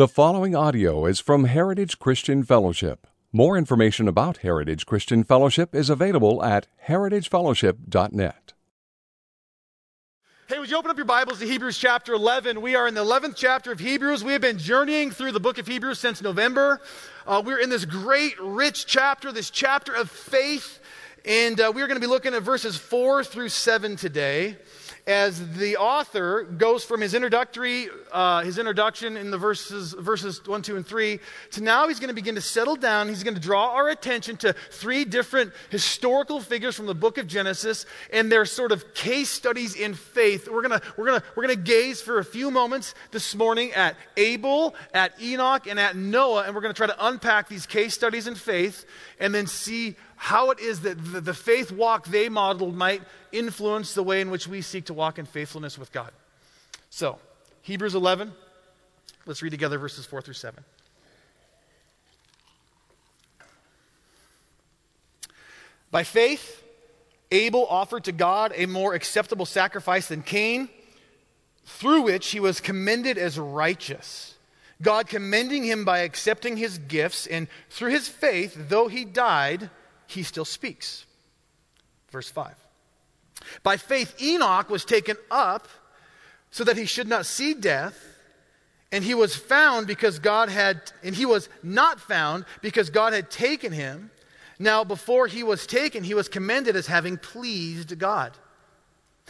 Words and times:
The 0.00 0.08
following 0.08 0.56
audio 0.56 1.04
is 1.04 1.20
from 1.20 1.44
Heritage 1.44 1.98
Christian 1.98 2.42
Fellowship. 2.42 3.06
More 3.34 3.58
information 3.58 4.08
about 4.08 4.38
Heritage 4.38 4.86
Christian 4.86 5.24
Fellowship 5.24 5.74
is 5.74 5.90
available 5.90 6.42
at 6.42 6.68
heritagefellowship.net. 6.86 8.54
Hey, 10.48 10.58
would 10.58 10.70
you 10.70 10.78
open 10.78 10.90
up 10.90 10.96
your 10.96 11.04
Bibles 11.04 11.40
to 11.40 11.44
Hebrews 11.44 11.76
chapter 11.76 12.14
11? 12.14 12.62
We 12.62 12.74
are 12.76 12.88
in 12.88 12.94
the 12.94 13.04
11th 13.04 13.36
chapter 13.36 13.72
of 13.72 13.78
Hebrews. 13.78 14.24
We 14.24 14.32
have 14.32 14.40
been 14.40 14.56
journeying 14.56 15.10
through 15.10 15.32
the 15.32 15.38
book 15.38 15.58
of 15.58 15.66
Hebrews 15.66 15.98
since 15.98 16.22
November. 16.22 16.80
Uh, 17.26 17.42
we're 17.44 17.60
in 17.60 17.68
this 17.68 17.84
great, 17.84 18.40
rich 18.40 18.86
chapter, 18.86 19.30
this 19.30 19.50
chapter 19.50 19.94
of 19.94 20.10
faith. 20.10 20.80
And 21.26 21.60
uh, 21.60 21.72
we're 21.74 21.88
going 21.88 22.00
to 22.00 22.06
be 22.06 22.06
looking 22.06 22.32
at 22.32 22.42
verses 22.42 22.74
4 22.74 23.22
through 23.22 23.50
7 23.50 23.96
today 23.96 24.56
as 25.06 25.56
the 25.56 25.76
author 25.76 26.42
goes 26.42 26.84
from 26.84 27.00
his 27.00 27.14
introductory, 27.14 27.88
uh, 28.12 28.42
his 28.42 28.58
introduction 28.58 29.16
in 29.16 29.30
the 29.30 29.38
verses, 29.38 29.92
verses 29.92 30.46
1, 30.46 30.62
2, 30.62 30.76
and 30.76 30.86
3, 30.86 31.18
to 31.52 31.62
now 31.62 31.88
he's 31.88 31.98
going 31.98 32.08
to 32.08 32.14
begin 32.14 32.34
to 32.34 32.40
settle 32.40 32.76
down. 32.76 33.08
He's 33.08 33.24
going 33.24 33.34
to 33.34 33.40
draw 33.40 33.74
our 33.74 33.88
attention 33.88 34.36
to 34.38 34.52
three 34.70 35.04
different 35.04 35.52
historical 35.70 36.40
figures 36.40 36.76
from 36.76 36.86
the 36.86 36.94
book 36.94 37.18
of 37.18 37.26
Genesis 37.26 37.86
and 38.12 38.30
their 38.30 38.44
sort 38.44 38.72
of 38.72 38.94
case 38.94 39.30
studies 39.30 39.74
in 39.74 39.94
faith. 39.94 40.48
We're 40.48 40.66
going 40.66 40.80
to, 40.80 40.86
we're 40.96 41.06
going 41.06 41.20
to, 41.20 41.26
we're 41.34 41.46
going 41.46 41.56
to 41.56 41.62
gaze 41.62 42.00
for 42.00 42.18
a 42.18 42.24
few 42.24 42.50
moments 42.50 42.94
this 43.10 43.34
morning 43.34 43.72
at 43.72 43.96
Abel, 44.16 44.74
at 44.92 45.20
Enoch, 45.20 45.66
and 45.66 45.80
at 45.80 45.96
Noah, 45.96 46.44
and 46.44 46.54
we're 46.54 46.60
going 46.60 46.74
to 46.74 46.76
try 46.76 46.86
to 46.86 47.06
unpack 47.06 47.48
these 47.48 47.66
case 47.66 47.94
studies 47.94 48.26
in 48.26 48.34
faith 48.34 48.84
and 49.18 49.34
then 49.34 49.46
see 49.46 49.96
how 50.22 50.50
it 50.50 50.60
is 50.60 50.82
that 50.82 51.24
the, 51.24 51.32
faith 51.32 51.72
walk 51.72 52.06
they 52.06 52.28
modeled 52.28 52.76
might 52.76 53.00
influence 53.32 53.94
the 53.94 54.02
way 54.02 54.20
in 54.20 54.30
which 54.30 54.46
we 54.46 54.60
seek 54.60 54.84
to 54.84 54.92
walk 54.92 55.18
in 55.18 55.24
faithfulness 55.24 55.78
with 55.78 55.90
God. 55.92 56.12
So, 56.90 57.18
Hebrews 57.62 57.94
11, 57.94 58.30
let's 59.24 59.40
read 59.40 59.48
together 59.48 59.78
verses 59.78 60.04
4 60.04 60.20
through 60.20 60.34
7. 60.34 60.62
By 65.90 66.02
faith, 66.04 66.62
Abel 67.32 67.66
offered 67.66 68.04
to 68.04 68.12
God 68.12 68.52
a 68.54 68.66
more 68.66 68.92
acceptable 68.92 69.46
sacrifice 69.46 70.08
than 70.08 70.20
Cain, 70.20 70.68
through 71.64 72.02
which 72.02 72.32
he 72.32 72.40
was 72.40 72.60
commended 72.60 73.16
as 73.16 73.38
righteous. 73.38 74.34
God 74.82 75.08
commending 75.08 75.64
him 75.64 75.86
by 75.86 76.00
accepting 76.00 76.58
his 76.58 76.76
gifts, 76.76 77.26
and 77.26 77.48
through 77.70 77.92
his 77.92 78.06
faith, 78.06 78.68
though 78.68 78.88
he 78.88 79.06
died, 79.06 79.70
he 80.10 80.22
still 80.22 80.44
speaks. 80.44 81.04
Verse 82.10 82.30
5. 82.30 82.54
By 83.62 83.76
faith, 83.76 84.20
Enoch 84.20 84.68
was 84.68 84.84
taken 84.84 85.16
up 85.30 85.68
so 86.50 86.64
that 86.64 86.76
he 86.76 86.84
should 86.84 87.08
not 87.08 87.26
see 87.26 87.54
death, 87.54 87.96
and 88.92 89.04
he 89.04 89.14
was 89.14 89.36
found 89.36 89.86
because 89.86 90.18
God 90.18 90.48
had, 90.48 90.92
and 91.02 91.14
he 91.14 91.26
was 91.26 91.48
not 91.62 92.00
found 92.00 92.44
because 92.60 92.90
God 92.90 93.12
had 93.12 93.30
taken 93.30 93.72
him. 93.72 94.10
Now, 94.58 94.84
before 94.84 95.26
he 95.26 95.42
was 95.42 95.66
taken, 95.66 96.04
he 96.04 96.14
was 96.14 96.28
commended 96.28 96.76
as 96.76 96.86
having 96.86 97.16
pleased 97.16 97.98
God. 97.98 98.36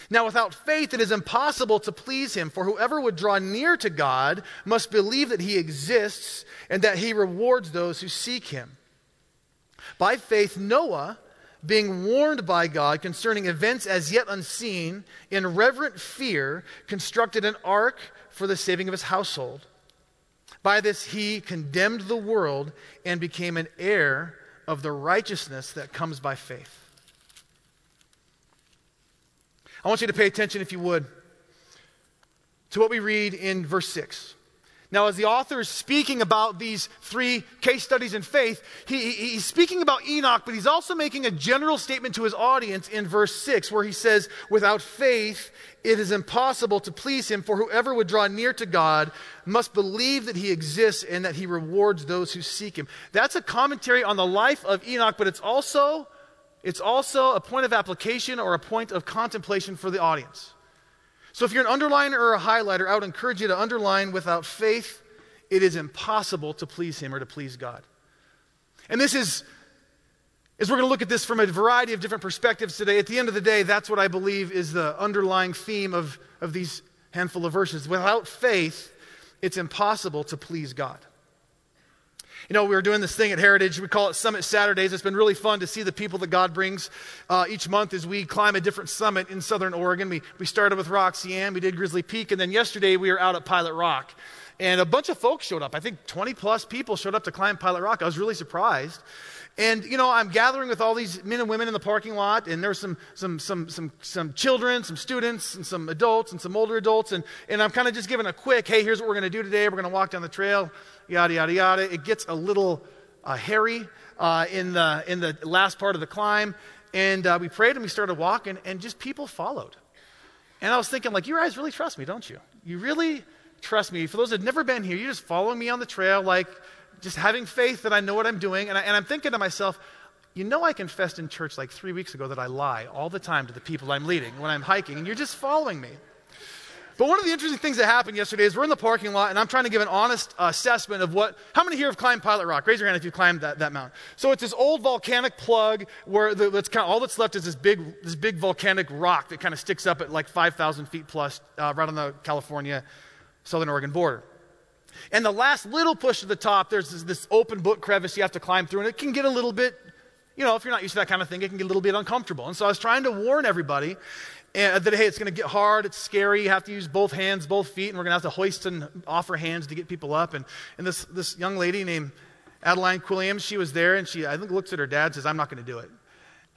Now, 0.08 0.24
without 0.24 0.54
faith, 0.54 0.94
it 0.94 1.00
is 1.00 1.12
impossible 1.12 1.78
to 1.80 1.92
please 1.92 2.34
him, 2.34 2.48
for 2.48 2.64
whoever 2.64 3.00
would 3.00 3.16
draw 3.16 3.38
near 3.38 3.76
to 3.76 3.90
God 3.90 4.42
must 4.64 4.90
believe 4.90 5.28
that 5.28 5.42
he 5.42 5.58
exists 5.58 6.46
and 6.70 6.82
that 6.82 6.98
he 6.98 7.12
rewards 7.12 7.70
those 7.70 8.00
who 8.00 8.08
seek 8.08 8.46
him. 8.46 8.78
By 9.98 10.16
faith, 10.16 10.56
Noah, 10.56 11.18
being 11.64 12.04
warned 12.04 12.46
by 12.46 12.68
God 12.68 13.02
concerning 13.02 13.46
events 13.46 13.86
as 13.86 14.12
yet 14.12 14.26
unseen, 14.28 15.04
in 15.30 15.54
reverent 15.54 16.00
fear, 16.00 16.64
constructed 16.86 17.44
an 17.44 17.56
ark 17.64 17.98
for 18.30 18.46
the 18.46 18.56
saving 18.56 18.88
of 18.88 18.92
his 18.92 19.02
household. 19.02 19.66
By 20.62 20.80
this, 20.80 21.04
he 21.04 21.40
condemned 21.40 22.02
the 22.02 22.16
world 22.16 22.72
and 23.04 23.20
became 23.20 23.56
an 23.56 23.68
heir 23.78 24.36
of 24.66 24.82
the 24.82 24.92
righteousness 24.92 25.72
that 25.72 25.92
comes 25.92 26.20
by 26.20 26.34
faith. 26.34 26.76
I 29.84 29.88
want 29.88 30.00
you 30.00 30.06
to 30.06 30.12
pay 30.12 30.26
attention, 30.26 30.60
if 30.60 30.72
you 30.72 30.80
would, 30.80 31.06
to 32.70 32.80
what 32.80 32.90
we 32.90 33.00
read 33.00 33.34
in 33.34 33.64
verse 33.64 33.88
6. 33.88 34.34
Now, 34.92 35.06
as 35.06 35.14
the 35.14 35.26
author 35.26 35.60
is 35.60 35.68
speaking 35.68 36.20
about 36.20 36.58
these 36.58 36.88
three 37.00 37.44
case 37.60 37.84
studies 37.84 38.12
in 38.12 38.22
faith, 38.22 38.60
he, 38.86 39.12
he's 39.12 39.44
speaking 39.44 39.82
about 39.82 40.04
Enoch, 40.08 40.42
but 40.44 40.54
he's 40.54 40.66
also 40.66 40.96
making 40.96 41.26
a 41.26 41.30
general 41.30 41.78
statement 41.78 42.16
to 42.16 42.24
his 42.24 42.34
audience 42.34 42.88
in 42.88 43.06
verse 43.06 43.34
6, 43.36 43.70
where 43.70 43.84
he 43.84 43.92
says, 43.92 44.28
Without 44.50 44.82
faith, 44.82 45.52
it 45.84 46.00
is 46.00 46.10
impossible 46.10 46.80
to 46.80 46.90
please 46.90 47.30
him, 47.30 47.42
for 47.42 47.56
whoever 47.56 47.94
would 47.94 48.08
draw 48.08 48.26
near 48.26 48.52
to 48.54 48.66
God 48.66 49.12
must 49.46 49.74
believe 49.74 50.26
that 50.26 50.34
he 50.34 50.50
exists 50.50 51.04
and 51.04 51.24
that 51.24 51.36
he 51.36 51.46
rewards 51.46 52.06
those 52.06 52.32
who 52.32 52.42
seek 52.42 52.76
him. 52.76 52.88
That's 53.12 53.36
a 53.36 53.42
commentary 53.42 54.02
on 54.02 54.16
the 54.16 54.26
life 54.26 54.64
of 54.64 54.86
Enoch, 54.86 55.14
but 55.16 55.28
it's 55.28 55.40
also, 55.40 56.08
it's 56.64 56.80
also 56.80 57.34
a 57.34 57.40
point 57.40 57.64
of 57.64 57.72
application 57.72 58.40
or 58.40 58.54
a 58.54 58.58
point 58.58 58.90
of 58.90 59.04
contemplation 59.04 59.76
for 59.76 59.88
the 59.88 60.00
audience. 60.00 60.52
So 61.32 61.44
if 61.44 61.52
you're 61.52 61.66
an 61.66 61.80
underliner 61.80 62.18
or 62.18 62.34
a 62.34 62.38
highlighter, 62.38 62.88
I 62.88 62.94
would 62.94 63.04
encourage 63.04 63.40
you 63.40 63.48
to 63.48 63.58
underline 63.58 64.12
without 64.12 64.44
faith, 64.44 65.02
it 65.50 65.62
is 65.62 65.76
impossible 65.76 66.54
to 66.54 66.66
please 66.66 66.98
Him 66.98 67.14
or 67.14 67.18
to 67.18 67.26
please 67.26 67.56
God. 67.56 67.82
And 68.88 69.00
this 69.00 69.14
is, 69.14 69.44
as 70.58 70.68
we're 70.68 70.76
going 70.76 70.86
to 70.86 70.90
look 70.90 71.02
at 71.02 71.08
this 71.08 71.24
from 71.24 71.40
a 71.40 71.46
variety 71.46 71.92
of 71.92 72.00
different 72.00 72.22
perspectives 72.22 72.76
today, 72.76 72.98
at 72.98 73.06
the 73.06 73.18
end 73.18 73.28
of 73.28 73.34
the 73.34 73.40
day, 73.40 73.62
that's 73.62 73.88
what 73.88 73.98
I 73.98 74.08
believe 74.08 74.50
is 74.50 74.72
the 74.72 74.98
underlying 75.00 75.52
theme 75.52 75.94
of, 75.94 76.18
of 76.40 76.52
these 76.52 76.82
handful 77.12 77.46
of 77.46 77.52
verses. 77.52 77.88
Without 77.88 78.26
faith, 78.26 78.92
it's 79.42 79.56
impossible 79.56 80.24
to 80.24 80.36
please 80.36 80.72
God. 80.72 80.98
You 82.50 82.54
know, 82.54 82.64
we 82.64 82.74
were 82.74 82.82
doing 82.82 83.00
this 83.00 83.14
thing 83.14 83.30
at 83.30 83.38
Heritage. 83.38 83.78
We 83.78 83.86
call 83.86 84.08
it 84.08 84.14
Summit 84.14 84.42
Saturdays. 84.42 84.92
It's 84.92 85.04
been 85.04 85.14
really 85.14 85.34
fun 85.34 85.60
to 85.60 85.68
see 85.68 85.84
the 85.84 85.92
people 85.92 86.18
that 86.18 86.30
God 86.30 86.52
brings 86.52 86.90
uh, 87.28 87.44
each 87.48 87.68
month 87.68 87.94
as 87.94 88.08
we 88.08 88.24
climb 88.24 88.56
a 88.56 88.60
different 88.60 88.90
summit 88.90 89.30
in 89.30 89.40
Southern 89.40 89.72
Oregon. 89.72 90.08
We, 90.08 90.22
we 90.40 90.46
started 90.46 90.76
with 90.76 90.88
Roxy 90.88 91.36
Ann, 91.36 91.54
we 91.54 91.60
did 91.60 91.76
Grizzly 91.76 92.02
Peak, 92.02 92.32
and 92.32 92.40
then 92.40 92.50
yesterday 92.50 92.96
we 92.96 93.12
were 93.12 93.20
out 93.20 93.36
at 93.36 93.44
Pilot 93.44 93.74
Rock. 93.74 94.12
And 94.60 94.78
a 94.78 94.84
bunch 94.84 95.08
of 95.08 95.16
folks 95.16 95.46
showed 95.46 95.62
up. 95.62 95.74
I 95.74 95.80
think 95.80 96.06
20 96.06 96.34
plus 96.34 96.66
people 96.66 96.94
showed 96.94 97.14
up 97.14 97.24
to 97.24 97.32
climb 97.32 97.56
Pilot 97.56 97.80
Rock. 97.80 98.02
I 98.02 98.04
was 98.04 98.18
really 98.18 98.34
surprised. 98.34 99.00
And, 99.56 99.82
you 99.84 99.96
know, 99.96 100.10
I'm 100.10 100.28
gathering 100.28 100.68
with 100.68 100.82
all 100.82 100.94
these 100.94 101.24
men 101.24 101.40
and 101.40 101.48
women 101.48 101.66
in 101.66 101.72
the 101.72 101.80
parking 101.80 102.14
lot, 102.14 102.46
and 102.46 102.62
there's 102.62 102.78
some, 102.78 102.98
some, 103.14 103.38
some, 103.38 103.70
some, 103.70 103.90
some 104.02 104.34
children, 104.34 104.84
some 104.84 104.98
students, 104.98 105.54
and 105.54 105.66
some 105.66 105.88
adults, 105.88 106.32
and 106.32 106.40
some 106.40 106.58
older 106.58 106.76
adults. 106.76 107.12
And, 107.12 107.24
and 107.48 107.62
I'm 107.62 107.70
kind 107.70 107.88
of 107.88 107.94
just 107.94 108.06
giving 108.06 108.26
a 108.26 108.34
quick, 108.34 108.68
hey, 108.68 108.84
here's 108.84 109.00
what 109.00 109.08
we're 109.08 109.14
going 109.14 109.24
to 109.24 109.30
do 109.30 109.42
today. 109.42 109.66
We're 109.66 109.80
going 109.80 109.84
to 109.84 109.88
walk 109.88 110.10
down 110.10 110.20
the 110.20 110.28
trail 110.28 110.70
yada, 111.08 111.32
yada, 111.32 111.52
yada. 111.54 111.92
It 111.92 112.04
gets 112.04 112.26
a 112.28 112.34
little 112.34 112.84
uh, 113.24 113.36
hairy 113.36 113.88
uh, 114.18 114.44
in, 114.52 114.74
the, 114.74 115.02
in 115.08 115.20
the 115.20 115.38
last 115.42 115.78
part 115.78 115.96
of 115.96 116.00
the 116.00 116.06
climb. 116.06 116.54
And 116.92 117.26
uh, 117.26 117.38
we 117.40 117.48
prayed 117.48 117.76
and 117.76 117.82
we 117.82 117.88
started 117.88 118.18
walking, 118.18 118.58
and 118.66 118.78
just 118.78 118.98
people 118.98 119.26
followed. 119.26 119.74
And 120.60 120.70
I 120.70 120.76
was 120.76 120.90
thinking, 120.90 121.12
like, 121.12 121.26
you 121.26 121.36
guys 121.36 121.56
really 121.56 121.72
trust 121.72 121.96
me, 121.96 122.04
don't 122.04 122.28
you? 122.28 122.38
You 122.62 122.76
really 122.76 123.24
trust 123.60 123.92
me. 123.92 124.06
For 124.06 124.16
those 124.16 124.30
that 124.30 124.40
have 124.40 124.44
never 124.44 124.64
been 124.64 124.82
here, 124.82 124.96
you're 124.96 125.08
just 125.08 125.22
following 125.22 125.58
me 125.58 125.68
on 125.68 125.80
the 125.80 125.86
trail, 125.86 126.22
like, 126.22 126.48
just 127.00 127.16
having 127.16 127.46
faith 127.46 127.82
that 127.82 127.92
I 127.92 128.00
know 128.00 128.14
what 128.14 128.26
I'm 128.26 128.38
doing. 128.38 128.68
And, 128.68 128.76
I, 128.76 128.82
and 128.82 128.96
I'm 128.96 129.04
thinking 129.04 129.32
to 129.32 129.38
myself, 129.38 129.78
you 130.34 130.44
know, 130.44 130.62
I 130.62 130.72
confessed 130.72 131.18
in 131.18 131.28
church 131.28 131.58
like 131.58 131.70
three 131.70 131.92
weeks 131.92 132.14
ago 132.14 132.28
that 132.28 132.38
I 132.38 132.46
lie 132.46 132.86
all 132.86 133.10
the 133.10 133.18
time 133.18 133.46
to 133.46 133.52
the 133.52 133.60
people 133.60 133.90
I'm 133.90 134.06
leading 134.06 134.38
when 134.38 134.50
I'm 134.50 134.62
hiking, 134.62 134.98
and 134.98 135.06
you're 135.06 135.16
just 135.16 135.36
following 135.36 135.80
me. 135.80 135.90
But 137.00 137.08
one 137.08 137.18
of 137.18 137.24
the 137.24 137.32
interesting 137.32 137.58
things 137.58 137.78
that 137.78 137.86
happened 137.86 138.18
yesterday 138.18 138.44
is 138.44 138.54
we're 138.54 138.64
in 138.64 138.68
the 138.68 138.76
parking 138.76 139.14
lot, 139.14 139.30
and 139.30 139.38
I'm 139.38 139.46
trying 139.46 139.64
to 139.64 139.70
give 139.70 139.80
an 139.80 139.88
honest 139.88 140.34
assessment 140.38 141.02
of 141.02 141.14
what. 141.14 141.34
How 141.54 141.64
many 141.64 141.78
here 141.78 141.86
have 141.86 141.96
climbed 141.96 142.22
Pilot 142.22 142.46
Rock? 142.46 142.66
Raise 142.66 142.78
your 142.78 142.88
hand 142.88 142.96
if 142.98 143.04
you 143.06 143.10
climbed 143.10 143.40
that, 143.40 143.58
that 143.60 143.72
mountain. 143.72 143.92
So 144.16 144.32
it's 144.32 144.42
this 144.42 144.52
old 144.52 144.82
volcanic 144.82 145.38
plug 145.38 145.86
where 146.04 146.34
the, 146.34 146.50
that's 146.50 146.68
kind 146.68 146.84
of, 146.84 146.90
all 146.90 147.00
that's 147.00 147.18
left 147.18 147.36
is 147.36 147.44
this 147.44 147.54
big, 147.54 147.80
this 148.02 148.14
big 148.14 148.36
volcanic 148.36 148.86
rock 148.90 149.30
that 149.30 149.40
kind 149.40 149.54
of 149.54 149.58
sticks 149.58 149.86
up 149.86 150.02
at 150.02 150.12
like 150.12 150.28
5,000 150.28 150.86
feet 150.86 151.06
plus, 151.06 151.40
uh, 151.56 151.72
right 151.74 151.88
on 151.88 151.94
the 151.94 152.12
California 152.22 152.84
Southern 153.50 153.68
Oregon 153.68 153.90
border. 153.90 154.24
And 155.12 155.24
the 155.24 155.30
last 155.30 155.66
little 155.66 155.94
push 155.94 156.20
to 156.20 156.26
the 156.26 156.36
top, 156.36 156.70
there's 156.70 156.90
this, 156.90 157.02
this 157.02 157.28
open 157.30 157.60
book 157.60 157.80
crevice 157.80 158.16
you 158.16 158.22
have 158.22 158.32
to 158.32 158.40
climb 158.40 158.66
through, 158.66 158.80
and 158.80 158.88
it 158.88 158.96
can 158.96 159.12
get 159.12 159.24
a 159.24 159.30
little 159.30 159.52
bit 159.52 159.74
you 160.36 160.46
know, 160.46 160.56
if 160.56 160.64
you're 160.64 160.72
not 160.72 160.80
used 160.80 160.92
to 160.92 161.00
that 161.00 161.08
kind 161.08 161.20
of 161.20 161.28
thing, 161.28 161.42
it 161.42 161.48
can 161.48 161.58
get 161.58 161.64
a 161.64 161.66
little 161.66 161.82
bit 161.82 161.94
uncomfortable. 161.94 162.46
And 162.46 162.56
so 162.56 162.64
I 162.64 162.68
was 162.68 162.78
trying 162.78 163.02
to 163.02 163.10
warn 163.10 163.44
everybody 163.44 163.96
and 164.54 164.82
that 164.82 164.94
hey, 164.94 165.06
it's 165.06 165.18
going 165.18 165.26
to 165.26 165.36
get 165.36 165.44
hard, 165.44 165.84
it's 165.84 165.98
scary, 165.98 166.44
you 166.44 166.48
have 166.48 166.64
to 166.64 166.72
use 166.72 166.88
both 166.88 167.12
hands, 167.12 167.46
both 167.46 167.68
feet, 167.68 167.90
and 167.90 167.98
we're 167.98 168.04
going 168.04 168.10
to 168.10 168.14
have 168.14 168.22
to 168.22 168.30
hoist 168.30 168.64
and 168.64 168.88
offer 169.06 169.36
hands 169.36 169.66
to 169.66 169.74
get 169.74 169.86
people 169.86 170.14
up. 170.14 170.34
And, 170.34 170.44
and 170.78 170.86
this, 170.86 171.04
this 171.04 171.38
young 171.38 171.56
lady 171.56 171.84
named 171.84 172.12
Adeline 172.62 173.00
Quilliams, 173.00 173.42
she 173.42 173.58
was 173.58 173.72
there, 173.72 173.96
and 173.96 174.08
she, 174.08 174.26
I 174.26 174.36
think, 174.36 174.50
looks 174.50 174.72
at 174.72 174.78
her 174.78 174.86
dad 174.86 175.06
and 175.06 175.14
says, 175.16 175.26
I'm 175.26 175.36
not 175.36 175.50
going 175.50 175.62
to 175.62 175.70
do 175.70 175.78
it. 175.78 175.90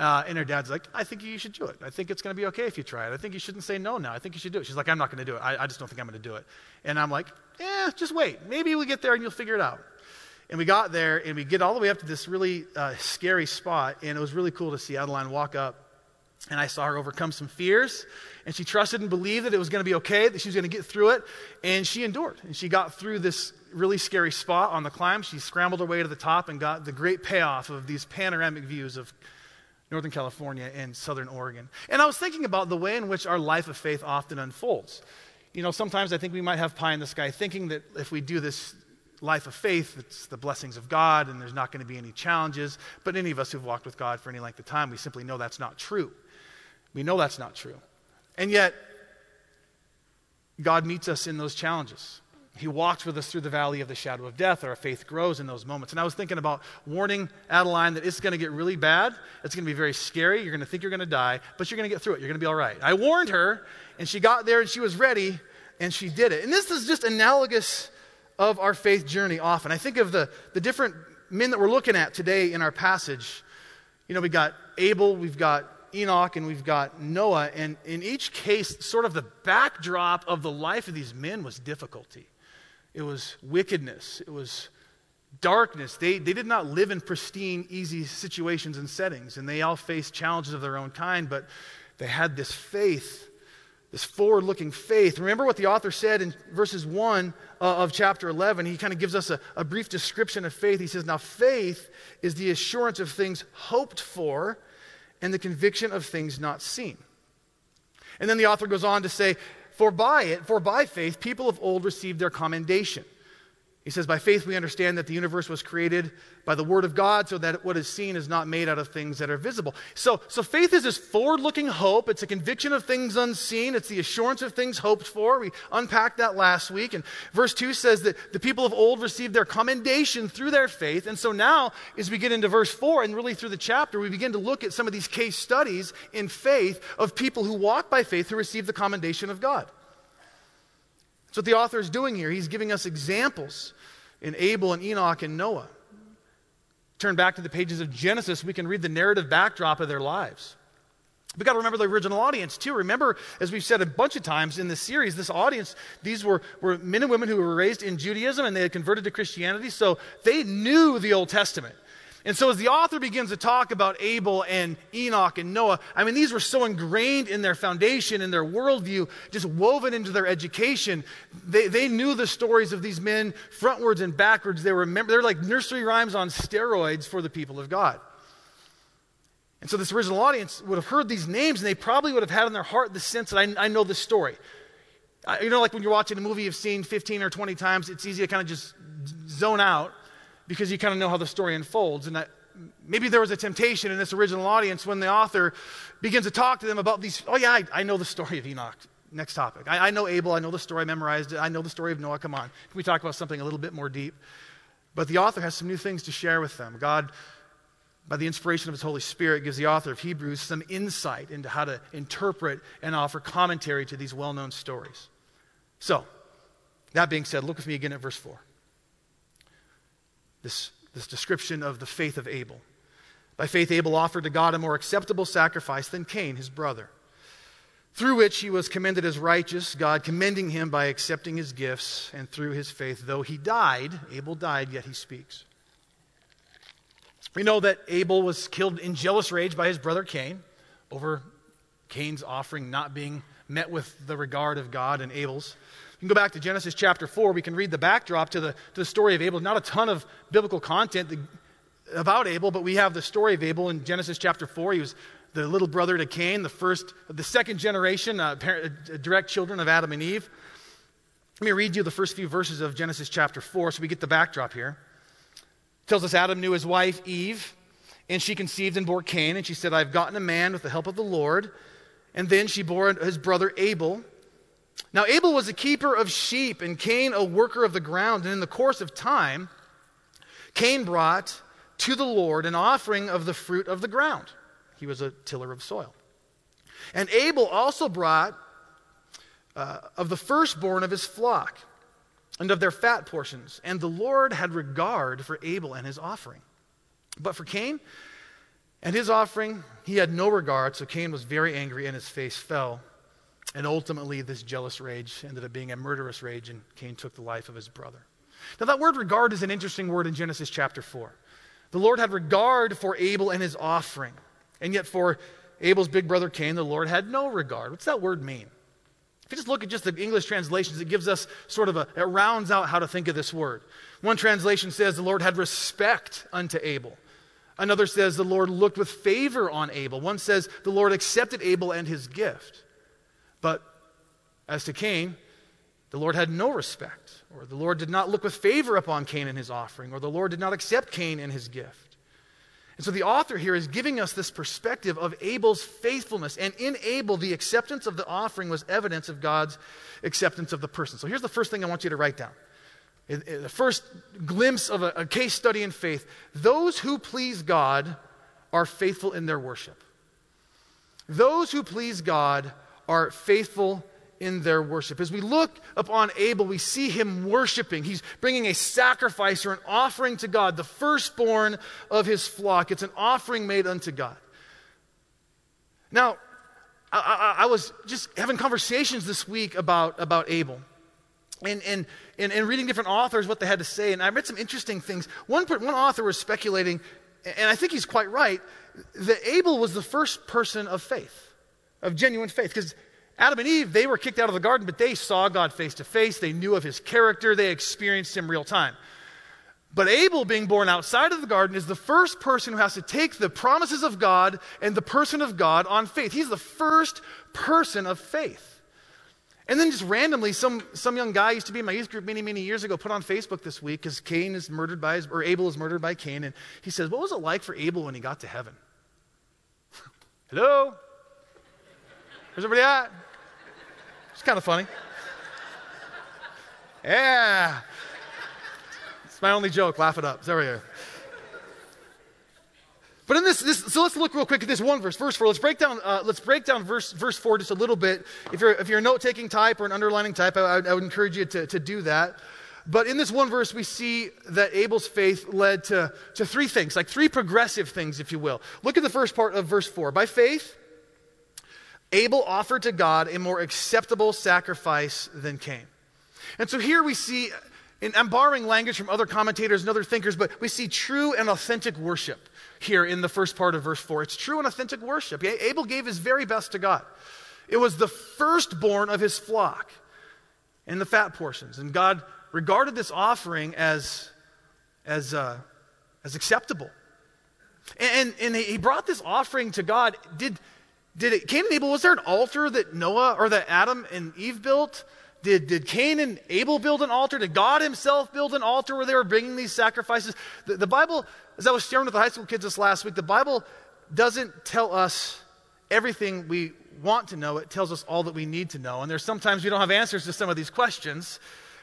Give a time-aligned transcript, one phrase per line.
[0.03, 1.77] Uh, and her dad's like, I think you should do it.
[1.81, 3.13] I think it's going to be okay if you try it.
[3.13, 4.11] I think you shouldn't say no now.
[4.11, 4.65] I think you should do it.
[4.65, 5.39] She's like, I'm not going to do it.
[5.39, 6.45] I, I just don't think I'm going to do it.
[6.83, 7.27] And I'm like,
[7.57, 8.35] yeah, just wait.
[8.50, 9.79] Maybe we get there and you'll figure it out.
[10.50, 12.95] And we got there and we get all the way up to this really uh,
[12.97, 15.75] scary spot, and it was really cool to see Adeline walk up
[16.49, 18.06] And I saw her overcome some fears,
[18.45, 20.56] and she trusted and believed that it was going to be okay, that she was
[20.56, 21.23] going to get through it,
[21.63, 22.41] and she endured.
[22.44, 25.21] And she got through this really scary spot on the climb.
[25.21, 28.65] She scrambled her way to the top and got the great payoff of these panoramic
[28.65, 29.13] views of
[29.94, 31.69] Northern California and Southern Oregon.
[31.88, 35.04] And I was thinking about the way in which our life of faith often unfolds.
[35.54, 38.12] You know, sometimes I think we might have pie in the sky thinking that if
[38.12, 38.74] we do this
[39.22, 42.12] life of faith, it's the blessings of God and there's not going to be any
[42.12, 42.80] challenges.
[43.04, 45.24] But any of us who've walked with God for any length of time, we simply
[45.24, 46.12] know that's not true.
[46.95, 47.80] We know that's not true.
[48.36, 48.74] And yet,
[50.60, 52.19] God meets us in those challenges.
[52.57, 54.63] He walks with us through the valley of the shadow of death.
[54.63, 55.91] Our faith grows in those moments.
[55.91, 59.15] And I was thinking about warning Adeline that it's going to get really bad.
[59.44, 60.44] It's going to be very scary.
[60.44, 62.19] You're going to think you're going to die, but you're going to get through it.
[62.19, 62.77] You're going to be all right.
[62.81, 63.65] I warned her,
[63.97, 65.39] and she got there and she was ready,
[65.79, 66.44] and she did it.
[66.44, 67.89] And this is just analogous
[68.38, 69.71] of our faith journey often.
[69.71, 70.94] I think of the, the different
[71.31, 73.44] men that we're looking at today in our passage.
[74.07, 75.65] You know, we got Abel, we've got
[75.95, 77.49] Enoch and we've got Noah.
[77.56, 81.57] And in each case, sort of the backdrop of the life of these men was
[81.57, 82.27] difficulty.
[82.94, 84.22] It was wickedness.
[84.22, 84.69] It was
[85.42, 85.98] darkness.
[85.98, 89.38] They, they did not live in pristine, easy situations and settings.
[89.38, 91.48] And they all faced challenges of their own kind, but
[91.98, 93.30] they had this faith,
[93.92, 95.19] this forward looking faith.
[95.19, 98.66] Remember what the author said in verses 1 uh, of chapter 11?
[98.66, 100.80] He kind of gives us a, a brief description of faith.
[100.80, 101.90] He says, Now faith
[102.22, 104.60] is the assurance of things hoped for
[105.22, 106.98] and the conviction of things not seen.
[108.19, 109.36] And then the author goes on to say,
[109.73, 113.05] For by it, for by faith, people of old received their commendation.
[113.83, 116.12] He says, By faith we understand that the universe was created
[116.45, 118.89] by the word of God, so that what is seen is not made out of
[118.89, 119.75] things that are visible.
[119.94, 122.07] So, so faith is this forward looking hope.
[122.07, 125.39] It's a conviction of things unseen, it's the assurance of things hoped for.
[125.39, 126.94] We unpacked that last week.
[126.94, 127.03] And
[127.33, 131.06] verse 2 says that the people of old received their commendation through their faith.
[131.06, 134.09] And so now, as we get into verse 4 and really through the chapter, we
[134.09, 137.89] begin to look at some of these case studies in faith of people who walk
[137.89, 139.68] by faith who receive the commendation of God.
[141.33, 142.30] That's what the author is doing here.
[142.30, 143.74] He's giving us examples
[144.21, 145.68] in Abel and Enoch and Noah.
[147.00, 150.00] Turn back to the pages of Genesis, we can read the narrative backdrop of their
[150.00, 150.56] lives.
[151.35, 152.75] We've got to remember the original audience, too.
[152.75, 156.44] Remember, as we've said a bunch of times in this series, this audience, these were,
[156.62, 159.71] were men and women who were raised in Judaism and they had converted to Christianity,
[159.71, 161.74] so they knew the Old Testament.
[162.25, 166.05] And so, as the author begins to talk about Abel and Enoch and Noah, I
[166.05, 170.25] mean, these were so ingrained in their foundation, in their worldview, just woven into their
[170.25, 171.03] education.
[171.45, 174.63] They, they knew the stories of these men frontwards and backwards.
[174.63, 177.99] They were, they're like nursery rhymes on steroids for the people of God.
[179.59, 182.29] And so, this original audience would have heard these names, and they probably would have
[182.29, 184.37] had in their heart the sense that I, I know this story.
[185.41, 188.05] you know, like when you're watching a movie you've seen 15 or 20 times, it's
[188.05, 188.75] easy to kind of just
[189.27, 189.91] zone out
[190.48, 192.07] because you kind of know how the story unfolds.
[192.07, 192.30] And that
[192.86, 195.54] maybe there was a temptation in this original audience when the author
[196.01, 197.22] begins to talk to them about these.
[197.28, 198.78] Oh, yeah, I, I know the story of Enoch.
[199.12, 199.63] Next topic.
[199.68, 200.31] I, I, know Abel.
[200.31, 200.81] I know the story.
[200.81, 201.38] I memorized it.
[201.38, 202.18] I know the story of Noah.
[202.18, 202.42] Come on.
[202.42, 204.16] Can we talk about something a little bit more deep?
[204.95, 206.78] But the author has some new things to share with them.
[206.80, 207.12] God,
[208.07, 211.48] by the inspiration of his Holy Spirit, gives the author of Hebrews some insight into
[211.48, 215.10] how to interpret and offer commentary to these well known stories.
[215.80, 216.06] So,
[216.94, 218.40] that being said, look with me again at verse 4
[220.44, 222.62] this, this description of the faith of Abel.
[223.36, 226.90] By faith, Abel offered to God a more acceptable sacrifice than Cain, his brother,
[227.95, 232.30] through which he was commended as righteous, God commending him by accepting his gifts, and
[232.30, 235.45] through his faith, though he died, Abel died, yet he speaks.
[237.35, 240.44] We know that Abel was killed in jealous rage by his brother Cain
[240.92, 241.23] over
[241.90, 245.56] Cain's offering not being met with the regard of God and Abel's
[246.04, 247.31] can go back to Genesis chapter 4.
[247.31, 249.40] We can read the backdrop to the, to the story of Abel.
[249.40, 251.18] Not a ton of biblical content
[251.95, 254.74] about Abel, but we have the story of Abel in Genesis chapter 4.
[254.74, 254.95] He was
[255.33, 259.62] the little brother to Cain, the first, the second generation, uh, parent, uh, direct children
[259.62, 260.30] of Adam and Eve.
[261.40, 264.02] Let me read you the first few verses of Genesis chapter 4 so we get
[264.02, 264.78] the backdrop here.
[265.38, 267.56] It tells us Adam knew his wife Eve,
[268.10, 270.69] and she conceived and bore Cain, and she said, I've gotten a man with the
[270.69, 271.52] help of the Lord.
[272.14, 274.04] And then she bore his brother Abel.
[274.94, 278.23] Now, Abel was a keeper of sheep, and Cain a worker of the ground.
[278.23, 279.50] And in the course of time,
[280.54, 281.42] Cain brought
[281.80, 284.28] to the Lord an offering of the fruit of the ground.
[284.80, 285.94] He was a tiller of soil.
[286.94, 288.38] And Abel also brought
[289.56, 291.57] uh, of the firstborn of his flock
[292.40, 293.62] and of their fat portions.
[293.64, 296.42] And the Lord had regard for Abel and his offering.
[297.19, 297.80] But for Cain
[298.81, 300.76] and his offering, he had no regard.
[300.76, 302.81] So Cain was very angry, and his face fell.
[303.56, 307.22] And ultimately, this jealous rage ended up being a murderous rage, and Cain took the
[307.22, 308.00] life of his brother.
[308.60, 311.14] Now, that word regard is an interesting word in Genesis chapter 4.
[311.72, 314.14] The Lord had regard for Abel and his offering,
[314.60, 315.19] and yet for
[315.62, 317.72] Abel's big brother Cain, the Lord had no regard.
[317.72, 318.48] What's that word mean?
[319.26, 321.88] If you just look at just the English translations, it gives us sort of a,
[321.95, 323.62] it rounds out how to think of this word.
[324.02, 326.98] One translation says the Lord had respect unto Abel.
[327.57, 330.02] Another says the Lord looked with favor on Abel.
[330.02, 332.62] One says the Lord accepted Abel and his gift.
[333.44, 333.62] But
[334.47, 335.16] as to Cain,
[335.92, 339.28] the Lord had no respect, or the Lord did not look with favor upon Cain
[339.28, 341.97] and his offering, or the Lord did not accept Cain and his gift.
[342.78, 346.38] And so the author here is giving us this perspective of Abel's faithfulness.
[346.38, 349.59] And in Abel, the acceptance of the offering was evidence of God's
[350.02, 350.97] acceptance of the person.
[350.97, 352.31] So here's the first thing I want you to write down
[353.07, 353.83] the first
[354.26, 356.07] glimpse of a, a case study in faith.
[356.33, 357.97] Those who please God
[358.54, 359.83] are faithful in their worship.
[361.09, 362.54] Those who please God
[362.87, 363.83] are faithful
[364.19, 364.99] in their worship.
[364.99, 367.83] As we look upon Abel, we see him worshiping.
[367.83, 371.57] He's bringing a sacrifice or an offering to God, the firstborn
[371.92, 372.71] of his flock.
[372.71, 374.16] It's an offering made unto God.
[375.92, 376.18] Now,
[376.92, 380.59] I, I, I was just having conversations this week about, about Abel.
[381.45, 381.85] And, and,
[382.18, 383.92] and, and, reading different authors, what they had to say.
[383.92, 385.07] And I read some interesting things.
[385.28, 386.80] One, one author was speculating,
[387.25, 388.40] and I think he's quite right,
[388.95, 391.32] that Abel was the first person of faith,
[391.83, 392.49] of genuine faith.
[392.49, 392.73] Because
[393.19, 395.75] Adam and Eve, they were kicked out of the garden, but they saw God face
[395.75, 396.19] to face.
[396.19, 397.35] They knew of his character.
[397.35, 398.75] They experienced him real time.
[399.75, 402.81] But Abel, being born outside of the garden, is the first person who has to
[402.81, 406.11] take the promises of God and the person of God on faith.
[406.11, 407.02] He's the first
[407.33, 408.61] person of faith.
[409.47, 412.06] And then just randomly, some, some young guy used to be in my youth group
[412.06, 415.07] many, many years ago put on Facebook this week because Cain is murdered by his,
[415.07, 416.23] or Abel is murdered by Cain.
[416.23, 418.56] And he says, What was it like for Abel when he got to heaven?
[420.28, 420.75] Hello?
[422.33, 422.92] Where's everybody at?
[424.13, 424.66] It's kind of funny.
[426.83, 427.59] Yeah.
[429.06, 429.78] It's my only joke.
[429.78, 430.23] Laugh it up.
[430.23, 430.61] There we go.
[433.06, 435.28] But in this, this, so let's look real quick at this one verse, verse four.
[435.28, 438.04] Let's break down, uh, let's break down verse, verse four just a little bit.
[438.31, 441.16] If you're, if you're a note-taking type or an underlining type, I, I would encourage
[441.16, 442.16] you to, to do that.
[442.66, 446.75] But in this one verse, we see that Abel's faith led to, to three things,
[446.75, 448.42] like three progressive things, if you will.
[448.63, 449.92] Look at the first part of verse four.
[449.92, 450.57] By faith,
[451.94, 455.66] Abel offered to God a more acceptable sacrifice than Cain.
[456.40, 457.30] And so here we see,
[457.81, 461.30] and I'm borrowing language from other commentators and other thinkers, but we see true and
[461.30, 464.02] authentic worship here in the first part of verse 4.
[464.02, 465.23] It's true and authentic worship.
[465.23, 466.83] Abel gave his very best to God.
[467.47, 469.71] It was the firstborn of his flock
[470.66, 471.59] and the fat portions.
[471.59, 474.09] And God regarded this offering as,
[474.85, 475.38] as, uh,
[476.04, 476.71] as acceptable.
[477.78, 479.95] And, and he brought this offering to God.
[480.18, 480.40] Did,
[480.95, 484.16] did it, Cain and Abel, was there an altar that Noah or that Adam and
[484.16, 484.83] Eve built?
[485.23, 487.18] Did, did Cain and Abel build an altar?
[487.18, 490.16] Did God himself build an altar where they were bringing these sacrifices?
[490.45, 491.06] The, the Bible,
[491.38, 493.44] as I was sharing with the high school kids this last week, the Bible
[493.94, 495.21] doesn't tell us
[495.71, 496.52] everything we
[496.83, 497.38] want to know.
[497.38, 498.81] It tells us all that we need to know.
[498.81, 501.19] And there's sometimes we don't have answers to some of these questions.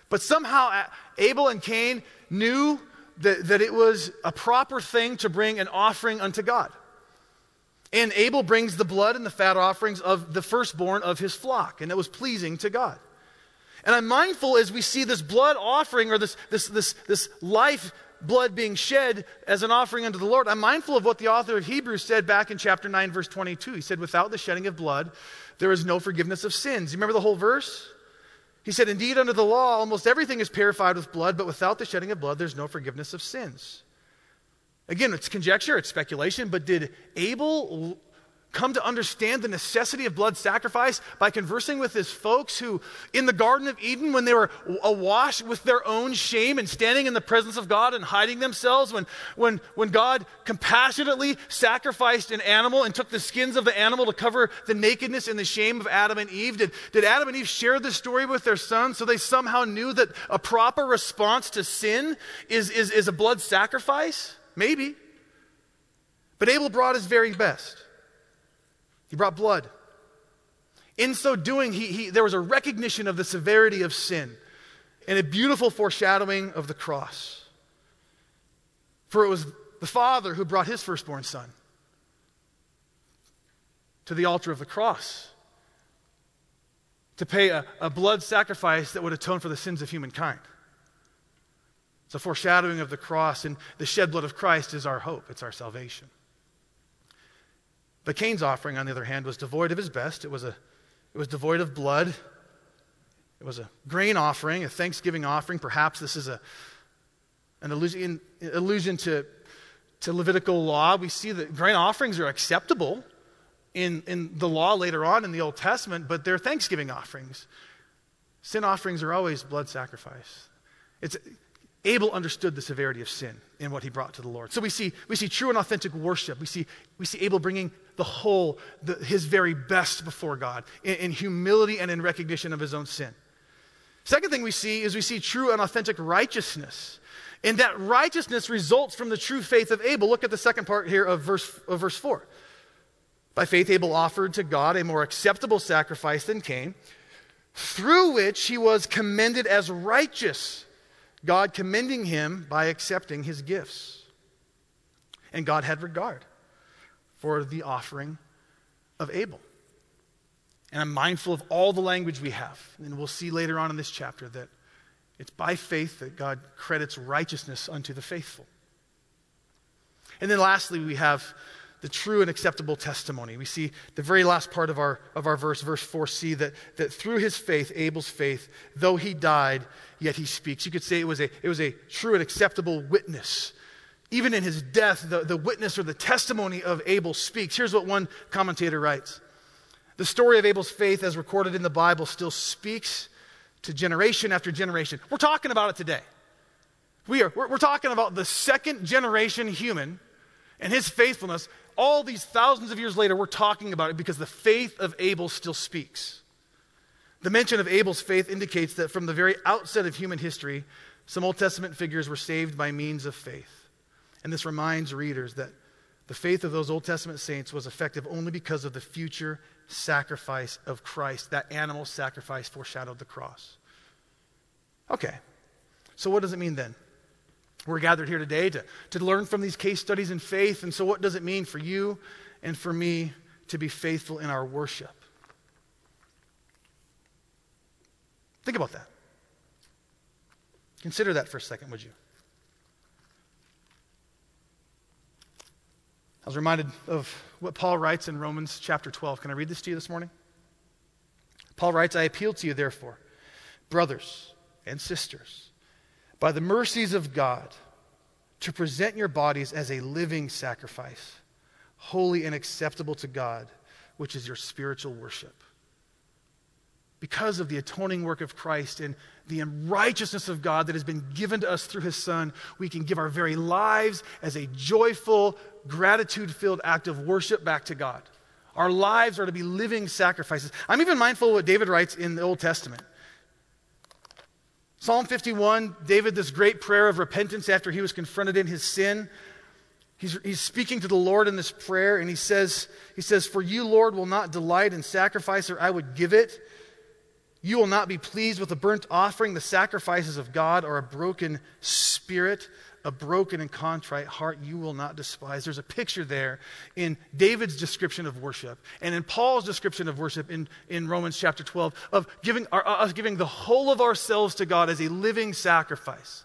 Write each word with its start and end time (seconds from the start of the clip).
But 0.09 0.23
somehow 0.23 0.85
Abel 1.19 1.49
and 1.49 1.63
Cain 1.63 2.03
knew 2.31 2.81
that, 3.19 3.47
that 3.49 3.61
it 3.61 3.73
was 3.73 4.11
a 4.25 4.33
proper 4.33 4.81
thing 4.81 5.17
to 5.19 5.29
bring 5.29 5.61
an 5.61 5.69
offering 5.69 6.21
unto 6.21 6.43
God. 6.43 6.73
And 7.93 8.13
Abel 8.15 8.43
brings 8.43 8.77
the 8.77 8.85
blood 8.85 9.17
and 9.17 9.27
the 9.27 9.31
fat 9.31 9.57
offerings 9.57 10.01
of 10.01 10.33
the 10.33 10.43
firstborn 10.43 11.03
of 11.03 11.19
his 11.19 11.35
flock, 11.35 11.81
and 11.81 11.91
it 11.91 11.97
was 11.97 12.09
pleasing 12.09 12.57
to 12.59 12.71
God. 12.71 12.99
And 13.85 13.95
I'm 13.95 14.07
mindful 14.07 14.57
as 14.57 14.71
we 14.71 14.83
see 14.83 15.05
this 15.05 15.23
blood 15.23 15.57
offering 15.59 16.13
or 16.13 16.19
this, 16.19 16.37
this, 16.51 16.69
this, 16.69 16.93
this 17.09 17.29
life 17.41 17.93
blood 18.23 18.55
being 18.55 18.75
shed 18.75 19.25
as 19.47 19.63
an 19.63 19.71
offering 19.71 20.05
unto 20.05 20.19
the 20.19 20.27
Lord, 20.27 20.49
I'm 20.49 20.61
mindful 20.61 20.97
of 20.97 21.05
what 21.05 21.19
the 21.19 21.29
author 21.29 21.57
of 21.57 21.67
Hebrews 21.67 22.05
said 22.05 22.27
back 22.27 22.51
in 22.51 22.59
chapter 22.59 22.89
9, 22.89 23.13
verse 23.13 23.29
22. 23.29 23.73
He 23.75 23.81
said, 23.81 23.99
Without 23.99 24.31
the 24.31 24.39
shedding 24.39 24.67
of 24.67 24.77
blood, 24.77 25.13
there 25.59 25.73
is 25.73 25.85
no 25.85 25.99
forgiveness 25.99 26.45
of 26.45 26.55
sins. 26.55 26.93
You 26.93 26.97
remember 26.97 27.13
the 27.13 27.21
whole 27.21 27.37
verse? 27.37 27.89
He 28.63 28.73
said, 28.73 28.89
Indeed, 28.89 29.19
under 29.19 29.33
the 29.33 29.45
law, 29.45 29.79
almost 29.79 30.07
everything 30.07 30.41
is 30.41 30.49
purified 30.49 30.97
with 30.97 31.13
blood, 31.13 31.37
but 31.37 31.47
without 31.47 31.79
the 31.79 31.87
shedding 31.87 32.11
of 32.11 32.21
blood, 32.21 32.39
there's 32.39 32.57
no 32.57 32.69
forgiveness 32.69 33.15
of 33.15 33.23
sins. 33.23 33.83
Again, 34.91 35.15
it's 35.15 35.29
conjecture, 35.29 35.79
it's 35.79 35.89
speculation, 35.89 36.49
but 36.49 36.67
did 36.67 36.93
Abel 37.15 37.97
come 38.53 38.73
to 38.73 38.85
understand 38.85 39.41
the 39.41 39.49
necessity 39.49 40.07
of 40.07 40.17
blood 40.17 40.37
sacrifice 40.37 41.01
by 41.21 41.31
conversing 41.31 41.79
with 41.79 41.93
his 41.93 42.11
folks 42.11 42.59
who, 42.59 42.81
in 43.13 43.27
the 43.27 43.33
Garden 43.33 43.69
of 43.69 43.79
Eden, 43.81 44.13
when 44.13 44.25
they 44.25 44.35
were 44.35 44.51
awash 44.83 45.41
with 45.43 45.63
their 45.63 45.87
own 45.87 46.13
shame 46.15 46.59
and 46.59 46.69
standing 46.69 47.07
in 47.07 47.15
the 47.15 47.21
presence 47.21 47.57
of 47.57 47.69
God 47.69 47.95
and 47.95 48.03
hiding 48.03 48.41
themselves, 48.41 48.93
when, 48.93 49.07
when, 49.37 49.61
when 49.77 49.91
God 49.91 50.27
compassionately 50.45 51.37
sacrificed 51.49 52.33
an 52.33 52.41
animal 52.41 52.83
and 52.83 52.93
took 52.93 53.11
the 53.11 53.21
skins 53.21 53.55
of 53.55 53.65
the 53.65 53.79
animal 53.79 54.07
to 54.07 54.13
cover 54.13 54.51
the 54.67 54.75
nakedness 54.75 55.29
and 55.29 55.39
the 55.39 55.45
shame 55.45 55.81
of 55.81 55.87
Adam 55.87 56.19
and 56.19 56.31
Eve, 56.31 56.57
did, 56.57 56.73
did 56.91 57.05
Adam 57.05 57.29
and 57.29 57.37
Eve 57.37 57.49
share 57.49 57.79
this 57.79 57.97
story 57.97 58.27
with 58.27 58.43
their 58.43 58.57
sons 58.57 58.99
so 58.99 59.05
they 59.05 59.17
somehow 59.17 59.65
knew 59.65 59.93
that 59.93 60.09
a 60.29 60.41
proper 60.41 60.85
response 60.85 61.51
to 61.51 61.63
sin 61.63 62.17
is, 62.49 62.69
is, 62.71 62.91
is 62.91 63.07
a 63.07 63.13
blood 63.13 63.41
sacrifice? 63.41 64.35
Maybe. 64.57 64.95
But 66.39 66.49
Abel 66.49 66.71
brought 66.71 66.95
his 66.95 67.07
very 67.07 67.33
best. 67.33 67.77
He 69.09 69.17
brought 69.17 69.37
blood. 69.37 69.69
In 70.97 71.15
so 71.15 71.37
doing, 71.37 71.73
he, 71.73 71.87
he, 71.87 72.11
there 72.11 72.23
was 72.23 72.35
a 72.35 72.41
recognition 72.41 73.07
of 73.07 73.17
the 73.17 73.25
severity 73.25 73.83
of 73.83 73.95
sin 73.95 74.37
and 75.09 75.19
a 75.19 75.23
beautiful 75.23 75.71
foreshadowing 75.71 76.53
of 76.53 76.67
the 76.67 76.75
cross. 76.75 77.45
For 79.09 79.25
it 79.25 79.29
was 79.29 79.47
the 79.81 79.87
Father 79.87 80.35
who 80.35 80.45
brought 80.45 80.67
his 80.67 80.83
firstborn 80.83 81.25
son 81.25 81.51
to 84.05 84.15
the 84.15 84.25
altar 84.25 84.53
of 84.53 84.59
the 84.59 84.67
cross 84.67 85.29
to 87.17 87.27
pay 87.27 87.51
a, 87.51 87.65
a 87.81 87.91
blood 87.91 88.23
sacrifice 88.23 88.93
that 88.93 89.03
would 89.03 89.13
atone 89.13 89.41
for 89.41 89.49
the 89.49 89.57
sins 89.57 89.83
of 89.83 89.91
humankind. 89.91 90.41
It's 92.11 92.17
a 92.17 92.19
foreshadowing 92.19 92.81
of 92.81 92.91
the 92.91 92.97
cross, 92.97 93.45
and 93.45 93.57
the 93.79 93.87
shed 93.87 94.11
blood 94.11 94.25
of 94.25 94.35
Christ 94.35 94.75
is 94.75 94.85
our 94.85 94.99
hope, 94.99 95.27
it's 95.31 95.45
our 95.45 95.53
salvation. 95.53 96.11
But 98.05 98.17
Cain's 98.17 98.43
offering, 98.43 98.77
on 98.79 98.87
the 98.87 98.91
other 98.91 99.05
hand, 99.05 99.25
was 99.25 99.37
devoid 99.37 99.71
of 99.71 99.79
his 99.79 99.89
best. 99.91 100.25
It 100.25 100.29
was, 100.29 100.43
a, 100.43 100.49
it 101.15 101.19
was 101.19 101.29
devoid 101.29 101.61
of 101.61 101.73
blood. 101.73 102.13
It 103.39 103.45
was 103.45 103.61
a 103.61 103.71
grain 103.87 104.17
offering, 104.17 104.65
a 104.65 104.69
thanksgiving 104.69 105.25
offering. 105.25 105.61
Perhaps 105.61 106.01
this 106.01 106.17
is 106.17 106.27
a, 106.27 106.41
an 107.61 107.71
allusion, 107.71 108.21
allusion 108.43 108.97
to, 108.97 109.25
to 110.01 110.13
Levitical 110.13 110.65
law. 110.65 110.97
We 110.97 111.11
see 111.11 111.31
that 111.31 111.55
grain 111.55 111.77
offerings 111.77 112.19
are 112.19 112.27
acceptable 112.27 113.05
in, 113.73 114.03
in 114.09 114.37
the 114.37 114.49
law 114.49 114.75
later 114.75 115.05
on 115.05 115.25
in 115.25 115.31
the 115.31 115.43
Old 115.43 115.57
Testament, 115.57 116.09
but 116.09 116.25
they're 116.25 116.39
thanksgiving 116.39 116.91
offerings. 116.91 117.47
Sin 118.43 118.65
offerings 118.65 119.05
are 119.05 119.13
always 119.13 119.45
blood 119.45 119.69
sacrifice. 119.69 120.49
It's, 121.01 121.17
Abel 121.85 122.11
understood 122.11 122.55
the 122.55 122.63
severity 122.63 123.01
of 123.01 123.09
sin 123.09 123.41
in 123.59 123.71
what 123.71 123.83
he 123.83 123.89
brought 123.89 124.15
to 124.15 124.23
the 124.23 124.29
Lord. 124.29 124.53
So 124.53 124.61
we 124.61 124.69
see, 124.69 124.93
we 125.09 125.17
see 125.17 125.29
true 125.29 125.49
and 125.49 125.57
authentic 125.57 125.95
worship. 125.95 126.39
We 126.39 126.47
see, 126.47 126.67
we 126.99 127.07
see 127.07 127.19
Abel 127.21 127.39
bringing 127.39 127.71
the 127.97 128.05
whole, 128.05 128.59
the, 128.83 128.95
his 128.97 129.25
very 129.25 129.55
best 129.55 130.05
before 130.05 130.37
God 130.37 130.65
in, 130.85 130.97
in 130.97 131.11
humility 131.11 131.79
and 131.79 131.91
in 131.91 132.03
recognition 132.03 132.53
of 132.53 132.61
his 132.61 132.75
own 132.75 132.85
sin. 132.85 133.15
Second 134.05 134.31
thing 134.31 134.43
we 134.43 134.51
see 134.51 134.83
is 134.83 134.95
we 134.95 135.01
see 135.01 135.21
true 135.21 135.53
and 135.53 135.61
authentic 135.61 135.97
righteousness. 135.99 137.01
And 137.43 137.59
that 137.59 137.79
righteousness 137.81 138.51
results 138.51 138.95
from 138.95 139.09
the 139.09 139.17
true 139.17 139.41
faith 139.41 139.71
of 139.71 139.81
Abel. 139.81 140.09
Look 140.09 140.25
at 140.25 140.31
the 140.31 140.39
second 140.39 140.67
part 140.67 140.89
here 140.89 141.05
of 141.05 141.23
verse, 141.23 141.59
of 141.67 141.81
verse 141.81 141.97
4. 141.97 142.27
By 143.35 143.47
faith, 143.47 143.71
Abel 143.71 143.95
offered 143.95 144.35
to 144.35 144.43
God 144.43 144.77
a 144.77 144.85
more 144.85 145.03
acceptable 145.03 145.59
sacrifice 145.59 146.25
than 146.25 146.43
Cain, 146.43 146.75
through 147.55 148.13
which 148.13 148.47
he 148.47 148.59
was 148.59 148.87
commended 148.87 149.47
as 149.47 149.71
righteous 149.71 150.67
God 151.25 151.53
commending 151.53 152.05
him 152.05 152.47
by 152.49 152.67
accepting 152.67 153.23
his 153.23 153.43
gifts. 153.43 154.03
And 155.33 155.47
God 155.47 155.65
had 155.65 155.83
regard 155.83 156.25
for 157.19 157.45
the 157.45 157.63
offering 157.63 158.19
of 158.99 159.11
Abel. 159.11 159.41
And 160.73 160.81
I'm 160.81 160.93
mindful 160.93 161.33
of 161.33 161.43
all 161.49 161.73
the 161.73 161.81
language 161.81 162.21
we 162.21 162.31
have. 162.31 162.59
And 162.79 162.97
we'll 162.97 163.07
see 163.07 163.31
later 163.31 163.59
on 163.59 163.71
in 163.71 163.77
this 163.77 163.91
chapter 163.91 164.29
that 164.31 164.49
it's 165.19 165.31
by 165.31 165.57
faith 165.57 165.99
that 165.99 166.17
God 166.17 166.41
credits 166.57 166.97
righteousness 166.97 167.69
unto 167.69 167.93
the 167.93 168.03
faithful. 168.03 168.47
And 170.21 170.31
then 170.31 170.39
lastly, 170.39 170.79
we 170.79 170.95
have 170.97 171.25
the 171.81 171.89
true 171.89 172.21
and 172.21 172.31
acceptable 172.31 172.77
testimony. 172.77 173.37
We 173.37 173.45
see 173.45 173.71
the 173.95 174.03
very 174.03 174.25
last 174.25 174.51
part 174.51 174.71
of 174.71 174.79
our, 174.79 175.01
of 175.15 175.27
our 175.27 175.37
verse, 175.37 175.63
verse 175.63 175.87
4c, 175.87 176.39
that, 176.39 176.53
that 176.77 176.93
through 176.93 177.19
his 177.19 177.37
faith, 177.37 177.73
Abel's 177.75 178.09
faith, 178.09 178.49
though 178.77 178.97
he 178.97 179.15
died, 179.15 179.65
yet 179.99 180.17
he 180.17 180.27
speaks. 180.27 180.67
You 180.67 180.73
could 180.73 180.83
say 180.83 181.01
it 181.01 181.07
was 181.07 181.21
a, 181.21 181.31
it 181.43 181.49
was 181.49 181.61
a 181.61 181.73
true 181.89 182.15
and 182.15 182.23
acceptable 182.23 182.83
witness. 182.83 183.53
Even 184.11 184.35
in 184.35 184.43
his 184.43 184.61
death, 184.61 185.07
the, 185.09 185.21
the 185.21 185.37
witness 185.37 185.79
or 185.79 185.83
the 185.83 185.95
testimony 185.95 186.63
of 186.63 186.83
Abel 186.85 187.15
speaks. 187.15 187.57
Here's 187.57 187.73
what 187.73 187.87
one 187.87 188.09
commentator 188.31 188.81
writes 188.81 189.21
The 189.97 190.05
story 190.05 190.39
of 190.39 190.45
Abel's 190.45 190.71
faith, 190.71 191.03
as 191.03 191.17
recorded 191.17 191.55
in 191.55 191.63
the 191.63 191.71
Bible, 191.71 192.07
still 192.07 192.31
speaks 192.31 193.09
to 193.63 193.73
generation 193.73 194.33
after 194.33 194.53
generation. 194.53 195.01
We're 195.11 195.19
talking 195.19 195.51
about 195.51 195.71
it 195.71 195.77
today. 195.77 196.01
We 197.07 197.23
are, 197.23 197.33
we're, 197.35 197.49
we're 197.49 197.59
talking 197.59 197.93
about 197.93 198.15
the 198.15 198.25
second 198.25 198.85
generation 198.85 199.49
human 199.49 200.01
and 200.61 200.73
his 200.73 200.89
faithfulness 200.89 201.49
all 201.81 202.05
these 202.05 202.27
thousands 202.27 202.71
of 202.71 202.79
years 202.79 202.95
later, 202.95 203.17
we're 203.17 203.25
talking 203.25 203.73
about 203.73 203.89
it 203.89 203.97
because 203.97 204.19
the 204.19 204.27
faith 204.27 204.79
of 204.79 204.95
Abel 204.99 205.31
still 205.31 205.55
speaks. 205.55 206.21
The 207.23 207.31
mention 207.31 207.59
of 207.59 207.67
Abel's 207.67 208.03
faith 208.03 208.29
indicates 208.29 208.75
that 208.75 208.91
from 208.91 209.07
the 209.07 209.15
very 209.15 209.35
outset 209.47 209.87
of 209.87 209.97
human 209.97 210.19
history, 210.19 210.65
some 211.07 211.25
Old 211.25 211.39
Testament 211.39 211.75
figures 211.75 212.07
were 212.07 212.17
saved 212.17 212.59
by 212.59 212.71
means 212.71 213.07
of 213.07 213.15
faith. 213.15 213.69
And 214.23 214.31
this 214.31 214.45
reminds 214.45 214.93
readers 214.93 215.35
that 215.35 215.49
the 216.07 216.13
faith 216.13 216.45
of 216.45 216.53
those 216.53 216.69
Old 216.69 216.85
Testament 216.85 217.19
saints 217.19 217.51
was 217.51 217.67
effective 217.67 218.07
only 218.11 218.31
because 218.31 218.67
of 218.67 218.75
the 218.75 218.81
future 218.83 219.41
sacrifice 219.67 220.59
of 220.67 220.85
Christ. 220.85 221.31
That 221.31 221.51
animal 221.51 221.87
sacrifice 221.87 222.47
foreshadowed 222.47 222.99
the 222.99 223.07
cross. 223.07 223.57
Okay, 224.91 225.15
so 225.97 226.11
what 226.11 226.21
does 226.21 226.35
it 226.35 226.39
mean 226.39 226.57
then? 226.57 226.75
We're 227.67 227.81
gathered 227.81 228.09
here 228.09 228.19
today 228.19 228.51
to, 228.51 228.65
to 228.91 228.99
learn 228.99 229.27
from 229.27 229.41
these 229.41 229.57
case 229.57 229.81
studies 229.81 230.11
in 230.11 230.19
faith. 230.19 230.63
And 230.63 230.73
so, 230.73 230.85
what 230.85 231.01
does 231.01 231.15
it 231.15 231.23
mean 231.23 231.45
for 231.45 231.59
you 231.59 231.99
and 232.43 232.57
for 232.57 232.73
me 232.73 233.13
to 233.49 233.59
be 233.59 233.69
faithful 233.69 234.19
in 234.19 234.31
our 234.31 234.45
worship? 234.45 234.91
Think 238.45 238.57
about 238.57 238.73
that. 238.73 238.87
Consider 240.81 241.13
that 241.15 241.29
for 241.29 241.37
a 241.37 241.41
second, 241.41 241.71
would 241.71 241.83
you? 241.83 241.91
I 246.25 246.29
was 246.29 246.37
reminded 246.37 246.67
of 246.87 247.13
what 247.41 247.55
Paul 247.55 247.77
writes 247.77 248.09
in 248.09 248.19
Romans 248.19 248.59
chapter 248.59 248.91
12. 248.91 249.21
Can 249.21 249.31
I 249.31 249.35
read 249.35 249.49
this 249.49 249.61
to 249.63 249.71
you 249.71 249.77
this 249.77 249.91
morning? 249.91 250.11
Paul 251.57 251.73
writes, 251.73 251.97
I 251.97 252.05
appeal 252.05 252.33
to 252.35 252.47
you, 252.47 252.55
therefore, 252.55 252.99
brothers 253.69 254.33
and 254.65 254.81
sisters 254.81 255.50
by 256.21 256.33
the 256.33 256.41
mercies 256.41 256.95
of 256.95 257.13
God, 257.15 257.49
to 258.41 258.53
present 258.53 258.97
your 258.97 259.09
bodies 259.09 259.53
as 259.53 259.71
a 259.71 259.81
living 259.81 260.29
sacrifice, 260.29 261.17
holy 261.77 262.25
and 262.25 262.35
acceptable 262.35 262.95
to 262.97 263.07
God, 263.07 263.49
which 263.97 264.15
is 264.15 264.27
your 264.27 264.37
spiritual 264.37 264.93
worship. 264.93 265.43
Because 267.01 267.41
of 267.41 267.49
the 267.49 267.57
atoning 267.57 268.05
work 268.05 268.21
of 268.21 268.37
Christ 268.37 268.81
and 268.81 268.95
the 269.27 269.43
righteousness 269.43 270.29
of 270.29 270.43
God 270.43 270.67
that 270.67 270.75
has 270.75 270.85
been 270.85 271.03
given 271.15 271.41
to 271.41 271.51
us 271.51 271.65
through 271.65 271.81
his 271.81 271.97
Son, 271.97 272.33
we 272.59 272.69
can 272.69 272.83
give 272.83 272.99
our 272.99 273.09
very 273.09 273.37
lives 273.37 274.03
as 274.23 274.37
a 274.37 274.47
joyful, 274.49 275.39
gratitude 275.67 276.35
filled 276.35 276.61
act 276.65 276.89
of 276.89 277.01
worship 277.01 277.43
back 277.43 277.65
to 277.67 277.75
God. 277.75 278.03
Our 278.55 278.71
lives 278.71 279.19
are 279.19 279.27
to 279.27 279.33
be 279.33 279.43
living 279.43 279.89
sacrifices. 279.89 280.53
I'm 280.69 280.83
even 280.83 280.99
mindful 280.99 281.29
of 281.29 281.35
what 281.35 281.47
David 281.47 281.69
writes 281.69 281.95
in 281.95 282.15
the 282.15 282.23
Old 282.23 282.41
Testament. 282.41 282.83
Psalm 284.81 285.05
51, 285.05 285.77
David, 285.87 286.15
this 286.15 286.31
great 286.31 286.63
prayer 286.63 286.89
of 286.89 286.99
repentance 286.99 287.51
after 287.51 287.71
he 287.71 287.83
was 287.83 287.93
confronted 287.93 288.39
in 288.39 288.47
his 288.47 288.65
sin. 288.65 289.11
He's, 289.99 290.19
he's 290.25 290.41
speaking 290.41 290.81
to 290.81 290.89
the 290.89 290.97
Lord 290.97 291.29
in 291.29 291.37
this 291.37 291.53
prayer, 291.53 291.99
and 291.99 292.09
he 292.09 292.17
says, 292.17 292.67
he 292.97 293.03
says, 293.03 293.27
For 293.27 293.43
you, 293.43 293.67
Lord, 293.67 293.95
will 293.95 294.07
not 294.07 294.33
delight 294.33 294.73
in 294.73 294.83
sacrifice, 294.83 295.51
or 295.51 295.61
I 295.61 295.69
would 295.69 295.95
give 295.95 296.15
it. 296.15 296.41
You 297.43 297.59
will 297.59 297.67
not 297.67 297.89
be 297.89 297.99
pleased 297.99 298.41
with 298.41 298.53
a 298.53 298.57
burnt 298.57 298.87
offering. 298.91 299.35
The 299.35 299.41
sacrifices 299.43 300.17
of 300.17 300.33
God 300.33 300.65
or 300.65 300.79
a 300.79 300.83
broken 300.83 301.41
spirit 301.61 302.49
a 302.85 302.91
broken 302.91 303.41
and 303.41 303.51
contrite 303.51 304.07
heart 304.07 304.39
you 304.43 304.57
will 304.57 304.75
not 304.75 304.97
despise. 304.97 305.45
There's 305.45 305.59
a 305.59 305.63
picture 305.63 306.05
there 306.05 306.41
in 306.77 306.97
David's 307.17 307.57
description 307.57 308.07
of 308.07 308.23
worship 308.23 308.59
and 308.81 308.95
in 308.95 309.03
Paul's 309.03 309.45
description 309.45 309.89
of 309.89 309.99
worship 309.99 310.31
in, 310.31 310.49
in 310.69 310.89
Romans 310.89 311.19
chapter 311.19 311.45
12 311.45 311.75
of 311.93 312.07
giving, 312.23 312.47
our, 312.53 312.67
uh, 312.67 312.77
us 312.77 312.93
giving 312.93 313.17
the 313.17 313.27
whole 313.27 313.71
of 313.71 313.81
ourselves 313.81 314.35
to 314.37 314.47
God 314.47 314.71
as 314.71 314.81
a 314.81 314.89
living 314.89 315.33
sacrifice. 315.33 316.25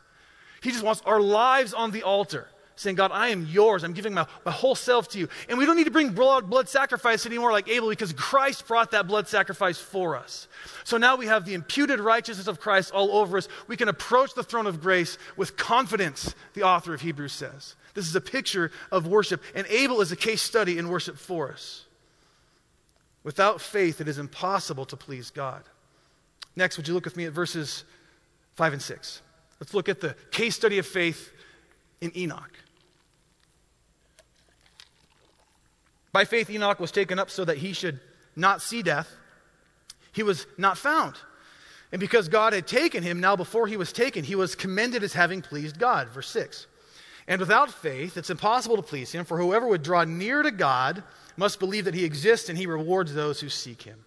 He 0.62 0.72
just 0.72 0.84
wants 0.84 1.02
our 1.06 1.20
lives 1.20 1.74
on 1.74 1.92
the 1.92 2.04
altar 2.04 2.48
saying, 2.76 2.96
God, 2.96 3.12
I 3.14 3.30
am 3.30 3.46
yours. 3.46 3.84
I'm 3.84 3.94
giving 3.94 4.14
my, 4.14 4.26
my 4.44 4.52
whole 4.52 4.76
self 4.76 5.08
to 5.10 5.20
you. 5.20 5.30
And 5.48 5.58
we 5.58 5.66
don't 5.66 5.78
need 5.78 5.86
to 5.86 5.92
bring 5.92 6.10
blood, 6.10 6.50
blood 6.50 6.68
sacrifice 6.68 7.26
anymore 7.26 7.52
like 7.52 7.70
Abel 7.70 7.90
because 7.90 8.12
Christ 8.14 8.68
brought 8.68 8.92
that 8.92 9.08
blood 9.08 9.28
sacrifice 9.28 9.78
for 9.78 10.16
us. 10.16 10.48
So 10.84 10.98
now 10.98 11.16
we 11.16 11.28
have 11.28 11.46
the 11.46 11.54
imputed 11.54 12.00
righteousness 12.00 12.48
of 12.48 12.60
Christ 12.60 12.92
all 12.92 13.12
over 13.12 13.38
us. 13.38 13.48
We 13.68 13.78
can 13.78 13.88
approach 13.88 14.34
the 14.34 14.44
throne 14.44 14.68
of 14.68 14.82
grace 14.82 15.18
with 15.38 15.56
confidence, 15.58 16.36
the 16.54 16.64
author 16.64 16.94
of 16.94 17.02
Hebrews 17.02 17.34
says. 17.34 17.76
This 17.94 18.08
is 18.08 18.16
a 18.16 18.22
picture 18.22 18.72
of 18.92 19.08
worship, 19.08 19.42
and 19.56 19.66
Abel 19.68 20.02
is 20.02 20.12
a 20.12 20.18
case 20.18 20.42
study 20.42 20.78
in 20.78 20.90
worship 20.90 21.18
for 21.18 21.52
us. 21.52 21.86
Without 23.24 23.62
faith, 23.62 24.02
it 24.02 24.08
is 24.08 24.20
impossible 24.20 24.86
to 24.86 24.98
please 24.98 25.32
God. 25.32 25.64
Next, 26.56 26.78
would 26.78 26.88
you 26.88 26.94
look 26.94 27.06
with 27.06 27.18
me 27.18 27.26
at 27.26 27.32
verses 27.32 27.86
5 28.56 28.74
and 28.74 28.82
6? 28.82 29.22
Let's 29.60 29.74
look 29.74 29.88
at 29.88 30.02
the 30.02 30.16
case 30.32 30.56
study 30.56 30.78
of 30.78 30.86
faith 30.86 31.32
in 32.02 32.16
Enoch. 32.18 32.52
By 36.12 36.26
faith, 36.26 36.50
Enoch 36.50 36.80
was 36.80 36.92
taken 36.92 37.20
up 37.20 37.30
so 37.30 37.44
that 37.44 37.58
he 37.58 37.74
should 37.74 38.00
not 38.36 38.62
see 38.62 38.82
death. 38.82 39.10
He 40.14 40.24
was 40.24 40.48
not 40.58 40.78
found. 40.78 41.16
And 41.92 42.00
because 42.00 42.30
God 42.30 42.54
had 42.54 42.68
taken 42.68 43.04
him, 43.04 43.20
now 43.20 43.36
before 43.36 43.68
he 43.68 43.78
was 43.78 43.92
taken, 43.92 44.24
he 44.24 44.36
was 44.36 44.56
commended 44.56 45.04
as 45.04 45.14
having 45.14 45.42
pleased 45.42 45.78
God. 45.78 46.10
Verse 46.10 46.30
6. 46.30 46.68
And 47.28 47.40
without 47.40 47.72
faith, 47.72 48.18
it's 48.18 48.30
impossible 48.30 48.78
to 48.78 48.82
please 48.82 49.12
him, 49.12 49.26
for 49.26 49.38
whoever 49.38 49.68
would 49.68 49.84
draw 49.84 50.04
near 50.04 50.42
to 50.42 50.52
God 50.52 51.04
must 51.38 51.60
believe 51.60 51.86
that 51.86 51.94
he 51.94 52.06
exists 52.06 52.50
and 52.50 52.58
he 52.58 52.66
rewards 52.66 53.14
those 53.14 53.40
who 53.40 53.50
seek 53.50 53.82
him. 53.82 54.06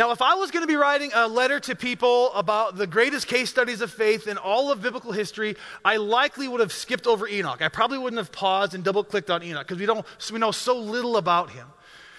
Now, 0.00 0.12
if 0.12 0.22
I 0.22 0.34
was 0.34 0.50
going 0.50 0.62
to 0.62 0.66
be 0.66 0.76
writing 0.76 1.10
a 1.14 1.28
letter 1.28 1.60
to 1.60 1.76
people 1.76 2.32
about 2.32 2.78
the 2.78 2.86
greatest 2.86 3.26
case 3.26 3.50
studies 3.50 3.82
of 3.82 3.90
faith 3.90 4.28
in 4.28 4.38
all 4.38 4.72
of 4.72 4.80
biblical 4.80 5.12
history, 5.12 5.56
I 5.84 5.98
likely 5.98 6.48
would 6.48 6.60
have 6.60 6.72
skipped 6.72 7.06
over 7.06 7.28
Enoch. 7.28 7.60
I 7.60 7.68
probably 7.68 7.98
wouldn't 7.98 8.16
have 8.16 8.32
paused 8.32 8.74
and 8.74 8.82
double 8.82 9.04
clicked 9.04 9.28
on 9.28 9.42
Enoch 9.42 9.66
because 9.66 9.78
we, 9.78 9.84
don't, 9.84 10.06
we 10.32 10.38
know 10.38 10.52
so 10.52 10.78
little 10.78 11.18
about 11.18 11.50
him. 11.50 11.66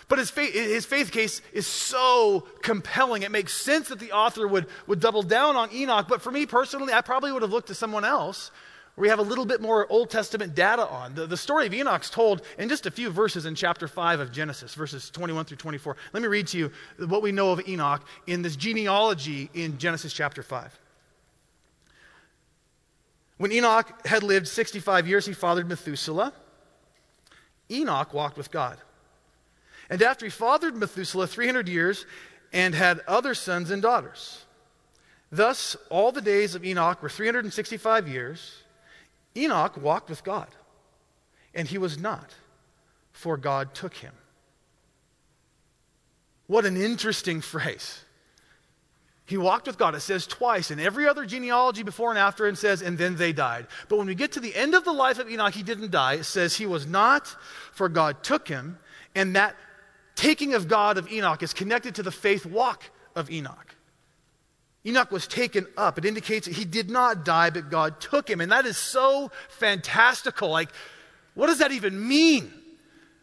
But 0.09 0.19
his 0.19 0.29
faith, 0.29 0.53
his 0.53 0.85
faith 0.85 1.11
case 1.11 1.41
is 1.53 1.65
so 1.65 2.45
compelling. 2.61 3.23
It 3.23 3.31
makes 3.31 3.51
sense 3.53 3.87
that 3.87 3.97
the 3.97 4.11
author 4.11 4.47
would, 4.47 4.67
would 4.85 4.99
double 4.99 5.23
down 5.23 5.55
on 5.55 5.73
Enoch. 5.73 6.05
But 6.07 6.21
for 6.21 6.29
me 6.29 6.45
personally, 6.45 6.93
I 6.93 7.01
probably 7.01 7.31
would 7.31 7.41
have 7.41 7.51
looked 7.51 7.69
to 7.69 7.73
someone 7.73 8.05
else 8.05 8.51
we 8.97 9.07
have 9.07 9.19
a 9.19 9.23
little 9.23 9.45
bit 9.45 9.61
more 9.61 9.87
Old 9.89 10.09
Testament 10.09 10.53
data 10.53 10.87
on. 10.87 11.15
The, 11.15 11.25
the 11.25 11.37
story 11.37 11.65
of 11.65 11.73
Enoch's 11.73 12.09
told 12.09 12.41
in 12.59 12.69
just 12.69 12.85
a 12.85 12.91
few 12.91 13.09
verses 13.09 13.45
in 13.45 13.55
chapter 13.55 13.87
5 13.87 14.19
of 14.19 14.31
Genesis, 14.31 14.73
verses 14.75 15.09
21 15.09 15.45
through 15.45 15.57
24. 15.57 15.95
Let 16.13 16.21
me 16.21 16.27
read 16.27 16.47
to 16.47 16.57
you 16.57 16.71
what 17.07 17.21
we 17.21 17.31
know 17.31 17.51
of 17.51 17.67
Enoch 17.67 18.05
in 18.27 18.41
this 18.41 18.55
genealogy 18.55 19.49
in 19.53 19.77
Genesis 19.77 20.13
chapter 20.13 20.43
5. 20.43 20.77
When 23.37 23.51
Enoch 23.51 24.05
had 24.05 24.23
lived 24.23 24.47
65 24.47 25.07
years, 25.07 25.25
he 25.25 25.33
fathered 25.33 25.67
Methuselah. 25.67 26.33
Enoch 27.71 28.13
walked 28.13 28.37
with 28.37 28.51
God. 28.51 28.77
And 29.89 30.01
after 30.03 30.25
he 30.25 30.29
fathered 30.29 30.75
Methuselah 30.75 31.27
300 31.27 31.67
years 31.67 32.05
and 32.53 32.75
had 32.75 32.99
other 33.07 33.33
sons 33.33 33.71
and 33.71 33.81
daughters. 33.81 34.45
Thus, 35.31 35.77
all 35.89 36.11
the 36.11 36.21
days 36.21 36.55
of 36.55 36.65
Enoch 36.65 37.01
were 37.01 37.09
365 37.09 38.07
years. 38.07 38.60
Enoch 39.35 39.77
walked 39.77 40.09
with 40.09 40.23
God, 40.23 40.47
and 41.53 41.67
he 41.67 41.77
was 41.77 41.97
not, 41.97 42.33
for 43.11 43.37
God 43.37 43.73
took 43.73 43.95
him. 43.95 44.13
What 46.47 46.65
an 46.65 46.75
interesting 46.75 47.41
phrase. 47.53 48.03
He 49.25 49.37
walked 49.37 49.67
with 49.67 49.77
God. 49.77 49.95
It 49.95 50.01
says 50.01 50.27
twice 50.27 50.71
in 50.71 50.79
every 50.79 51.07
other 51.07 51.25
genealogy 51.25 51.83
before 51.83 52.09
and 52.09 52.19
after, 52.19 52.47
and 52.47 52.57
says, 52.57 52.81
and 52.81 52.97
then 52.97 53.15
they 53.15 53.31
died. 53.31 53.67
But 53.87 53.97
when 53.97 54.07
we 54.07 54.15
get 54.15 54.33
to 54.33 54.41
the 54.41 54.53
end 54.53 54.75
of 54.75 54.83
the 54.83 54.91
life 54.91 55.19
of 55.19 55.29
Enoch, 55.29 55.53
he 55.53 55.63
didn't 55.63 55.91
die. 55.91 56.15
It 56.15 56.25
says 56.25 56.57
he 56.57 56.65
was 56.65 56.85
not, 56.85 57.27
for 57.71 57.87
God 57.87 58.23
took 58.23 58.49
him. 58.49 58.77
And 59.15 59.37
that 59.37 59.55
taking 60.15 60.53
of 60.53 60.67
God 60.67 60.97
of 60.97 61.09
Enoch 61.09 61.41
is 61.43 61.53
connected 61.53 61.95
to 61.95 62.03
the 62.03 62.11
faith 62.11 62.45
walk 62.45 62.83
of 63.15 63.31
Enoch. 63.31 63.75
Enoch 64.85 65.11
was 65.11 65.27
taken 65.27 65.67
up. 65.77 65.97
It 65.97 66.05
indicates 66.05 66.47
that 66.47 66.55
he 66.55 66.65
did 66.65 66.89
not 66.89 67.23
die, 67.23 67.51
but 67.51 67.69
God 67.69 67.99
took 67.99 68.29
him. 68.29 68.41
And 68.41 68.51
that 68.51 68.65
is 68.65 68.77
so 68.77 69.31
fantastical. 69.49 70.49
Like, 70.49 70.69
what 71.35 71.47
does 71.47 71.59
that 71.59 71.71
even 71.71 72.07
mean? 72.07 72.51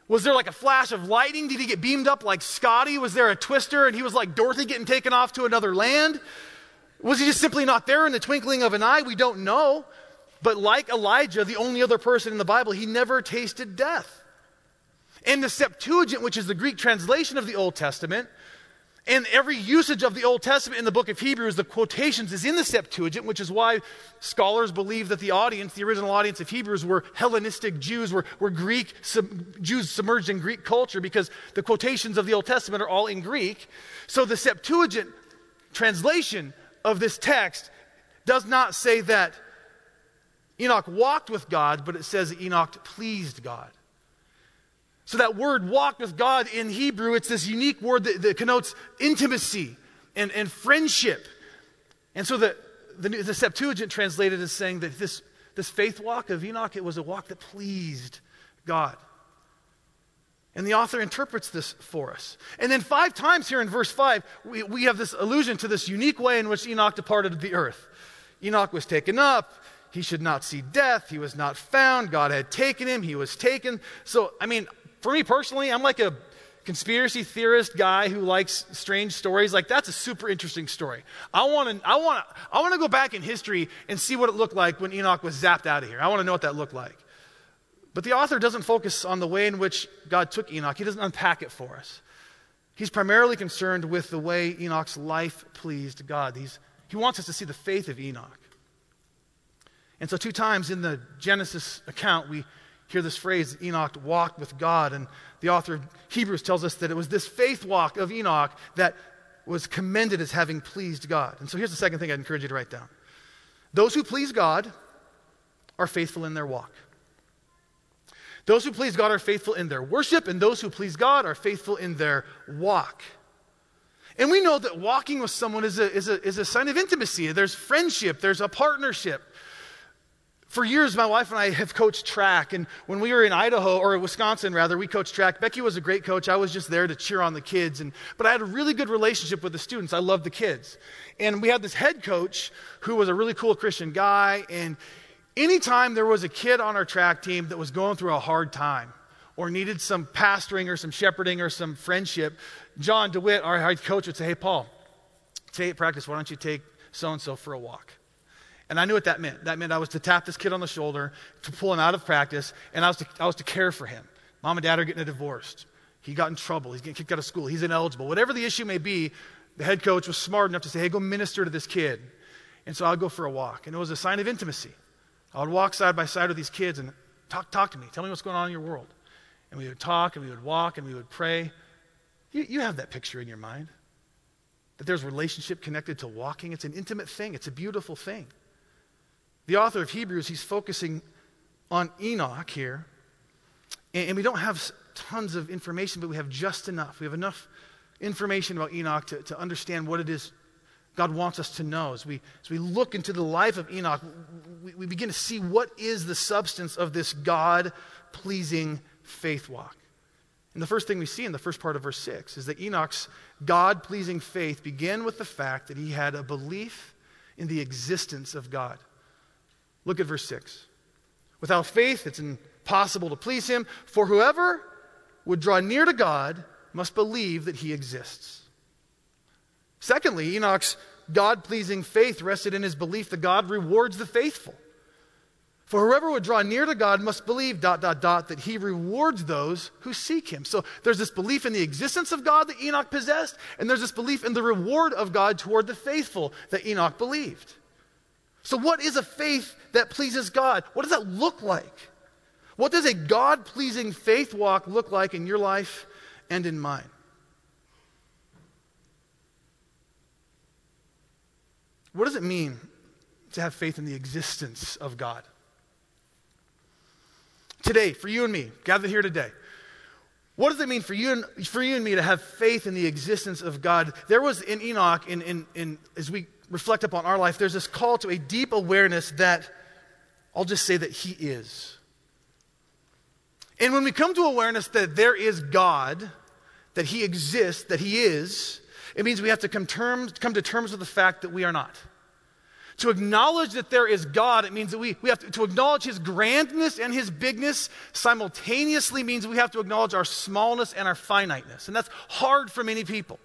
Was 0.07 0.23
there 0.23 0.35
like 0.35 0.47
a 0.47 0.53
flash 0.53 0.93
of 0.93 1.09
lightning? 1.09 1.49
Did 1.49 1.61
he 1.61 1.67
get 1.67 1.81
beamed 1.81 2.09
up 2.09 2.25
like 2.25 2.43
Scotty? 2.43 2.97
Was 2.97 3.13
there 3.13 3.29
a 3.29 3.37
twister 3.37 3.87
and 3.87 3.95
he 3.95 4.03
was 4.03 4.15
like 4.15 4.35
Dorothy 4.35 4.65
getting 4.65 4.87
taken 4.87 5.13
off 5.13 5.33
to 5.35 5.45
another 5.45 5.75
land? 5.75 6.21
Was 7.03 7.21
he 7.21 7.27
just 7.27 7.41
simply 7.41 7.65
not 7.65 7.87
there 7.87 8.07
in 8.07 8.13
the 8.13 8.21
twinkling 8.21 8.63
of 8.63 8.73
an 8.73 8.83
eye? 8.83 9.03
We 9.03 9.15
don't 9.15 9.41
know. 9.41 9.85
But 10.41 10.57
like 10.57 10.89
Elijah, 10.89 11.45
the 11.45 11.57
only 11.57 11.83
other 11.83 11.99
person 11.99 12.33
in 12.33 12.39
the 12.39 12.45
Bible, 12.45 12.73
he 12.73 12.87
never 12.87 13.21
tasted 13.21 13.77
death. 13.77 14.23
And 15.27 15.43
the 15.43 15.51
Septuagint, 15.51 16.23
which 16.23 16.37
is 16.37 16.47
the 16.47 16.55
Greek 16.55 16.79
translation 16.79 17.37
of 17.37 17.47
the 17.47 17.57
Old 17.57 17.75
Testament, 17.75 18.29
and 19.09 19.27
every 19.33 19.57
usage 19.57 20.03
of 20.03 20.15
the 20.15 20.25
Old 20.25 20.43
Testament 20.43 20.79
in 20.79 20.85
the 20.85 20.93
book 20.93 21.09
of 21.09 21.19
Hebrews, 21.19 21.57
the 21.57 21.65
quotations, 21.65 22.31
is 22.33 22.45
in 22.45 22.57
the 22.57 22.65
Septuagint, 22.65 23.25
which 23.25 23.41
is 23.41 23.51
why 23.51 23.81
scholars 24.21 24.71
believe 24.71 25.09
that 25.09 25.19
the 25.19 25.31
audience, 25.31 25.73
the 25.73 25.85
original 25.85 26.11
audience 26.11 26.41
of 26.41 26.51
Hebrews, 26.51 26.85
were 26.85 27.05
Hellenistic 27.15 27.79
Jews, 27.79 28.13
were, 28.13 28.27
were 28.39 28.51
Greek, 28.51 28.93
sub, 29.01 29.63
Jews 29.63 29.91
submerged 29.91 30.29
in 30.29 30.41
Greek 30.41 30.63
culture, 30.63 31.01
because 31.01 31.31
the 31.55 31.63
quotations 31.63 32.19
of 32.19 32.27
the 32.27 32.35
Old 32.35 32.45
Testament 32.45 32.83
are 32.83 32.89
all 32.89 33.07
in 33.07 33.23
Greek. 33.23 33.67
So 34.07 34.27
the 34.27 34.37
Septuagint 34.37 35.09
translation 35.73 36.53
of 36.85 37.01
this 37.01 37.17
text 37.17 37.71
does 38.27 38.45
not 38.45 38.75
say 38.75 39.01
that 39.01 39.33
Enoch 40.61 40.87
walked 40.87 41.31
with 41.31 41.49
God, 41.49 41.87
but 41.87 41.97
it 41.97 42.05
says 42.05 42.29
that 42.29 42.43
Enoch 42.43 42.85
pleased 42.85 43.43
God. 43.43 43.71
So 45.09 45.17
that 45.17 45.37
word 45.37 45.71
walk 45.71 46.01
with 46.01 46.19
God 46.19 46.49
in 46.49 46.69
Hebrew, 46.69 47.15
it's 47.15 47.31
this 47.31 47.47
unique 47.47 47.81
word 47.81 48.05
that, 48.05 48.21
that 48.21 48.37
connotes 48.37 48.75
intimacy 49.01 49.75
and, 50.15 50.31
and 50.33 50.53
friendship. 50.53 51.25
And 52.15 52.27
so 52.27 52.37
the, 52.37 52.55
the, 52.99 53.09
the 53.09 53.33
Septuagint 53.33 53.91
translated 53.91 54.39
as 54.39 54.53
saying 54.53 54.81
that 54.81 54.99
this, 54.99 55.23
this 55.55 55.71
faith 55.71 55.99
walk 55.99 56.29
of 56.29 56.45
Enoch, 56.45 56.77
it 56.77 56.85
was 56.85 56.99
a 56.99 57.03
walk 57.03 57.29
that 57.29 57.41
pleased 57.41 58.21
God. 58.67 58.99
And 60.55 60.67
the 60.67 60.75
author 60.75 61.01
interprets 61.01 61.49
this 61.49 61.73
for 61.73 62.13
us. 62.13 62.37
And 62.59 62.71
then 62.71 62.83
five 62.83 63.15
times 63.15 63.49
here 63.49 63.63
in 63.63 63.71
verse 63.71 63.91
5, 63.91 64.23
we, 64.45 64.63
we 64.63 64.83
have 64.85 64.99
this 64.99 65.15
allusion 65.19 65.57
to 65.57 65.69
this 65.69 65.89
unique 65.89 66.21
way 66.21 66.39
in 66.39 66.51
which 66.51 66.67
Enoch 66.67 66.95
departed 66.95 67.41
the 67.41 67.55
earth. 67.55 67.87
Enoch 68.43 68.75
was 68.75 68.85
taken 68.85 69.19
up. 69.19 69.55
He 69.91 70.03
should 70.03 70.21
not 70.21 70.45
see 70.45 70.61
death. 70.61 71.09
He 71.09 71.19
was 71.19 71.35
not 71.35 71.57
found. 71.57 72.11
God 72.11 72.31
had 72.31 72.51
taken 72.51 72.87
him. 72.87 73.03
He 73.03 73.15
was 73.15 73.37
taken. 73.37 73.81
So, 74.05 74.35
I 74.41 74.47
mean, 74.47 74.69
for 75.01 75.13
me 75.13 75.23
personally, 75.23 75.71
I'm 75.71 75.83
like 75.83 76.01
a 76.01 76.15
conspiracy 76.65 77.23
theorist 77.23 77.77
guy 77.77 78.09
who 78.09 78.21
likes 78.21 78.67
strange 78.73 79.15
stories. 79.15 79.55
Like 79.55 79.69
that's 79.69 79.89
a 79.89 79.93
super 79.93 80.29
interesting 80.29 80.69
story. 80.69 81.03
I 81.33 81.45
want 81.45 81.81
to 81.81 81.89
I 81.89 81.97
want 81.97 82.25
to 82.27 82.35
I 82.53 82.61
want 82.61 82.75
to 82.75 82.79
go 82.79 82.89
back 82.89 83.15
in 83.15 83.23
history 83.23 83.69
and 83.89 83.99
see 83.99 84.17
what 84.17 84.29
it 84.29 84.35
looked 84.35 84.55
like 84.55 84.81
when 84.81 84.93
Enoch 84.93 85.23
was 85.23 85.35
zapped 85.35 85.67
out 85.67 85.83
of 85.83 85.89
here. 85.89 86.01
I 86.01 86.09
want 86.09 86.21
to 86.21 86.25
know 86.25 86.33
what 86.33 86.43
that 86.43 86.57
looked 86.57 86.75
like. 86.75 86.97
But 87.95 88.05
the 88.05 88.13
author 88.13 88.39
doesn't 88.39 88.63
focus 88.63 89.05
on 89.05 89.19
the 89.19 89.27
way 89.27 89.47
in 89.47 89.59
which 89.59 89.89
God 90.09 90.31
took 90.31 90.53
Enoch. 90.53 90.77
He 90.77 90.85
doesn't 90.85 91.01
unpack 91.01 91.43
it 91.43 91.51
for 91.51 91.77
us. 91.77 92.01
He's 92.75 92.91
primarily 92.91 93.35
concerned 93.35 93.85
with 93.85 94.11
the 94.11 94.21
way 94.21 94.55
Enoch's 94.61 94.97
life 94.97 95.45
pleased 95.53 96.07
God. 96.07 96.37
He's, 96.37 96.61
he 96.87 96.97
wants 96.97 97.19
us 97.19 97.27
to 97.27 97.33
see 97.33 97.45
the 97.45 97.53
faith 97.53 97.89
of 97.89 97.99
Enoch. 97.99 98.39
And 100.01 100.09
so, 100.09 100.17
two 100.17 100.31
times 100.31 100.71
in 100.71 100.81
the 100.81 101.01
Genesis 101.19 101.83
account, 101.89 102.29
we 102.29 102.45
hear 102.89 103.03
this 103.03 103.17
phrase 103.17 103.57
Enoch 103.63 103.97
walked 104.03 104.39
with 104.39 104.59
God. 104.59 104.93
And 104.93 105.07
the 105.41 105.51
author 105.51 105.75
of 105.75 105.83
Hebrews 106.09 106.43
tells 106.43 106.65
us 106.65 106.75
that 106.77 106.91
it 106.91 106.95
was 106.95 107.09
this 107.09 107.27
faith 107.27 107.65
walk 107.65 107.97
of 107.97 108.11
Enoch 108.11 108.51
that 108.77 108.95
was 109.47 109.67
commended 109.67 110.21
as 110.21 110.33
having 110.33 110.61
pleased 110.61 111.09
God. 111.09 111.37
And 111.41 111.49
so 111.49 111.57
here's 111.57 111.71
the 111.71 111.77
second 111.77 111.99
thing 111.99 112.11
I'd 112.11 112.19
encourage 112.19 112.43
you 112.43 112.49
to 112.49 112.55
write 112.55 112.71
down 112.71 112.89
those 113.75 113.95
who 113.95 114.03
please 114.03 114.33
God 114.33 114.73
are 115.79 115.87
faithful 115.87 116.25
in 116.25 116.35
their 116.35 116.47
walk. 116.47 116.73
Those 118.47 118.65
who 118.65 118.73
please 118.73 118.97
God 118.97 119.11
are 119.11 119.19
faithful 119.19 119.53
in 119.53 119.69
their 119.69 119.83
worship, 119.83 120.27
and 120.27 120.41
those 120.41 120.61
who 120.61 120.71
please 120.71 120.97
God 120.97 121.27
are 121.27 121.35
faithful 121.35 121.77
in 121.77 121.97
their 121.97 122.25
walk. 122.49 123.03
And 124.19 124.31
we 124.31 124.41
know 124.41 124.59
that 124.59 124.79
walking 124.79 125.21
with 125.21 125.31
someone 125.31 125.65
is 125.65 125.79
a, 125.79 125.93
is 125.93 126.09
a, 126.09 126.21
is 126.27 126.39
a 126.39 126.45
sign 126.45 126.69
of 126.69 126.77
intimacy. 126.79 127.31
There's 127.31 127.55
friendship, 127.55 128.21
there's 128.21 128.41
a 128.41 128.49
partnership. 128.49 129.23
For 130.49 130.65
years, 130.65 130.97
my 130.97 131.05
wife 131.05 131.31
and 131.31 131.39
I 131.39 131.51
have 131.51 131.75
coached 131.75 132.07
track. 132.07 132.55
And 132.55 132.67
when 132.87 133.01
we 133.01 133.13
were 133.13 133.23
in 133.23 133.33
Idaho, 133.33 133.79
or 133.79 133.99
Wisconsin 133.99 134.55
rather, 134.55 134.79
we 134.79 134.87
coached 134.87 135.15
track. 135.15 135.43
Becky 135.43 135.61
was 135.61 135.77
a 135.77 135.81
great 135.81 136.05
coach. 136.05 136.27
I 136.27 136.37
was 136.37 136.51
just 136.51 136.71
there 136.71 136.87
to 136.87 136.97
cheer 136.97 137.21
on 137.21 137.35
the 137.35 137.43
kids. 137.43 137.83
And, 137.83 137.93
but 138.17 138.27
I 138.27 138.33
had 138.33 138.41
a 138.41 138.47
really 138.47 138.73
good 138.73 138.89
relationship 138.89 139.43
with 139.43 139.53
the 139.53 139.59
students. 139.59 139.93
I 139.93 139.99
loved 139.99 140.25
the 140.25 140.31
kids. 140.31 140.79
And 141.21 141.43
we 141.43 141.49
had 141.49 141.61
this 141.61 141.75
head 141.75 142.03
coach 142.03 142.51
who 142.81 142.97
was 142.97 143.11
a 143.11 143.15
really 143.15 143.35
cool 143.35 143.55
Christian 143.55 143.93
guy. 143.93 144.45
And 144.49 144.79
anytime 145.37 145.93
there 145.93 146.07
was 146.07 146.25
a 146.25 146.31
kid 146.31 146.61
on 146.63 146.77
our 146.77 146.87
track 146.87 147.21
team 147.21 147.49
that 147.49 147.59
was 147.59 147.71
going 147.71 147.97
through 147.97 148.15
a 148.15 148.21
hard 148.21 148.51
time 148.51 148.95
or 149.37 149.51
needed 149.51 149.83
some 149.83 150.07
pastoring 150.07 150.71
or 150.71 150.79
some 150.79 150.91
shepherding 150.91 151.43
or 151.43 151.51
some 151.51 151.77
friendship, 151.77 152.39
John 152.79 153.11
DeWitt, 153.11 153.43
our 153.43 153.61
head 153.61 153.83
coach, 153.83 154.07
would 154.07 154.17
say, 154.17 154.25
Hey, 154.25 154.35
Paul, 154.35 154.67
today 155.53 155.69
at 155.69 155.77
practice, 155.77 156.09
why 156.09 156.15
don't 156.15 156.31
you 156.31 156.37
take 156.37 156.63
so 156.91 157.13
and 157.13 157.21
so 157.21 157.37
for 157.37 157.53
a 157.53 157.59
walk? 157.59 157.98
And 158.71 158.79
I 158.79 158.85
knew 158.85 158.95
what 158.95 159.05
that 159.05 159.21
meant. 159.21 159.45
That 159.45 159.59
meant 159.59 159.73
I 159.73 159.79
was 159.79 159.89
to 159.91 159.99
tap 159.99 160.27
this 160.27 160.37
kid 160.37 160.53
on 160.53 160.61
the 160.61 160.67
shoulder, 160.67 161.13
to 161.43 161.53
pull 161.53 161.73
him 161.73 161.81
out 161.81 161.95
of 161.95 162.05
practice, 162.05 162.53
and 162.75 162.85
I 162.85 162.89
was 162.89 162.99
to, 162.99 163.07
I 163.19 163.27
was 163.27 163.37
to 163.37 163.45
care 163.45 163.73
for 163.73 163.87
him. 163.87 164.07
Mom 164.43 164.59
and 164.59 164.63
dad 164.63 164.79
are 164.79 164.85
getting 164.85 165.03
a 165.03 165.07
divorced. 165.07 165.67
He 166.03 166.15
got 166.15 166.29
in 166.29 166.37
trouble. 166.37 166.73
He's 166.73 166.81
getting 166.81 166.95
kicked 166.95 167.11
out 167.13 167.19
of 167.19 167.25
school. 167.25 167.47
He's 167.47 167.63
ineligible. 167.63 168.07
Whatever 168.07 168.33
the 168.33 168.45
issue 168.45 168.65
may 168.65 168.79
be, 168.79 169.11
the 169.57 169.65
head 169.65 169.83
coach 169.83 170.07
was 170.07 170.17
smart 170.17 170.51
enough 170.51 170.63
to 170.63 170.69
say, 170.69 170.79
hey, 170.79 170.89
go 170.89 171.01
minister 171.01 171.45
to 171.45 171.51
this 171.51 171.67
kid. 171.67 172.01
And 172.67 172.77
so 172.77 172.87
I'd 172.87 173.01
go 173.01 173.09
for 173.09 173.25
a 173.25 173.31
walk. 173.31 173.67
And 173.67 173.75
it 173.75 173.79
was 173.79 173.91
a 173.91 173.97
sign 173.97 174.21
of 174.21 174.29
intimacy. 174.29 174.71
I 175.35 175.41
would 175.41 175.49
walk 175.49 175.75
side 175.75 175.97
by 175.97 176.05
side 176.05 176.29
with 176.29 176.37
these 176.37 176.51
kids 176.51 176.79
and 176.79 176.93
talk, 177.29 177.51
talk 177.51 177.73
to 177.73 177.79
me. 177.79 177.87
Tell 177.93 178.05
me 178.05 178.11
what's 178.11 178.23
going 178.23 178.37
on 178.37 178.47
in 178.47 178.53
your 178.53 178.61
world. 178.61 178.87
And 179.51 179.59
we 179.59 179.67
would 179.67 179.81
talk 179.81 180.17
and 180.17 180.25
we 180.25 180.31
would 180.31 180.45
walk 180.45 180.79
and 180.79 180.87
we 180.87 180.95
would 180.95 181.11
pray. 181.11 181.51
You, 182.33 182.47
you 182.49 182.61
have 182.61 182.77
that 182.77 182.91
picture 182.91 183.21
in 183.21 183.29
your 183.29 183.37
mind 183.37 183.69
that 184.77 184.87
there's 184.87 185.03
relationship 185.03 185.61
connected 185.61 185.99
to 185.99 186.07
walking. 186.07 186.53
It's 186.53 186.65
an 186.65 186.73
intimate 186.73 187.09
thing, 187.09 187.35
it's 187.35 187.49
a 187.49 187.53
beautiful 187.53 187.97
thing. 187.97 188.27
The 189.49 189.57
author 189.57 189.81
of 189.81 189.89
Hebrews, 189.89 190.29
he's 190.29 190.43
focusing 190.43 191.01
on 191.71 191.91
Enoch 192.03 192.51
here. 192.51 192.85
And, 193.95 194.15
we 194.15 194.23
don't 194.23 194.39
have 194.39 194.71
tons 194.95 195.35
of 195.35 195.49
information, 195.49 196.03
but 196.03 196.09
we 196.09 196.17
have 196.17 196.29
just 196.29 196.69
enough. 196.69 197.01
We 197.01 197.07
have 197.07 197.15
enough 197.15 197.49
information 197.99 198.59
about 198.59 198.75
Enoch 198.75 199.07
to, 199.07 199.23
to 199.23 199.41
understand 199.41 199.89
what 199.89 200.01
it 200.01 200.11
is 200.11 200.33
God 200.97 201.15
wants 201.15 201.39
us 201.39 201.57
to 201.57 201.63
know. 201.63 201.95
As 201.95 202.05
we, 202.05 202.21
as 202.43 202.51
we 202.51 202.59
look 202.59 202.95
into 202.95 203.13
the 203.13 203.23
life 203.23 203.57
of 203.57 203.71
Enoch, 203.71 204.03
we, 204.63 204.75
we 204.75 204.87
begin 204.87 205.09
to 205.09 205.15
see 205.15 205.39
what 205.39 205.71
is 205.79 206.05
the 206.05 206.15
substance 206.15 206.77
of 206.77 206.93
this 206.93 207.15
God 207.15 207.73
pleasing 208.13 208.81
faith 209.03 209.49
walk. 209.49 209.77
And 210.53 210.63
the 210.63 210.67
first 210.67 210.87
thing 210.87 210.99
we 210.99 211.07
see 211.07 211.25
in 211.25 211.33
the 211.33 211.39
first 211.39 211.59
part 211.59 211.75
of 211.75 211.85
verse 211.85 211.99
6 211.99 212.37
is 212.37 212.47
that 212.47 212.61
Enoch's 212.61 213.09
God 213.45 213.83
pleasing 213.83 214.21
faith 214.21 214.63
began 214.63 215.05
with 215.05 215.17
the 215.17 215.25
fact 215.25 215.69
that 215.69 215.79
he 215.79 215.93
had 215.93 216.15
a 216.15 216.23
belief 216.23 216.95
in 217.39 217.47
the 217.47 217.61
existence 217.61 218.35
of 218.35 218.51
God. 218.51 218.79
Look 219.89 220.01
at 220.01 220.07
verse 220.07 220.27
6. 220.27 220.67
Without 221.41 221.65
faith, 221.65 222.07
it's 222.07 222.19
impossible 222.19 223.09
to 223.09 223.17
please 223.17 223.49
him, 223.49 223.67
for 223.87 224.05
whoever 224.05 224.61
would 225.25 225.41
draw 225.41 225.61
near 225.61 225.87
to 225.87 225.95
God 225.95 226.45
must 226.75 226.95
believe 226.95 227.47
that 227.47 227.57
he 227.57 227.73
exists. 227.73 228.43
Secondly, 229.81 230.37
Enoch's 230.37 230.77
God 231.11 231.43
pleasing 231.43 231.83
faith 231.83 232.21
rested 232.21 232.53
in 232.53 232.63
his 232.63 232.75
belief 232.75 233.09
that 233.09 233.23
God 233.23 233.49
rewards 233.49 233.97
the 233.97 234.05
faithful. 234.05 234.55
For 235.65 235.87
whoever 235.87 236.11
would 236.11 236.23
draw 236.23 236.43
near 236.43 236.67
to 236.67 236.75
God 236.75 237.01
must 237.01 237.25
believe, 237.25 237.63
dot, 237.63 237.81
dot, 237.81 238.03
dot, 238.03 238.29
that 238.29 238.41
he 238.41 238.59
rewards 238.59 239.25
those 239.25 239.71
who 239.81 239.95
seek 239.95 240.29
him. 240.29 240.45
So 240.45 240.65
there's 240.83 240.99
this 240.99 241.11
belief 241.11 241.47
in 241.47 241.55
the 241.55 241.63
existence 241.63 242.13
of 242.13 242.25
God 242.25 242.49
that 242.49 242.61
Enoch 242.61 242.91
possessed, 242.91 243.39
and 243.59 243.71
there's 243.71 243.81
this 243.81 243.93
belief 243.93 244.23
in 244.23 244.35
the 244.35 244.43
reward 244.43 244.93
of 244.93 245.15
God 245.15 245.39
toward 245.39 245.67
the 245.67 245.75
faithful 245.75 246.35
that 246.51 246.67
Enoch 246.67 246.99
believed. 246.99 247.55
So, 248.49 248.57
what 248.57 248.81
is 248.81 248.97
a 248.97 249.03
faith 249.03 249.55
that 249.73 249.91
pleases 249.91 250.31
God? 250.31 250.65
What 250.73 250.83
does 250.85 250.93
that 250.93 251.07
look 251.07 251.43
like? 251.43 251.91
What 252.57 252.73
does 252.73 252.87
a 252.87 252.95
God 252.95 253.45
pleasing 253.45 253.93
faith 253.93 254.33
walk 254.33 254.67
look 254.67 254.91
like 254.91 255.13
in 255.13 255.27
your 255.27 255.37
life 255.37 255.85
and 256.31 256.47
in 256.47 256.59
mine. 256.59 256.89
What 261.93 262.07
does 262.07 262.17
it 262.17 262.23
mean 262.23 262.57
to 263.33 263.43
have 263.43 263.53
faith 263.53 263.79
in 263.79 263.85
the 263.85 263.95
existence 263.95 264.77
of 264.77 264.97
God? 264.97 265.25
Today, 267.63 267.93
for 267.93 268.09
you 268.09 268.25
and 268.25 268.33
me, 268.33 268.51
gathered 268.65 268.89
here 268.89 269.03
today, 269.03 269.31
what 270.37 270.53
does 270.53 270.61
it 270.63 270.71
mean 270.71 270.81
for 270.81 270.95
you 270.95 271.13
and, 271.13 271.47
for 271.47 271.63
you 271.63 271.77
and 271.77 271.85
me 271.85 271.97
to 271.97 272.03
have 272.03 272.23
faith 272.23 272.67
in 272.67 272.73
the 272.73 272.87
existence 272.87 273.43
of 273.43 273.61
God? 273.61 273.93
There 274.09 274.23
was 274.23 274.41
in 274.41 274.63
Enoch, 274.63 275.07
in, 275.07 275.21
in, 275.21 275.47
in, 275.55 275.79
as 275.99 276.11
we 276.11 276.29
reflect 276.51 276.85
upon 276.85 277.05
our 277.07 277.19
life, 277.19 277.39
there's 277.39 277.53
this 277.53 277.67
call 277.67 277.99
to 277.99 278.09
a 278.09 278.19
deep 278.19 278.53
awareness 278.53 279.11
that 279.13 279.49
I'll 280.35 280.45
just 280.45 280.65
say 280.65 280.77
that 280.77 280.91
He 280.91 281.13
is. 281.13 281.77
And 283.61 283.73
when 283.73 283.85
we 283.85 283.93
come 283.93 284.15
to 284.15 284.23
awareness 284.23 284.69
that 284.69 284.95
there 284.95 285.15
is 285.15 285.41
God, 285.41 286.11
that 286.75 286.87
He 286.87 287.05
exists, 287.05 287.65
that 287.65 287.81
He 287.81 287.99
is, 287.99 288.61
it 288.95 289.05
means 289.05 289.21
we 289.21 289.29
have 289.29 289.41
to 289.41 289.49
come, 289.49 289.67
terms, 289.67 290.13
come 290.13 290.35
to 290.35 290.43
terms 290.43 290.71
with 290.71 290.81
the 290.81 290.87
fact 290.87 291.23
that 291.23 291.31
we 291.31 291.45
are 291.45 291.53
not. 291.53 291.77
To 292.79 292.91
acknowledge 292.91 293.53
that 293.55 293.71
there 293.71 293.89
is 293.89 294.05
God, 294.05 294.45
it 294.45 294.53
means 294.53 294.71
that 294.71 294.79
we, 294.79 294.97
we 295.03 295.09
have 295.09 295.19
to, 295.19 295.31
to 295.33 295.45
acknowledge 295.45 295.83
His 295.83 295.99
grandness 295.99 296.79
and 296.79 296.95
His 296.95 297.11
bigness 297.11 297.69
simultaneously 297.93 299.03
means 299.03 299.27
we 299.27 299.37
have 299.37 299.51
to 299.53 299.61
acknowledge 299.61 299.95
our 299.95 300.05
smallness 300.05 300.73
and 300.73 300.87
our 300.87 300.95
finiteness. 300.95 301.67
And 301.67 301.77
that's 301.77 301.91
hard 302.09 302.53
for 302.53 302.63
many 302.63 302.85
people. 302.85 303.19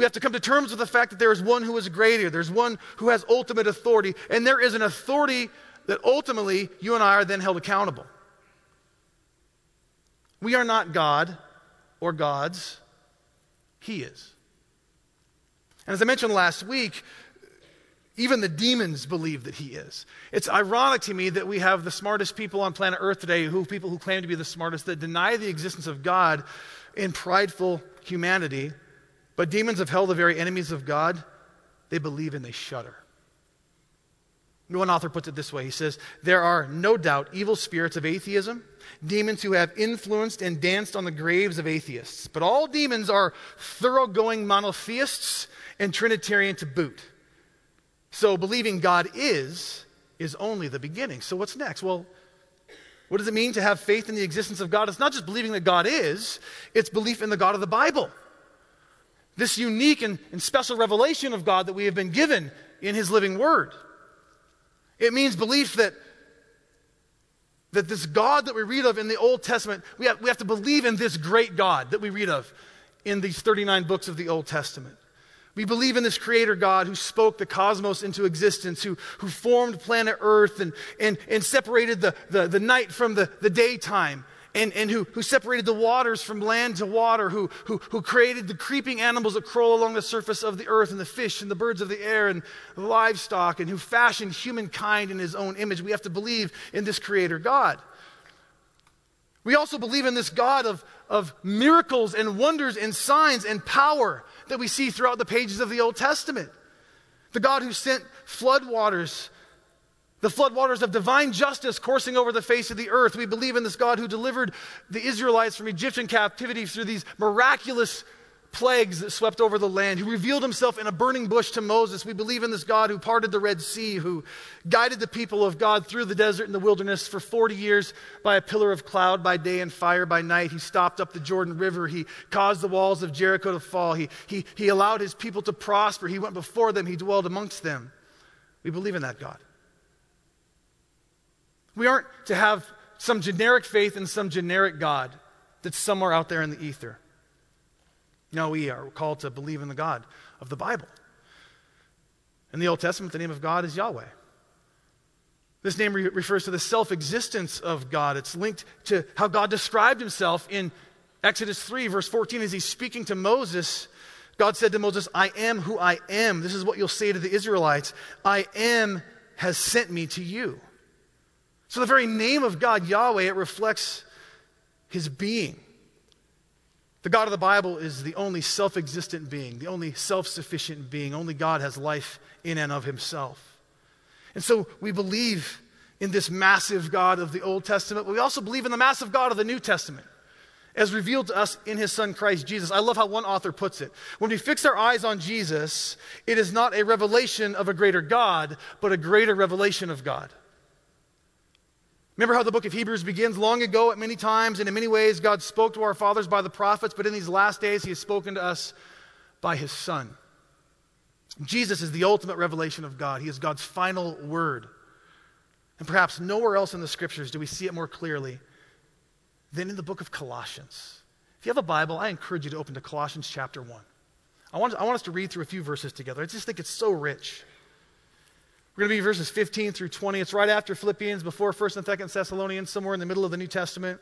We 0.00 0.04
have 0.04 0.12
to 0.12 0.20
come 0.20 0.32
to 0.32 0.40
terms 0.40 0.70
with 0.70 0.78
the 0.78 0.86
fact 0.86 1.10
that 1.10 1.18
there 1.18 1.30
is 1.30 1.42
one 1.42 1.62
who 1.62 1.76
is 1.76 1.90
greater, 1.90 2.30
there's 2.30 2.50
one 2.50 2.78
who 2.96 3.10
has 3.10 3.22
ultimate 3.28 3.66
authority, 3.66 4.14
and 4.30 4.46
there 4.46 4.58
is 4.58 4.72
an 4.72 4.80
authority 4.80 5.50
that 5.88 6.02
ultimately 6.02 6.70
you 6.80 6.94
and 6.94 7.04
I 7.04 7.16
are 7.16 7.24
then 7.26 7.38
held 7.38 7.58
accountable. 7.58 8.06
We 10.40 10.54
are 10.54 10.64
not 10.64 10.94
God 10.94 11.36
or 12.00 12.14
gods, 12.14 12.80
He 13.80 14.02
is. 14.02 14.32
And 15.86 15.92
as 15.92 16.00
I 16.00 16.06
mentioned 16.06 16.32
last 16.32 16.62
week, 16.62 17.02
even 18.16 18.40
the 18.40 18.48
demons 18.48 19.04
believe 19.04 19.44
that 19.44 19.54
he 19.54 19.74
is. 19.74 20.06
It's 20.32 20.48
ironic 20.48 21.02
to 21.02 21.14
me 21.14 21.28
that 21.28 21.46
we 21.46 21.58
have 21.58 21.84
the 21.84 21.90
smartest 21.90 22.36
people 22.36 22.62
on 22.62 22.72
planet 22.72 23.00
Earth 23.02 23.20
today, 23.20 23.44
who 23.44 23.66
people 23.66 23.90
who 23.90 23.98
claim 23.98 24.22
to 24.22 24.28
be 24.28 24.34
the 24.34 24.46
smartest, 24.46 24.86
that 24.86 24.98
deny 24.98 25.36
the 25.36 25.48
existence 25.48 25.86
of 25.86 26.02
God 26.02 26.42
in 26.96 27.12
prideful 27.12 27.82
humanity. 28.02 28.72
But 29.40 29.48
demons 29.48 29.80
of 29.80 29.88
hell, 29.88 30.06
the 30.06 30.14
very 30.14 30.38
enemies 30.38 30.70
of 30.70 30.84
God, 30.84 31.24
they 31.88 31.96
believe 31.96 32.34
and 32.34 32.44
they 32.44 32.50
shudder. 32.50 32.94
One 34.68 34.90
author 34.90 35.08
puts 35.08 35.28
it 35.28 35.34
this 35.34 35.50
way 35.50 35.64
He 35.64 35.70
says, 35.70 35.98
There 36.22 36.42
are 36.42 36.68
no 36.68 36.98
doubt 36.98 37.30
evil 37.32 37.56
spirits 37.56 37.96
of 37.96 38.04
atheism, 38.04 38.62
demons 39.02 39.40
who 39.40 39.52
have 39.52 39.72
influenced 39.78 40.42
and 40.42 40.60
danced 40.60 40.94
on 40.94 41.06
the 41.06 41.10
graves 41.10 41.58
of 41.58 41.66
atheists. 41.66 42.26
But 42.26 42.42
all 42.42 42.66
demons 42.66 43.08
are 43.08 43.32
thoroughgoing 43.56 44.46
monotheists 44.46 45.48
and 45.78 45.94
Trinitarian 45.94 46.54
to 46.56 46.66
boot. 46.66 47.00
So 48.10 48.36
believing 48.36 48.78
God 48.80 49.08
is, 49.14 49.86
is 50.18 50.34
only 50.34 50.68
the 50.68 50.78
beginning. 50.78 51.22
So 51.22 51.34
what's 51.34 51.56
next? 51.56 51.82
Well, 51.82 52.04
what 53.08 53.16
does 53.16 53.26
it 53.26 53.32
mean 53.32 53.54
to 53.54 53.62
have 53.62 53.80
faith 53.80 54.10
in 54.10 54.16
the 54.16 54.22
existence 54.22 54.60
of 54.60 54.68
God? 54.68 54.90
It's 54.90 54.98
not 54.98 55.12
just 55.12 55.24
believing 55.24 55.52
that 55.52 55.60
God 55.60 55.86
is, 55.86 56.40
it's 56.74 56.90
belief 56.90 57.22
in 57.22 57.30
the 57.30 57.38
God 57.38 57.54
of 57.54 57.62
the 57.62 57.66
Bible. 57.66 58.10
This 59.36 59.58
unique 59.58 60.02
and, 60.02 60.18
and 60.32 60.42
special 60.42 60.76
revelation 60.76 61.32
of 61.32 61.44
God 61.44 61.66
that 61.66 61.72
we 61.72 61.86
have 61.86 61.94
been 61.94 62.10
given 62.10 62.50
in 62.82 62.94
His 62.94 63.10
living 63.10 63.38
Word. 63.38 63.72
It 64.98 65.14
means 65.14 65.34
belief 65.34 65.74
that, 65.76 65.94
that 67.72 67.88
this 67.88 68.06
God 68.06 68.46
that 68.46 68.54
we 68.54 68.62
read 68.62 68.84
of 68.84 68.98
in 68.98 69.08
the 69.08 69.16
Old 69.16 69.42
Testament, 69.42 69.82
we 69.98 70.06
have, 70.06 70.20
we 70.20 70.28
have 70.28 70.36
to 70.38 70.44
believe 70.44 70.84
in 70.84 70.96
this 70.96 71.16
great 71.16 71.56
God 71.56 71.92
that 71.92 72.00
we 72.00 72.10
read 72.10 72.28
of 72.28 72.52
in 73.04 73.20
these 73.20 73.40
39 73.40 73.84
books 73.84 74.08
of 74.08 74.16
the 74.16 74.28
Old 74.28 74.46
Testament. 74.46 74.96
We 75.54 75.64
believe 75.64 75.96
in 75.96 76.04
this 76.04 76.18
creator 76.18 76.54
God 76.54 76.86
who 76.86 76.94
spoke 76.94 77.38
the 77.38 77.46
cosmos 77.46 78.02
into 78.02 78.24
existence, 78.24 78.82
who, 78.82 78.96
who 79.18 79.28
formed 79.28 79.80
planet 79.80 80.16
Earth 80.20 80.60
and, 80.60 80.72
and, 81.00 81.18
and 81.28 81.42
separated 81.42 82.00
the, 82.00 82.14
the, 82.30 82.46
the 82.46 82.60
night 82.60 82.92
from 82.92 83.14
the, 83.14 83.30
the 83.40 83.50
daytime, 83.50 84.24
and, 84.54 84.72
and 84.72 84.90
who, 84.90 85.04
who 85.12 85.22
separated 85.22 85.64
the 85.64 85.72
waters 85.72 86.22
from 86.22 86.40
land 86.40 86.76
to 86.76 86.86
water, 86.86 87.30
who, 87.30 87.48
who, 87.66 87.78
who 87.90 88.02
created 88.02 88.48
the 88.48 88.54
creeping 88.54 89.00
animals 89.00 89.34
that 89.34 89.44
crawl 89.44 89.76
along 89.76 89.94
the 89.94 90.02
surface 90.02 90.42
of 90.42 90.58
the 90.58 90.66
earth, 90.66 90.90
and 90.90 90.98
the 90.98 91.04
fish 91.04 91.40
and 91.40 91.50
the 91.50 91.54
birds 91.54 91.80
of 91.80 91.88
the 91.88 92.00
air 92.02 92.28
and 92.28 92.42
the 92.74 92.80
livestock, 92.80 93.60
and 93.60 93.68
who 93.68 93.78
fashioned 93.78 94.32
humankind 94.32 95.10
in 95.10 95.18
his 95.18 95.34
own 95.34 95.56
image. 95.56 95.82
We 95.82 95.92
have 95.92 96.02
to 96.02 96.10
believe 96.10 96.52
in 96.72 96.84
this 96.84 96.98
creator 96.98 97.38
God. 97.38 97.78
We 99.44 99.54
also 99.54 99.78
believe 99.78 100.04
in 100.04 100.14
this 100.14 100.30
God 100.30 100.66
of, 100.66 100.84
of 101.08 101.32
miracles 101.42 102.14
and 102.14 102.36
wonders 102.36 102.76
and 102.76 102.94
signs 102.94 103.44
and 103.44 103.64
power 103.64 104.24
that 104.48 104.58
we 104.58 104.68
see 104.68 104.90
throughout 104.90 105.18
the 105.18 105.24
pages 105.24 105.60
of 105.60 105.70
the 105.70 105.80
Old 105.80 105.96
Testament. 105.96 106.50
The 107.32 107.40
God 107.40 107.62
who 107.62 107.72
sent 107.72 108.04
floodwaters, 108.26 109.28
the 110.20 110.28
floodwaters 110.28 110.82
of 110.82 110.90
divine 110.90 111.32
justice 111.32 111.78
coursing 111.78 112.16
over 112.16 112.32
the 112.32 112.42
face 112.42 112.70
of 112.70 112.76
the 112.76 112.90
earth. 112.90 113.16
We 113.16 113.26
believe 113.26 113.56
in 113.56 113.62
this 113.62 113.76
God 113.76 113.98
who 113.98 114.08
delivered 114.08 114.52
the 114.90 115.02
Israelites 115.02 115.56
from 115.56 115.68
Egyptian 115.68 116.06
captivity 116.06 116.66
through 116.66 116.84
these 116.84 117.04
miraculous 117.18 118.04
plagues 118.52 119.00
that 119.00 119.10
swept 119.10 119.40
over 119.40 119.58
the 119.58 119.68
land, 119.68 120.00
who 120.00 120.10
revealed 120.10 120.42
himself 120.42 120.78
in 120.78 120.86
a 120.86 120.92
burning 120.92 121.28
bush 121.28 121.52
to 121.52 121.60
Moses. 121.60 122.04
We 122.04 122.12
believe 122.12 122.42
in 122.42 122.50
this 122.50 122.64
God 122.64 122.90
who 122.90 122.98
parted 122.98 123.30
the 123.30 123.38
Red 123.38 123.60
Sea, 123.60 123.96
who 123.96 124.24
guided 124.68 125.00
the 125.00 125.06
people 125.06 125.44
of 125.44 125.58
God 125.58 125.86
through 125.86 126.06
the 126.06 126.14
desert 126.14 126.44
and 126.44 126.54
the 126.54 126.58
wilderness 126.58 127.06
for 127.06 127.20
40 127.20 127.54
years 127.54 127.94
by 128.24 128.36
a 128.36 128.42
pillar 128.42 128.72
of 128.72 128.84
cloud 128.84 129.22
by 129.22 129.36
day 129.36 129.60
and 129.60 129.72
fire 129.72 130.06
by 130.06 130.22
night. 130.22 130.50
He 130.50 130.58
stopped 130.58 131.00
up 131.00 131.12
the 131.12 131.20
Jordan 131.20 131.58
River. 131.58 131.86
He 131.86 132.06
caused 132.30 132.60
the 132.60 132.68
walls 132.68 133.02
of 133.02 133.12
Jericho 133.12 133.52
to 133.52 133.60
fall. 133.60 133.94
He, 133.94 134.08
he, 134.26 134.44
he 134.56 134.68
allowed 134.68 135.00
his 135.00 135.14
people 135.14 135.42
to 135.42 135.52
prosper. 135.52 136.08
He 136.08 136.18
went 136.18 136.34
before 136.34 136.72
them. 136.72 136.86
He 136.86 136.96
dwelled 136.96 137.26
amongst 137.26 137.62
them. 137.62 137.92
We 138.62 138.70
believe 138.70 138.94
in 138.94 139.02
that 139.02 139.18
God. 139.18 139.38
We 141.76 141.86
aren't 141.86 142.06
to 142.26 142.34
have 142.34 142.66
some 142.98 143.20
generic 143.20 143.64
faith 143.64 143.96
in 143.96 144.06
some 144.06 144.30
generic 144.30 144.78
God 144.78 145.10
that's 145.62 145.78
somewhere 145.78 146.12
out 146.12 146.28
there 146.28 146.42
in 146.42 146.50
the 146.50 146.60
ether. 146.62 146.98
No, 148.32 148.50
we 148.50 148.70
are 148.70 148.86
called 148.90 149.20
to 149.20 149.30
believe 149.30 149.62
in 149.62 149.68
the 149.68 149.74
God 149.74 150.04
of 150.40 150.48
the 150.48 150.56
Bible. 150.56 150.86
In 152.52 152.60
the 152.60 152.68
Old 152.68 152.80
Testament, 152.80 153.12
the 153.12 153.18
name 153.18 153.30
of 153.30 153.40
God 153.40 153.64
is 153.64 153.76
Yahweh. 153.76 154.04
This 155.62 155.78
name 155.78 155.92
re- 155.92 156.08
refers 156.08 156.44
to 156.44 156.50
the 156.50 156.58
self 156.58 156.90
existence 156.92 157.60
of 157.60 157.90
God. 157.90 158.16
It's 158.16 158.34
linked 158.34 158.64
to 158.84 159.04
how 159.14 159.28
God 159.28 159.50
described 159.50 160.00
himself 160.00 160.48
in 160.50 160.72
Exodus 161.22 161.62
3, 161.62 161.88
verse 161.88 162.08
14, 162.08 162.40
as 162.40 162.52
he's 162.52 162.64
speaking 162.64 163.04
to 163.06 163.14
Moses. 163.14 163.88
God 164.38 164.56
said 164.56 164.72
to 164.72 164.78
Moses, 164.78 165.06
I 165.14 165.30
am 165.36 165.60
who 165.60 165.78
I 165.78 165.98
am. 166.08 166.40
This 166.40 166.54
is 166.54 166.64
what 166.64 166.78
you'll 166.78 166.88
say 166.88 167.12
to 167.12 167.18
the 167.18 167.30
Israelites 167.30 167.92
I 168.24 168.46
am 168.54 169.02
has 169.36 169.58
sent 169.58 169.90
me 169.90 170.06
to 170.08 170.22
you. 170.22 170.60
So 171.70 171.78
the 171.78 171.86
very 171.86 172.08
name 172.08 172.42
of 172.42 172.58
God, 172.58 172.88
Yahweh, 172.88 173.22
it 173.22 173.36
reflects 173.36 174.02
his 174.88 175.08
being. 175.08 175.54
The 177.02 177.10
God 177.10 177.28
of 177.28 177.30
the 177.30 177.38
Bible 177.38 177.78
is 177.78 178.02
the 178.02 178.16
only 178.16 178.40
self 178.40 178.76
existent 178.76 179.30
being, 179.30 179.60
the 179.60 179.68
only 179.68 179.92
self 179.92 180.26
sufficient 180.26 180.90
being. 180.90 181.14
Only 181.14 181.32
God 181.32 181.60
has 181.60 181.78
life 181.78 182.18
in 182.42 182.58
and 182.58 182.72
of 182.72 182.84
himself. 182.84 183.56
And 184.34 184.42
so 184.42 184.66
we 184.80 184.90
believe 184.90 185.62
in 186.00 186.10
this 186.10 186.28
massive 186.28 186.90
God 186.90 187.20
of 187.20 187.30
the 187.30 187.40
Old 187.40 187.64
Testament, 187.64 188.04
but 188.04 188.12
we 188.12 188.18
also 188.18 188.40
believe 188.40 188.64
in 188.64 188.72
the 188.72 188.76
massive 188.76 189.12
God 189.12 189.30
of 189.30 189.36
the 189.36 189.44
New 189.44 189.60
Testament, 189.60 190.08
as 190.74 190.92
revealed 190.92 191.28
to 191.28 191.36
us 191.36 191.56
in 191.66 191.78
his 191.78 191.92
Son 191.92 192.14
Christ 192.14 192.48
Jesus. 192.48 192.72
I 192.72 192.80
love 192.80 192.96
how 192.96 193.06
one 193.06 193.24
author 193.24 193.52
puts 193.52 193.80
it. 193.80 193.92
When 194.18 194.32
we 194.32 194.38
fix 194.38 194.66
our 194.66 194.76
eyes 194.76 195.04
on 195.04 195.20
Jesus, 195.20 195.96
it 196.26 196.36
is 196.36 196.52
not 196.52 196.74
a 196.74 196.82
revelation 196.82 197.54
of 197.54 197.68
a 197.68 197.74
greater 197.74 198.02
God, 198.02 198.56
but 198.80 198.90
a 198.90 198.96
greater 198.96 199.36
revelation 199.36 199.88
of 199.88 200.02
God. 200.02 200.30
Remember 202.20 202.34
how 202.34 202.42
the 202.42 202.52
book 202.52 202.66
of 202.66 202.74
Hebrews 202.74 203.02
begins 203.02 203.38
long 203.38 203.62
ago 203.62 203.92
at 203.92 203.96
many 203.96 204.14
times 204.14 204.60
and 204.60 204.68
in 204.68 204.74
many 204.74 204.88
ways 204.88 205.20
God 205.20 205.42
spoke 205.42 205.72
to 205.72 205.82
our 205.82 205.94
fathers 205.94 206.28
by 206.28 206.42
the 206.42 206.50
prophets, 206.50 206.92
but 206.94 207.06
in 207.06 207.14
these 207.14 207.30
last 207.30 207.62
days 207.62 207.82
he 207.82 207.88
has 207.92 207.98
spoken 207.98 208.34
to 208.34 208.42
us 208.42 208.74
by 209.40 209.56
his 209.56 209.72
Son. 209.72 210.10
Jesus 211.40 211.80
is 211.80 211.92
the 211.92 212.04
ultimate 212.04 212.36
revelation 212.36 212.84
of 212.84 212.98
God. 212.98 213.22
He 213.22 213.30
is 213.30 213.38
God's 213.38 213.62
final 213.62 214.16
word. 214.16 214.66
And 215.78 215.88
perhaps 215.88 216.20
nowhere 216.20 216.56
else 216.56 216.74
in 216.74 216.82
the 216.82 216.88
scriptures 216.88 217.30
do 217.30 217.38
we 217.38 217.46
see 217.46 217.64
it 217.64 217.72
more 217.72 217.88
clearly 217.88 218.38
than 219.54 219.70
in 219.70 219.76
the 219.76 219.82
book 219.82 220.02
of 220.02 220.10
Colossians. 220.10 221.00
If 221.40 221.46
you 221.46 221.50
have 221.50 221.56
a 221.56 221.62
Bible, 221.62 221.98
I 221.98 222.10
encourage 222.10 222.44
you 222.44 222.50
to 222.50 222.58
open 222.58 222.74
to 222.74 222.82
Colossians 222.82 223.30
chapter 223.30 223.62
1. 223.62 223.80
I 224.52 224.58
want, 224.58 224.74
I 224.74 224.84
want 224.84 224.96
us 224.96 225.02
to 225.04 225.10
read 225.10 225.30
through 225.30 225.44
a 225.44 225.46
few 225.46 225.62
verses 225.62 225.94
together. 225.94 226.22
I 226.22 226.26
just 226.26 226.44
think 226.44 226.60
it's 226.60 226.68
so 226.68 226.90
rich. 226.90 227.44
We're 228.80 228.86
going 228.86 228.96
to 228.96 229.02
be 229.02 229.04
verses 229.04 229.28
15 229.28 229.72
through 229.72 229.90
20. 229.90 230.20
It's 230.20 230.32
right 230.32 230.48
after 230.48 230.74
Philippians, 230.74 231.22
before 231.22 231.52
1st 231.52 231.76
and 231.76 231.86
2nd 231.86 232.10
Thessalonians, 232.10 232.70
somewhere 232.70 232.94
in 232.94 233.00
the 233.00 233.04
middle 233.04 233.26
of 233.26 233.30
the 233.30 233.36
New 233.36 233.46
Testament. 233.46 234.00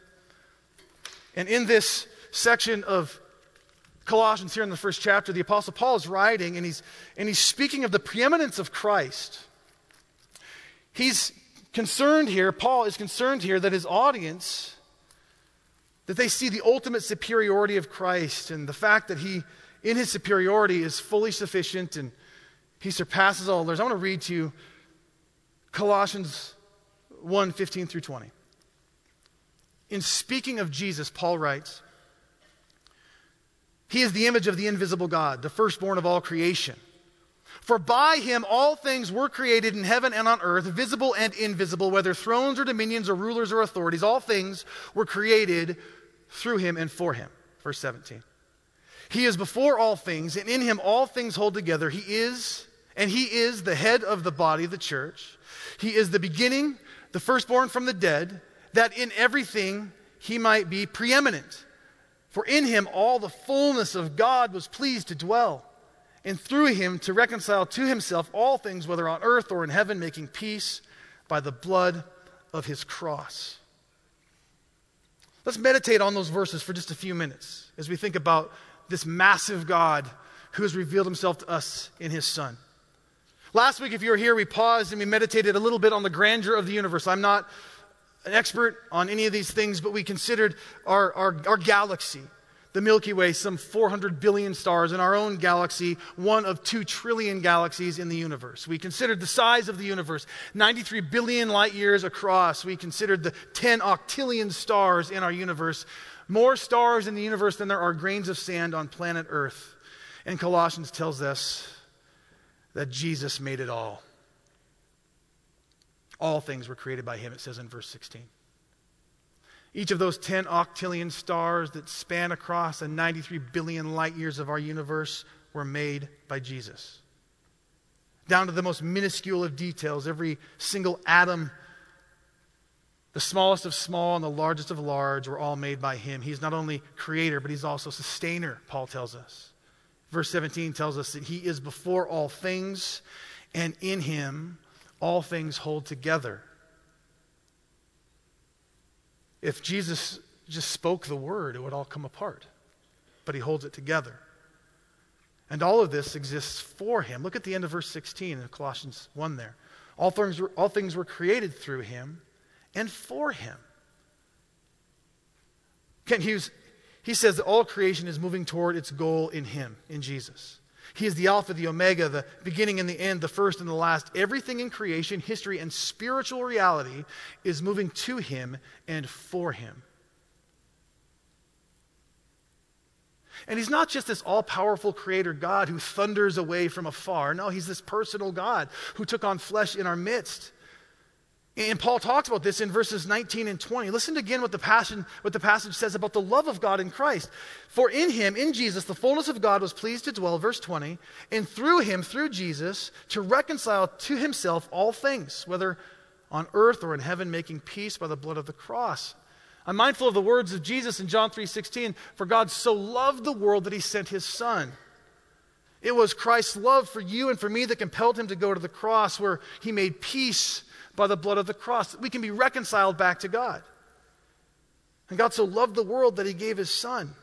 And 1.35 1.49
in 1.49 1.67
this 1.67 2.07
section 2.31 2.85
of 2.85 3.19
Colossians, 4.05 4.55
here 4.55 4.63
in 4.63 4.71
the 4.71 4.77
first 4.77 5.01
chapter, 5.01 5.33
the 5.33 5.41
Apostle 5.41 5.73
Paul 5.73 5.97
is 5.97 6.07
writing 6.07 6.57
and 6.57 6.65
he's, 6.65 6.85
and 7.17 7.27
he's 7.27 7.41
speaking 7.41 7.83
of 7.83 7.91
the 7.91 7.99
preeminence 7.99 8.61
of 8.61 8.71
Christ. 8.71 9.41
He's 10.93 11.33
concerned 11.73 12.29
here, 12.29 12.53
Paul 12.53 12.85
is 12.85 12.97
concerned 12.97 13.43
here 13.43 13.59
that 13.59 13.73
his 13.73 13.85
audience 13.85 14.77
that 16.07 16.17
they 16.17 16.29
see 16.29 16.51
the 16.51 16.63
ultimate 16.65 17.03
superiority 17.03 17.79
of 17.79 17.91
Christ 17.91 18.53
and 18.53 18.69
the 18.69 18.73
fact 18.73 19.09
that 19.09 19.19
he, 19.19 19.43
in 19.83 19.97
his 19.97 20.13
superiority, 20.13 20.85
is 20.85 21.01
fully 21.01 21.33
sufficient 21.33 21.97
and 21.97 22.13
he 22.81 22.91
surpasses 22.91 23.49
all 23.49 23.63
others. 23.63 23.81
I 23.81 23.83
want 23.83 23.93
to 23.93 23.97
read 23.97 24.21
to 24.23 24.35
you 24.35 24.53
Colossians 25.73 26.55
1 27.23 27.53
15 27.53 27.87
through 27.87 28.01
20. 28.03 28.31
In 29.91 30.01
speaking 30.01 30.59
of 30.61 30.71
Jesus, 30.71 31.11
Paul 31.11 31.39
writes, 31.39 31.83
He 33.89 34.03
is 34.03 34.13
the 34.13 34.27
image 34.27 34.47
of 34.47 34.57
the 34.57 34.67
invisible 34.67 35.09
God, 35.09 35.43
the 35.43 35.51
firstborn 35.51 35.99
of 35.99 36.07
all 36.07 36.21
creation. 36.21 36.77
For 37.63 37.79
by 37.79 38.17
him 38.17 38.45
all 38.49 38.77
things 38.77 39.11
were 39.11 39.29
created 39.29 39.75
in 39.75 39.85
heaven 39.85 40.13
and 40.13 40.29
on 40.29 40.41
earth, 40.43 40.65
visible 40.65 41.15
and 41.19 41.35
invisible, 41.35 41.91
whether 41.91 42.15
thrones 42.15 42.59
or 42.59 42.65
dominions 42.65 43.09
or 43.09 43.15
rulers 43.15 43.53
or 43.53 43.63
authorities, 43.63 44.03
all 44.03 44.21
things 44.21 44.65
were 44.95 45.07
created 45.07 45.77
through 46.29 46.59
him 46.59 46.77
and 46.77 46.91
for 46.91 47.15
him. 47.15 47.31
Verse 47.63 47.79
17. 47.79 48.23
He 49.11 49.25
is 49.25 49.37
before 49.37 49.79
all 49.79 49.97
things, 49.97 50.37
and 50.37 50.49
in 50.49 50.61
him 50.61 50.81
all 50.85 51.07
things 51.07 51.35
hold 51.35 51.55
together. 51.55 51.89
He 51.89 52.05
is, 52.15 52.67
and 52.99 53.09
he 53.09 53.23
is 53.23 53.63
the 53.63 53.77
head 53.77 54.03
of 54.03 54.25
the 54.25 54.33
body, 54.33 54.65
of 54.65 54.73
the 54.73 54.77
church. 54.77 55.39
He 55.79 55.95
is 55.95 56.11
the 56.11 56.19
beginning, 56.19 56.77
the 57.13 57.21
firstborn 57.21 57.69
from 57.69 57.87
the 57.87 57.95
dead, 57.95 58.41
that 58.75 58.99
in 58.99 59.13
everything 59.17 59.93
he 60.19 60.37
might 60.37 60.69
be 60.69 60.85
preeminent. 60.85 61.65
For 62.31 62.45
in 62.45 62.67
him 62.67 62.89
all 62.93 63.21
the 63.21 63.29
fullness 63.29 63.95
of 63.95 64.17
God 64.17 64.53
was 64.53 64.67
pleased 64.67 65.09
to 65.09 65.15
dwell, 65.15 65.65
and 66.25 66.39
through 66.39 66.75
him 66.75 66.99
to 67.01 67.13
reconcile 67.13 67.65
to 67.67 67.87
himself 67.87 68.29
all 68.33 68.59
things, 68.59 68.89
whether 68.89 69.09
on 69.09 69.23
earth 69.23 69.53
or 69.53 69.63
in 69.63 69.71
heaven, 69.71 70.01
making 70.01 70.27
peace 70.27 70.83
by 71.29 71.39
the 71.39 71.53
blood 71.53 72.03
of 72.53 72.67
his 72.67 72.83
cross. 72.83 73.59
Let's 75.45 75.57
meditate 75.57 76.01
on 76.01 76.15
those 76.15 76.31
verses 76.31 76.63
for 76.63 76.73
just 76.73 76.91
a 76.91 76.97
few 76.97 77.15
minutes 77.15 77.71
as 77.79 77.89
we 77.89 77.97
think 77.97 78.17
about 78.17 78.53
this 78.89 79.07
massive 79.07 79.69
God 79.69 80.11
who 80.53 80.65
has 80.65 80.75
revealed 80.75 81.07
himself 81.07 81.39
to 81.39 81.49
us 81.49 81.91
in 82.01 82.11
his 82.11 82.25
Son. 82.25 82.57
Last 83.55 83.81
week, 83.81 83.93
if 83.93 84.03
you 84.03 84.11
were 84.11 84.17
here, 84.17 84.35
we 84.35 84.45
paused 84.45 84.93
and 84.93 84.99
we 84.99 85.07
meditated 85.07 85.57
a 85.57 85.61
little 85.61 85.79
bit 85.79 85.93
on 85.93 86.03
the 86.03 86.11
grandeur 86.11 86.55
of 86.55 86.67
the 86.67 86.73
universe. 86.73 87.07
I'm 87.07 87.21
not 87.21 87.49
an 88.25 88.35
expert 88.35 88.77
on 88.93 89.09
any 89.09 89.27
of 89.27 89.33
these 89.33 89.51
things, 89.51 89.81
but 89.81 89.93
we 89.93 90.05
considered 90.05 90.55
our, 90.87 91.15
our, 91.15 91.37
our 91.47 91.57
galaxy 91.57 92.23
the 92.75 92.83
Milky 92.83 93.13
Way, 93.13 93.33
some 93.33 93.57
400 93.57 94.21
billion 94.21 94.55
stars, 94.55 94.93
in 94.93 95.01
our 95.01 95.15
own 95.15 95.37
galaxy, 95.37 95.97
one 96.17 96.45
of 96.45 96.63
2 96.63 96.85
trillion 96.85 97.41
galaxies 97.41 97.99
in 97.99 98.09
the 98.09 98.17
universe. 98.17 98.69
We 98.69 98.79
considered 98.79 99.21
the 99.21 99.27
size 99.27 99.69
of 99.69 99.79
the 99.79 99.85
universe, 99.85 100.27
93 100.55 101.01
billion 101.01 101.49
light 101.49 101.75
years 101.75 102.05
across. 102.05 102.65
We 102.65 102.77
considered 102.77 103.23
the 103.23 103.33
10 103.55 103.81
octillion 103.81 104.53
stars 104.53 105.11
in 105.11 105.23
our 105.23 105.33
universe, 105.33 105.87
more 106.29 106.57
stars 106.57 107.07
in 107.07 107.15
the 107.15 107.23
universe 107.23 107.57
than 107.57 107.69
there 107.69 107.81
are 107.81 107.95
grains 107.95 108.29
of 108.29 108.39
sand 108.39 108.75
on 108.75 108.89
planet 108.89 109.27
Earth. 109.31 109.75
And 110.27 110.39
Colossians 110.39 110.91
tells 110.91 111.23
us 111.23 111.78
that 112.79 112.91
Jesus 112.91 113.41
made 113.41 113.59
it 113.59 113.69
all. 113.69 114.01
All 116.21 116.41
things 116.41 116.69
were 116.69 116.77
created 116.77 117.05
by 117.05 117.17
him, 117.17 117.33
it 117.33 117.41
says 117.41 117.59
in 117.59 117.69
verse 117.69 117.89
16. 117.89 118.23
Each 119.75 119.91
of 119.91 119.99
those 119.99 120.17
10 120.17 120.45
octillion 120.45 121.11
stars 121.11 121.73
that 121.73 121.89
span 121.89 122.31
across 122.31 122.79
the 122.79 122.87
93 122.87 123.39
billion 123.39 123.97
light 123.97 124.15
years 124.15 124.39
of 124.39 124.49
our 124.49 124.61
universe 124.61 125.25
were 125.53 125.65
made 125.65 126.09
by 126.29 126.39
Jesus. 126.39 127.01
Down 128.29 128.47
to 128.47 128.53
the 128.53 128.63
most 128.63 128.81
minuscule 128.81 129.43
of 129.43 129.57
details, 129.57 130.07
every 130.07 130.39
single 130.59 131.01
atom, 131.05 131.51
the 133.13 133.19
smallest 133.19 133.67
of 133.67 133.75
small 133.75 134.15
and 134.15 134.25
the 134.25 134.31
largest 134.31 134.71
of 134.71 134.79
large, 134.79 135.27
were 135.27 135.41
all 135.41 135.57
made 135.57 135.81
by 135.81 135.97
Him. 135.97 136.21
He's 136.21 136.41
not 136.41 136.53
only 136.53 136.81
creator, 136.95 137.41
but 137.41 137.51
He's 137.51 137.65
also 137.65 137.91
sustainer, 137.91 138.61
Paul 138.69 138.87
tells 138.87 139.17
us. 139.17 139.48
Verse 140.11 140.31
17 140.31 140.73
tells 140.73 140.97
us 140.97 141.13
that 141.13 141.25
He 141.25 141.39
is 141.39 141.61
before 141.61 142.09
all 142.09 142.29
things, 142.29 143.03
and 143.55 143.75
in 143.81 144.01
Him 144.01 144.59
all 145.01 145.23
things 145.23 145.59
hold 145.59 145.87
together. 145.87 146.43
If 149.41 149.63
Jesus 149.63 150.19
just 150.49 150.71
spoke 150.71 151.07
the 151.07 151.17
word, 151.17 151.57
it 151.57 151.63
would 151.63 151.73
all 151.73 151.85
come 151.85 152.05
apart. 152.05 152.47
But 153.25 153.35
he 153.35 153.41
holds 153.41 153.65
it 153.65 153.73
together. 153.73 154.19
And 155.51 155.63
all 155.63 155.81
of 155.81 155.91
this 155.91 156.17
exists 156.17 156.61
for 156.61 157.03
him. 157.03 157.23
Look 157.23 157.37
at 157.37 157.45
the 157.45 157.55
end 157.55 157.65
of 157.65 157.71
verse 157.71 157.89
16 157.89 158.39
in 158.39 158.49
Colossians 158.49 159.09
1 159.15 159.37
there. 159.37 159.57
All 159.97 160.11
things, 160.11 160.41
were, 160.41 160.51
all 160.57 160.69
things 160.69 160.97
were 160.97 161.05
created 161.05 161.55
through 161.55 161.81
him 161.81 162.21
and 162.75 162.91
for 162.91 163.33
him. 163.33 163.57
Kent 166.07 166.23
Hughes, 166.23 166.51
he 167.09 167.15
says 167.15 167.37
that 167.37 167.45
all 167.45 167.65
creation 167.65 168.07
is 168.07 168.21
moving 168.21 168.45
toward 168.45 168.77
its 168.77 168.91
goal 168.91 169.31
in 169.31 169.43
him, 169.43 169.79
in 169.89 170.03
Jesus. 170.03 170.59
He 170.93 171.07
is 171.07 171.15
the 171.15 171.29
Alpha, 171.29 171.55
the 171.55 171.67
Omega, 171.67 172.07
the 172.11 172.27
beginning 172.45 172.81
and 172.81 172.87
the 172.87 173.01
end, 173.01 173.23
the 173.23 173.29
first 173.29 173.61
and 173.61 173.69
the 173.69 173.73
last. 173.73 174.11
Everything 174.15 174.61
in 174.61 174.69
creation, 174.69 175.19
history, 175.19 175.59
and 175.59 175.73
spiritual 175.73 176.45
reality 176.45 177.07
is 177.45 177.63
moving 177.63 177.89
to 177.89 178.19
Him 178.19 178.59
and 178.87 179.09
for 179.09 179.53
Him. 179.53 179.83
And 183.47 183.59
he's 183.59 183.71
not 183.71 183.89
just 183.89 184.07
this 184.07 184.21
all 184.21 184.43
powerful 184.43 184.93
creator 184.93 185.33
God 185.33 185.71
who 185.71 185.79
thunders 185.79 186.37
away 186.37 186.69
from 186.69 186.85
afar. 186.85 187.33
No, 187.33 187.49
he's 187.49 187.67
this 187.67 187.81
personal 187.81 188.33
God 188.33 188.69
who 188.97 189.07
took 189.07 189.25
on 189.25 189.39
flesh 189.39 189.77
in 189.77 189.87
our 189.87 189.97
midst. 189.97 190.53
And 191.59 191.81
Paul 191.81 191.99
talks 191.99 192.29
about 192.29 192.45
this 192.45 192.61
in 192.61 192.71
verses 192.71 193.05
19 193.05 193.49
and 193.49 193.59
20. 193.59 193.91
Listen 193.91 194.17
again 194.17 194.41
what 194.41 194.53
the, 194.53 194.61
passion, 194.61 195.05
what 195.23 195.33
the 195.33 195.41
passage 195.41 195.75
says 195.75 195.97
about 195.97 196.13
the 196.13 196.21
love 196.21 196.47
of 196.47 196.61
God 196.61 196.79
in 196.79 196.89
Christ. 196.89 197.29
For 197.69 197.91
in 197.91 198.11
him, 198.11 198.37
in 198.37 198.53
Jesus, 198.53 198.85
the 198.85 198.95
fullness 198.95 199.27
of 199.27 199.41
God 199.41 199.61
was 199.61 199.73
pleased 199.73 200.05
to 200.05 200.13
dwell, 200.13 200.39
verse 200.39 200.61
20, 200.61 200.99
and 201.33 201.49
through 201.49 201.81
him, 201.81 202.05
through 202.05 202.29
Jesus, 202.29 202.93
to 203.09 203.21
reconcile 203.21 203.89
to 203.89 204.17
himself 204.17 204.69
all 204.71 204.93
things, 204.93 205.49
whether 205.49 205.77
on 206.31 206.47
earth 206.55 206.85
or 206.85 206.95
in 206.95 207.01
heaven, 207.01 207.29
making 207.29 207.59
peace 207.59 207.99
by 207.99 208.07
the 208.07 208.17
blood 208.17 208.37
of 208.37 208.47
the 208.47 208.53
cross. 208.53 209.17
I'm 209.67 209.75
mindful 209.75 210.07
of 210.07 210.15
the 210.15 210.23
words 210.23 210.53
of 210.53 210.63
Jesus 210.63 211.01
in 211.01 211.09
John 211.09 211.29
3:16, 211.31 211.97
for 212.15 212.25
God 212.25 212.53
so 212.53 212.73
loved 212.73 213.25
the 213.25 213.33
world 213.33 213.65
that 213.65 213.73
he 213.73 213.81
sent 213.81 214.11
his 214.11 214.25
son. 214.25 214.75
It 215.83 215.97
was 215.97 216.15
Christ's 216.15 216.57
love 216.57 216.89
for 216.89 217.01
you 217.01 217.31
and 217.31 217.39
for 217.39 217.49
me 217.49 217.65
that 217.65 217.81
compelled 217.81 218.17
him 218.17 218.29
to 218.29 218.37
go 218.37 218.55
to 218.55 218.61
the 218.61 218.69
cross 218.69 219.19
where 219.19 219.41
he 219.61 219.73
made 219.73 220.01
peace 220.01 220.63
by 220.99 221.07
the 221.07 221.17
blood 221.17 221.39
of 221.39 221.47
the 221.47 221.55
cross. 221.55 221.97
We 221.97 222.11
can 222.11 222.21
be 222.21 222.33
reconciled 222.33 222.99
back 222.99 223.21
to 223.21 223.29
God. 223.29 223.63
And 225.09 225.17
God 225.17 225.33
so 225.33 225.45
loved 225.45 225.75
the 225.75 225.83
world 225.83 226.17
that 226.17 226.27
he 226.27 226.35
gave 226.35 226.59
his 226.59 226.71
son. 226.71 227.15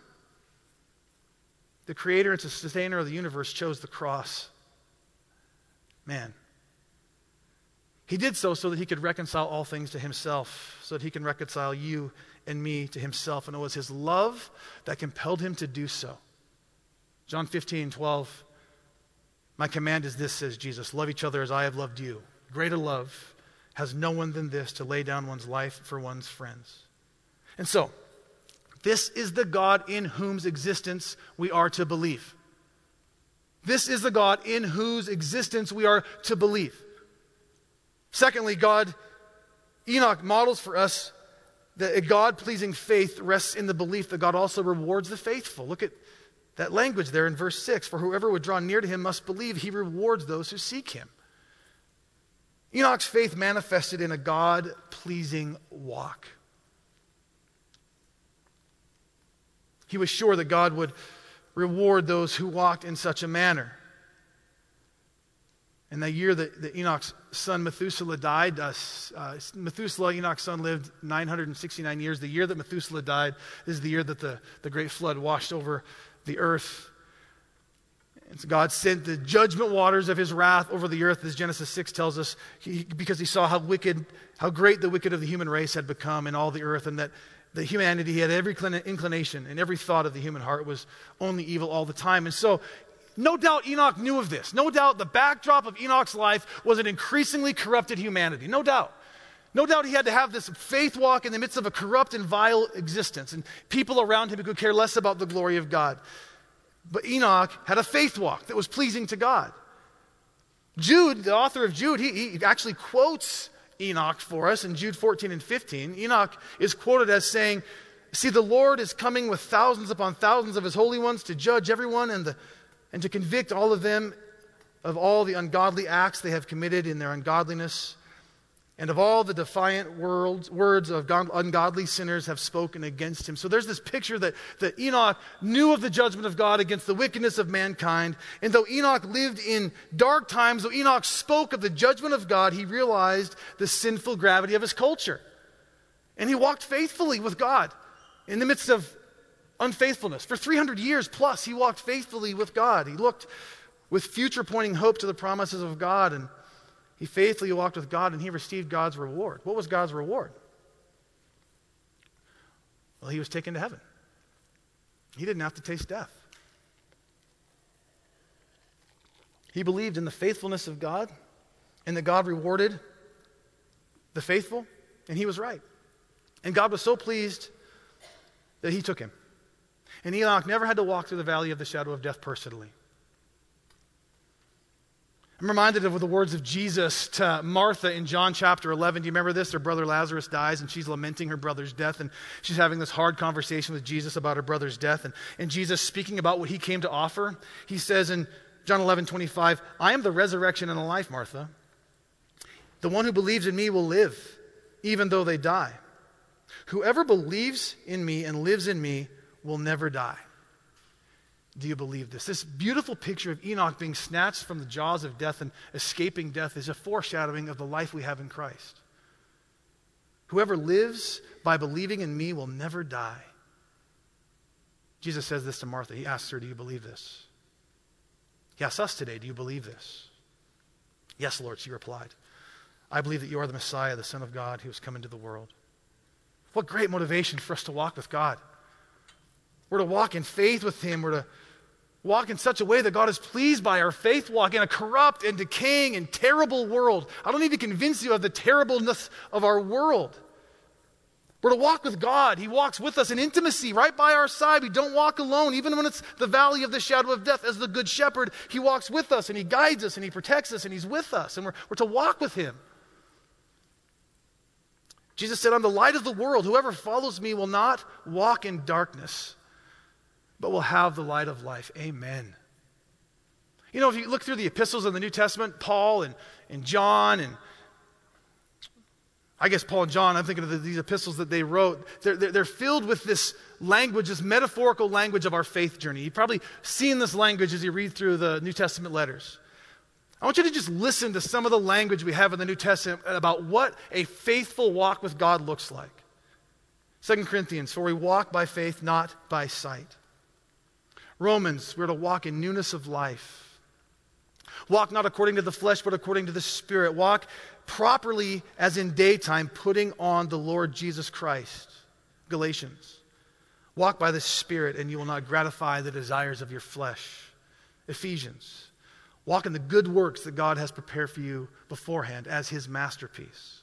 The 1.86 1.94
creator 1.94 2.32
and 2.32 2.42
sustainer 2.42 2.98
of 2.98 3.06
the 3.06 3.12
universe 3.12 3.54
chose 3.54 3.82
the 3.82 3.88
cross. 3.88 4.50
Man. 6.08 6.34
He 8.08 8.18
did 8.18 8.38
so 8.38 8.54
so 8.54 8.70
that 8.70 8.80
he 8.80 8.86
could 8.86 9.04
reconcile 9.04 9.46
all 9.46 9.66
things 9.66 9.92
to 9.92 10.00
himself, 10.00 10.80
so 10.84 10.96
that 10.96 11.02
he 11.02 11.12
can 11.12 11.24
reconcile 11.24 11.74
you 11.74 12.12
and 12.48 12.62
me 12.62 12.88
to 12.90 13.00
himself. 13.00 13.48
And 13.48 13.56
it 13.56 13.60
was 13.60 13.74
his 13.74 13.92
love 13.92 14.50
that 14.86 15.00
compelled 15.00 15.42
him 15.42 15.54
to 15.56 15.68
do 15.68 15.88
so. 15.88 16.18
John 17.28 17.46
15, 17.46 17.90
12. 17.90 18.44
My 19.58 19.68
command 19.68 20.06
is 20.06 20.16
this, 20.16 20.34
says 20.34 20.58
Jesus 20.58 20.94
love 20.94 21.10
each 21.10 21.24
other 21.24 21.42
as 21.42 21.52
I 21.52 21.64
have 21.64 21.76
loved 21.76 22.00
you. 22.00 22.22
Greater 22.54 22.78
love 22.78 23.35
has 23.76 23.94
no 23.94 24.12
one 24.12 24.32
than 24.32 24.50
this 24.50 24.74
to 24.74 24.84
lay 24.84 25.04
down 25.04 25.28
one's 25.28 25.48
life 25.48 25.82
for 25.84 26.00
one's 26.00 26.28
friends. 26.28 26.80
And 27.58 27.68
so, 27.68 27.92
this 28.84 29.10
is 29.10 29.34
the 29.34 29.46
God 29.46 29.90
in 29.90 30.06
whose 30.06 30.46
existence 30.46 31.18
we 31.38 31.52
are 31.52 31.70
to 31.72 31.86
believe. 31.86 32.36
This 33.64 33.88
is 33.88 34.02
the 34.02 34.12
God 34.12 34.46
in 34.46 34.64
whose 34.64 35.08
existence 35.08 35.72
we 35.72 35.86
are 35.86 36.04
to 36.24 36.36
believe. 36.36 36.80
Secondly, 38.12 38.56
God, 38.56 38.94
Enoch 39.88 40.24
models 40.24 40.60
for 40.60 40.78
us 40.78 41.12
that 41.78 41.98
a 41.98 42.02
God 42.02 42.38
pleasing 42.38 42.74
faith 42.74 43.20
rests 43.20 43.56
in 43.56 43.68
the 43.68 43.74
belief 43.74 44.10
that 44.10 44.20
God 44.20 44.36
also 44.36 44.64
rewards 44.64 45.10
the 45.10 45.18
faithful. 45.18 45.68
Look 45.68 45.84
at 45.84 45.92
that 46.56 46.72
language 46.72 47.10
there 47.10 47.28
in 47.28 47.36
verse 47.36 47.62
6 47.64 47.88
For 47.88 48.00
whoever 48.00 48.30
would 48.30 48.44
draw 48.44 48.60
near 48.60 48.80
to 48.80 48.88
him 48.88 49.02
must 49.02 49.26
believe 49.26 49.58
he 49.58 49.70
rewards 49.70 50.26
those 50.26 50.50
who 50.50 50.58
seek 50.58 50.92
him. 50.92 51.10
Enoch's 52.76 53.06
faith 53.06 53.38
manifested 53.38 54.02
in 54.02 54.12
a 54.12 54.18
God 54.18 54.72
pleasing 54.90 55.58
walk. 55.70 56.28
He 59.88 59.98
was 59.98 60.10
sure 60.10 60.36
that 60.36 60.46
God 60.46 60.74
would 60.74 60.92
reward 61.54 62.06
those 62.06 62.36
who 62.36 62.48
walked 62.48 62.84
in 62.84 62.98
such 62.98 63.24
a 63.24 63.28
manner. 63.28 63.72
In 65.92 66.02
the 66.02 66.12
year 66.12 66.36
that, 66.36 66.62
that 66.62 66.76
Enoch's 66.76 67.14
son 67.32 67.64
Methuselah 67.64 68.18
died, 68.18 68.60
uh, 68.60 68.74
uh, 69.16 69.38
Methuselah, 69.54 70.14
Enoch's 70.14 70.44
son, 70.44 70.62
lived 70.62 70.92
969 71.02 72.00
years. 72.02 72.20
The 72.20 72.28
year 72.28 72.46
that 72.46 72.58
Methuselah 72.58 73.04
died 73.04 73.36
is 73.66 73.80
the 73.80 73.90
year 73.90 74.04
that 74.04 74.20
the, 74.20 74.40
the 74.64 74.70
great 74.70 74.92
flood 74.92 75.18
washed 75.18 75.54
over 75.54 75.86
the 76.26 76.40
earth. 76.40 76.90
And 78.30 78.48
God 78.48 78.72
sent 78.72 79.06
the 79.06 79.18
judgment 79.18 79.72
waters 79.72 80.10
of 80.10 80.18
his 80.18 80.34
wrath 80.34 80.72
over 80.72 80.88
the 80.88 81.04
earth, 81.04 81.24
as 81.24 81.36
Genesis 81.36 81.70
6 81.70 81.92
tells 81.92 82.18
us, 82.18 82.36
he, 82.60 82.84
because 82.84 83.20
he 83.20 83.26
saw 83.26 83.48
how 83.48 83.60
wicked, 83.60 84.06
how 84.38 84.50
great 84.50 84.82
the 84.82 84.90
wicked 84.90 85.14
of 85.14 85.22
the 85.22 85.28
human 85.28 85.48
race 85.48 85.74
had 85.74 85.86
become 85.86 86.28
in 86.28 86.36
all 86.36 86.52
the 86.52 86.64
earth, 86.64 86.88
and 86.88 86.98
that 87.00 87.12
the 87.54 87.64
humanity, 87.64 88.20
had 88.20 88.32
every 88.32 88.56
inclination 88.86 89.46
and 89.48 89.60
every 89.60 89.78
thought 89.78 90.06
of 90.06 90.14
the 90.14 90.20
human 90.20 90.42
heart 90.42 90.66
was 90.66 90.86
only 91.22 91.44
evil 91.44 91.70
all 91.70 91.86
the 91.86 91.94
time. 91.94 92.26
And 92.26 92.34
so, 92.34 92.60
no 93.18 93.38
doubt 93.38 93.66
Enoch 93.66 93.98
knew 93.98 94.20
of 94.20 94.30
this. 94.30 94.54
No 94.54 94.70
doubt 94.70 94.98
the 94.98 95.06
backdrop 95.06 95.66
of 95.66 95.80
Enoch's 95.80 96.16
life 96.16 96.46
was 96.66 96.80
an 96.80 96.88
increasingly 96.88 97.54
corrupted 97.54 97.98
humanity. 97.98 98.48
No 98.48 98.62
doubt. 98.62 98.92
No 99.54 99.66
doubt 99.66 99.86
he 99.86 99.94
had 99.94 100.06
to 100.06 100.12
have 100.12 100.34
this 100.34 100.50
faith 100.50 100.98
walk 100.98 101.26
in 101.26 101.32
the 101.32 101.40
midst 101.40 101.56
of 101.56 101.66
a 101.66 101.72
corrupt 101.72 102.14
and 102.14 102.26
vile 102.26 102.68
existence 102.76 103.32
and 103.32 103.46
people 103.70 104.02
around 104.02 104.30
him 104.30 104.38
who 104.38 104.44
could 104.44 104.58
care 104.58 104.74
less 104.74 104.98
about 104.98 105.18
the 105.18 105.26
glory 105.26 105.56
of 105.56 105.70
God. 105.70 105.98
But 106.92 107.06
Enoch 107.06 107.52
had 107.66 107.78
a 107.78 107.84
faith 107.84 108.18
walk 108.18 108.48
that 108.48 108.56
was 108.56 108.68
pleasing 108.68 109.08
to 109.08 109.16
God. 109.16 109.52
Jude, 110.78 111.24
the 111.24 111.36
author 111.36 111.64
of 111.64 111.74
Jude, 111.74 112.00
he, 112.00 112.30
he 112.30 112.46
actually 112.46 112.74
quotes 112.74 113.50
Enoch 113.80 114.20
for 114.20 114.50
us 114.50 114.66
in 114.66 114.76
Jude 114.76 114.96
14 114.96 115.32
and 115.32 115.42
15. 115.42 115.96
Enoch 115.98 116.38
is 116.60 116.74
quoted 116.74 117.10
as 117.10 117.26
saying, 117.26 117.64
See, 118.12 118.30
the 118.30 118.42
Lord 118.42 118.80
is 118.80 118.94
coming 118.94 119.28
with 119.28 119.42
thousands 119.42 119.90
upon 119.90 120.16
thousands 120.16 120.56
of 120.56 120.64
his 120.64 120.74
holy 120.74 121.00
ones 121.00 121.24
to 121.24 121.36
judge 121.36 121.70
everyone 121.70 122.10
and, 122.10 122.24
the, 122.24 122.36
and 122.94 123.02
to 123.02 123.10
convict 123.10 123.52
all 123.52 123.74
of 123.74 123.82
them 123.82 124.14
of 124.86 124.96
all 124.96 125.26
the 125.26 125.34
ungodly 125.34 125.88
acts 125.88 126.22
they 126.22 126.30
have 126.30 126.48
committed 126.48 126.88
in 126.88 127.00
their 127.00 127.12
ungodliness 127.12 127.98
and 128.78 128.90
of 128.90 129.00
all 129.00 129.24
the 129.24 129.34
defiant 129.34 129.98
words, 129.98 130.52
words 130.52 130.90
of 130.90 131.10
ungodly 131.10 131.86
sinners 131.86 132.26
have 132.26 132.42
spoken 132.42 132.84
against 132.84 133.28
him. 133.28 133.38
So 133.38 133.48
there's 133.48 133.68
this 133.68 133.80
picture 133.80 134.20
that, 134.20 134.34
that 134.60 134.78
Enoch 134.78 135.18
knew 135.42 135.72
of 135.72 135.80
the 135.80 135.90
judgment 135.90 136.26
of 136.26 136.36
God 136.36 136.60
against 136.60 136.86
the 136.86 136.94
wickedness 136.94 137.38
of 137.38 137.48
mankind. 137.48 138.18
And 138.42 138.52
though 138.52 138.66
Enoch 138.70 139.06
lived 139.06 139.40
in 139.40 139.72
dark 139.96 140.28
times, 140.28 140.64
though 140.64 140.74
Enoch 140.74 141.06
spoke 141.06 141.54
of 141.54 141.62
the 141.62 141.70
judgment 141.70 142.14
of 142.14 142.28
God, 142.28 142.52
he 142.52 142.66
realized 142.66 143.38
the 143.60 143.68
sinful 143.68 144.18
gravity 144.18 144.56
of 144.56 144.62
his 144.62 144.74
culture. 144.74 145.22
And 146.18 146.28
he 146.28 146.36
walked 146.36 146.64
faithfully 146.64 147.22
with 147.22 147.38
God 147.38 147.72
in 148.28 148.40
the 148.40 148.46
midst 148.46 148.68
of 148.68 148.90
unfaithfulness. 149.58 150.26
For 150.26 150.36
300 150.36 150.80
years 150.80 151.08
plus, 151.08 151.46
he 151.46 151.54
walked 151.54 151.80
faithfully 151.80 152.34
with 152.34 152.54
God. 152.54 152.88
He 152.88 152.94
looked 152.96 153.26
with 153.90 154.04
future 154.04 154.44
pointing 154.44 154.74
hope 154.74 154.98
to 154.98 155.06
the 155.06 155.14
promises 155.14 155.62
of 155.62 155.80
God 155.80 156.12
and 156.12 156.28
he 156.98 157.06
faithfully 157.06 157.52
walked 157.52 157.76
with 157.76 157.90
God 157.90 158.14
and 158.14 158.22
he 158.22 158.30
received 158.30 158.70
God's 158.70 158.98
reward. 158.98 159.42
What 159.44 159.56
was 159.56 159.68
God's 159.68 159.94
reward? 159.94 160.32
Well, 163.02 163.12
he 163.12 163.20
was 163.20 163.30
taken 163.30 163.54
to 163.54 163.60
heaven. 163.60 163.80
He 165.18 165.26
didn't 165.26 165.42
have 165.42 165.54
to 165.56 165.62
taste 165.62 165.90
death. 165.90 166.10
He 169.54 169.64
believed 169.64 169.98
in 169.98 170.06
the 170.06 170.12
faithfulness 170.12 170.68
of 170.68 170.80
God 170.80 171.10
and 171.86 171.96
that 171.96 172.02
God 172.02 172.28
rewarded 172.28 172.80
the 174.14 174.22
faithful, 174.22 174.66
and 175.08 175.18
he 175.18 175.26
was 175.26 175.38
right. 175.38 175.62
And 176.44 176.56
God 176.56 176.72
was 176.72 176.82
so 176.82 176.96
pleased 176.96 177.50
that 178.62 178.74
he 178.74 178.82
took 178.82 179.00
him. 179.00 179.12
And 180.04 180.16
Enoch 180.16 180.46
never 180.46 180.66
had 180.66 180.78
to 180.78 180.84
walk 180.84 181.08
through 181.08 181.18
the 181.18 181.24
valley 181.24 181.52
of 181.52 181.58
the 181.58 181.66
shadow 181.66 181.92
of 181.92 182.02
death 182.02 182.22
personally. 182.22 182.70
I'm 185.42 185.50
reminded 185.50 185.84
of 185.84 186.00
the 186.00 186.06
words 186.06 186.34
of 186.34 186.44
Jesus 186.44 187.10
to 187.10 187.42
Martha 187.44 187.92
in 187.92 188.06
John 188.06 188.34
chapter 188.34 188.72
11. 188.72 189.02
Do 189.02 189.08
you 189.08 189.12
remember 189.12 189.34
this? 189.34 189.52
Her 189.52 189.60
brother 189.60 189.86
Lazarus 189.86 190.30
dies, 190.30 190.62
and 190.62 190.72
she's 190.72 190.88
lamenting 190.88 191.28
her 191.28 191.36
brother's 191.36 191.74
death, 191.74 192.00
and 192.00 192.10
she's 192.42 192.56
having 192.56 192.80
this 192.80 192.90
hard 192.90 193.18
conversation 193.18 193.74
with 193.74 193.84
Jesus 193.84 194.16
about 194.16 194.38
her 194.38 194.42
brother's 194.42 194.78
death. 194.78 195.04
And, 195.04 195.14
and 195.38 195.52
Jesus, 195.52 195.82
speaking 195.82 196.20
about 196.20 196.40
what 196.40 196.48
he 196.48 196.58
came 196.58 196.80
to 196.82 196.90
offer, 196.90 197.38
he 197.66 197.78
says 197.78 198.12
in 198.12 198.28
John 198.64 198.80
11, 198.80 199.08
25, 199.08 199.62
I 199.78 199.92
am 199.92 200.04
the 200.04 200.12
resurrection 200.12 200.70
and 200.70 200.80
the 200.80 200.84
life, 200.84 201.12
Martha. 201.12 201.50
The 202.80 202.90
one 202.90 203.04
who 203.04 203.12
believes 203.12 203.46
in 203.46 203.58
me 203.58 203.70
will 203.70 203.86
live, 203.86 204.18
even 204.84 205.10
though 205.10 205.26
they 205.26 205.38
die. 205.38 205.74
Whoever 206.68 207.04
believes 207.04 207.76
in 207.86 208.06
me 208.06 208.24
and 208.24 208.42
lives 208.42 208.70
in 208.70 208.82
me 208.82 209.10
will 209.44 209.58
never 209.58 209.90
die. 209.90 210.18
Do 211.58 211.68
you 211.68 211.76
believe 211.76 212.10
this? 212.10 212.26
This 212.26 212.44
beautiful 212.44 212.96
picture 212.96 213.32
of 213.32 213.46
Enoch 213.46 213.80
being 213.80 213.96
snatched 213.96 214.44
from 214.44 214.60
the 214.60 214.66
jaws 214.66 215.04
of 215.04 215.18
death 215.18 215.40
and 215.42 215.52
escaping 215.74 216.32
death 216.32 216.58
is 216.58 216.68
a 216.68 216.74
foreshadowing 216.74 217.48
of 217.48 217.58
the 217.58 217.66
life 217.66 217.94
we 217.94 218.04
have 218.04 218.20
in 218.20 218.28
Christ. 218.28 218.82
Whoever 220.28 220.58
lives 220.58 221.22
by 221.44 221.58
believing 221.58 222.02
in 222.02 222.16
me 222.16 222.34
will 222.34 222.48
never 222.48 222.84
die. 222.84 223.24
Jesus 225.00 225.26
says 225.26 225.46
this 225.46 225.60
to 225.60 225.66
Martha. 225.66 225.96
He 225.96 226.06
asks 226.06 226.30
her, 226.32 226.40
Do 226.40 226.48
you 226.48 226.56
believe 226.56 226.84
this? 226.84 227.24
He 228.56 228.66
asks 228.66 228.80
us 228.80 228.98
today, 228.98 229.18
Do 229.18 229.28
you 229.28 229.34
believe 229.34 229.64
this? 229.64 230.08
Yes, 231.18 231.40
Lord, 231.40 231.60
she 231.60 231.70
replied. 231.70 232.10
I 232.92 233.02
believe 233.02 233.22
that 233.22 233.30
you 233.30 233.40
are 233.40 233.48
the 233.48 233.54
Messiah, 233.54 233.96
the 233.96 234.04
Son 234.04 234.22
of 234.22 234.34
God, 234.34 234.62
who 234.62 234.70
has 234.70 234.80
come 234.80 234.96
into 234.96 235.08
the 235.08 235.16
world. 235.16 235.50
What 236.54 236.68
great 236.68 236.90
motivation 236.90 237.40
for 237.40 237.54
us 237.54 237.64
to 237.64 237.72
walk 237.72 237.96
with 237.96 238.10
God. 238.10 238.40
We're 239.70 239.80
to 239.80 239.86
walk 239.86 240.16
in 240.16 240.24
faith 240.24 240.64
with 240.64 240.82
Him. 240.82 241.02
We're 241.02 241.12
to 241.12 241.26
walk 242.06 242.30
in 242.30 242.38
such 242.38 242.62
a 242.62 242.66
way 242.66 242.82
that 242.82 242.92
God 242.92 243.10
is 243.10 243.18
pleased 243.18 243.64
by 243.64 243.82
our 243.82 243.92
faith 243.92 244.30
walk 244.30 244.54
in 244.54 244.62
a 244.62 244.68
corrupt 244.68 245.24
and 245.24 245.38
decaying 245.38 245.96
and 245.96 246.10
terrible 246.10 246.68
world. 246.68 247.10
I 247.26 247.32
don't 247.32 247.42
need 247.42 247.52
to 247.52 247.58
convince 247.58 248.04
you 248.04 248.14
of 248.14 248.22
the 248.22 248.30
terribleness 248.30 249.10
of 249.34 249.44
our 249.44 249.60
world. 249.60 250.18
We're 251.42 251.52
to 251.52 251.58
walk 251.58 251.84
with 251.84 252.00
God. 252.00 252.40
He 252.40 252.48
walks 252.48 252.80
with 252.80 252.98
us 252.98 253.12
in 253.12 253.20
intimacy 253.20 253.74
right 253.74 253.96
by 253.96 254.14
our 254.14 254.28
side. 254.28 254.64
We 254.64 254.70
don't 254.70 254.96
walk 254.96 255.20
alone, 255.20 255.54
even 255.54 255.76
when 255.76 255.86
it's 255.86 256.02
the 256.18 256.28
valley 256.28 256.64
of 256.64 256.72
the 256.72 256.80
shadow 256.80 257.12
of 257.12 257.24
death. 257.24 257.44
As 257.44 257.58
the 257.58 257.68
good 257.68 257.90
shepherd, 257.90 258.32
He 258.50 258.58
walks 258.58 258.90
with 258.90 259.12
us 259.12 259.30
and 259.30 259.38
He 259.38 259.44
guides 259.44 259.84
us 259.84 259.98
and 259.98 260.04
He 260.04 260.10
protects 260.10 260.52
us 260.52 260.66
and 260.66 260.74
He's 260.74 260.88
with 260.88 261.14
us. 261.14 261.38
And 261.38 261.46
we're, 261.46 261.54
we're 261.70 261.76
to 261.76 261.86
walk 261.86 262.22
with 262.22 262.34
Him. 262.34 262.56
Jesus 265.16 265.40
said, 265.40 265.54
I'm 265.54 265.62
the 265.62 265.70
light 265.70 265.96
of 265.96 266.04
the 266.04 266.12
world. 266.12 266.46
Whoever 266.46 266.72
follows 266.72 267.22
me 267.22 267.34
will 267.34 267.48
not 267.48 267.84
walk 268.06 268.46
in 268.46 268.64
darkness, 268.66 269.36
but 270.40 270.52
will 270.52 270.62
have 270.62 270.96
the 270.96 271.04
light 271.04 271.28
of 271.28 271.44
life. 271.44 271.72
Amen. 271.78 272.36
You 273.72 273.82
know, 273.82 273.90
if 273.90 273.96
you 273.96 274.10
look 274.10 274.24
through 274.24 274.38
the 274.38 274.48
epistles 274.48 274.86
in 274.86 274.94
the 274.94 275.00
New 275.00 275.10
Testament, 275.10 275.60
Paul 275.60 276.04
and, 276.04 276.16
and 276.50 276.64
John, 276.64 277.20
and 277.20 277.36
I 279.40 279.50
guess 279.50 279.64
Paul 279.64 279.84
and 279.84 279.92
John, 279.92 280.16
I'm 280.16 280.24
thinking 280.24 280.46
of 280.46 280.50
the, 280.50 280.58
these 280.58 280.78
epistles 280.78 281.18
that 281.18 281.30
they 281.30 281.44
wrote, 281.44 281.86
they're, 282.02 282.16
they're, 282.16 282.32
they're, 282.32 282.46
filled 282.46 282.86
with 282.86 283.04
this 283.04 283.34
language, 283.60 284.08
this 284.08 284.22
metaphorical 284.22 284.90
language 284.90 285.26
of 285.26 285.34
our 285.34 285.44
faith 285.44 285.78
journey. 285.78 286.02
You've 286.02 286.14
probably 286.14 286.40
seen 286.62 287.00
this 287.00 287.14
language 287.14 287.54
as 287.54 287.64
you 287.64 287.74
read 287.74 287.94
through 287.94 288.18
the 288.18 288.40
New 288.42 288.54
Testament 288.54 288.94
letters. 288.94 289.40
I 290.22 290.26
want 290.26 290.38
you 290.38 290.44
to 290.44 290.52
just 290.52 290.70
listen 290.70 291.14
to 291.14 291.22
some 291.22 291.46
of 291.46 291.52
the 291.52 291.60
language 291.60 292.04
we 292.04 292.14
have 292.14 292.32
in 292.32 292.40
the 292.40 292.46
New 292.46 292.56
Testament 292.56 293.02
about 293.06 293.44
what 293.44 293.76
a 293.92 294.06
faithful 294.06 294.72
walk 294.72 295.04
with 295.04 295.18
God 295.18 295.42
looks 295.42 295.70
like. 295.70 295.90
2 297.06 297.26
Corinthians, 297.26 297.74
for 297.74 297.84
we 297.84 297.94
walk 297.94 298.32
by 298.32 298.46
faith, 298.46 298.82
not 298.82 299.14
by 299.30 299.48
sight. 299.48 299.98
Romans, 301.20 301.76
we're 301.78 301.88
to 301.88 301.94
walk 301.94 302.26
in 302.26 302.42
newness 302.42 302.74
of 302.74 302.88
life. 302.88 303.60
Walk 304.70 304.92
not 304.92 305.06
according 305.06 305.36
to 305.36 305.42
the 305.42 305.52
flesh, 305.52 305.82
but 305.82 305.94
according 305.94 306.26
to 306.26 306.32
the 306.32 306.42
Spirit. 306.42 306.94
Walk 306.94 307.28
properly 307.66 308.44
as 308.58 308.78
in 308.78 308.94
daytime, 308.94 309.50
putting 309.50 309.94
on 310.00 310.28
the 310.30 310.38
Lord 310.38 310.74
Jesus 310.74 311.10
Christ. 311.10 311.70
Galatians. 312.30 312.98
Walk 313.76 314.00
by 314.00 314.12
the 314.12 314.22
Spirit, 314.22 314.78
and 314.78 314.90
you 314.90 314.98
will 314.98 315.06
not 315.06 315.28
gratify 315.28 315.82
the 315.82 315.92
desires 315.92 316.42
of 316.42 316.52
your 316.52 316.62
flesh. 316.62 317.30
Ephesians. 317.88 318.68
Walk 319.26 319.46
in 319.46 319.54
the 319.54 319.60
good 319.60 319.88
works 319.88 320.24
that 320.24 320.36
God 320.36 320.58
has 320.58 320.72
prepared 320.72 321.10
for 321.10 321.22
you 321.22 321.48
beforehand 321.68 322.28
as 322.28 322.48
His 322.50 322.70
masterpiece. 322.70 323.60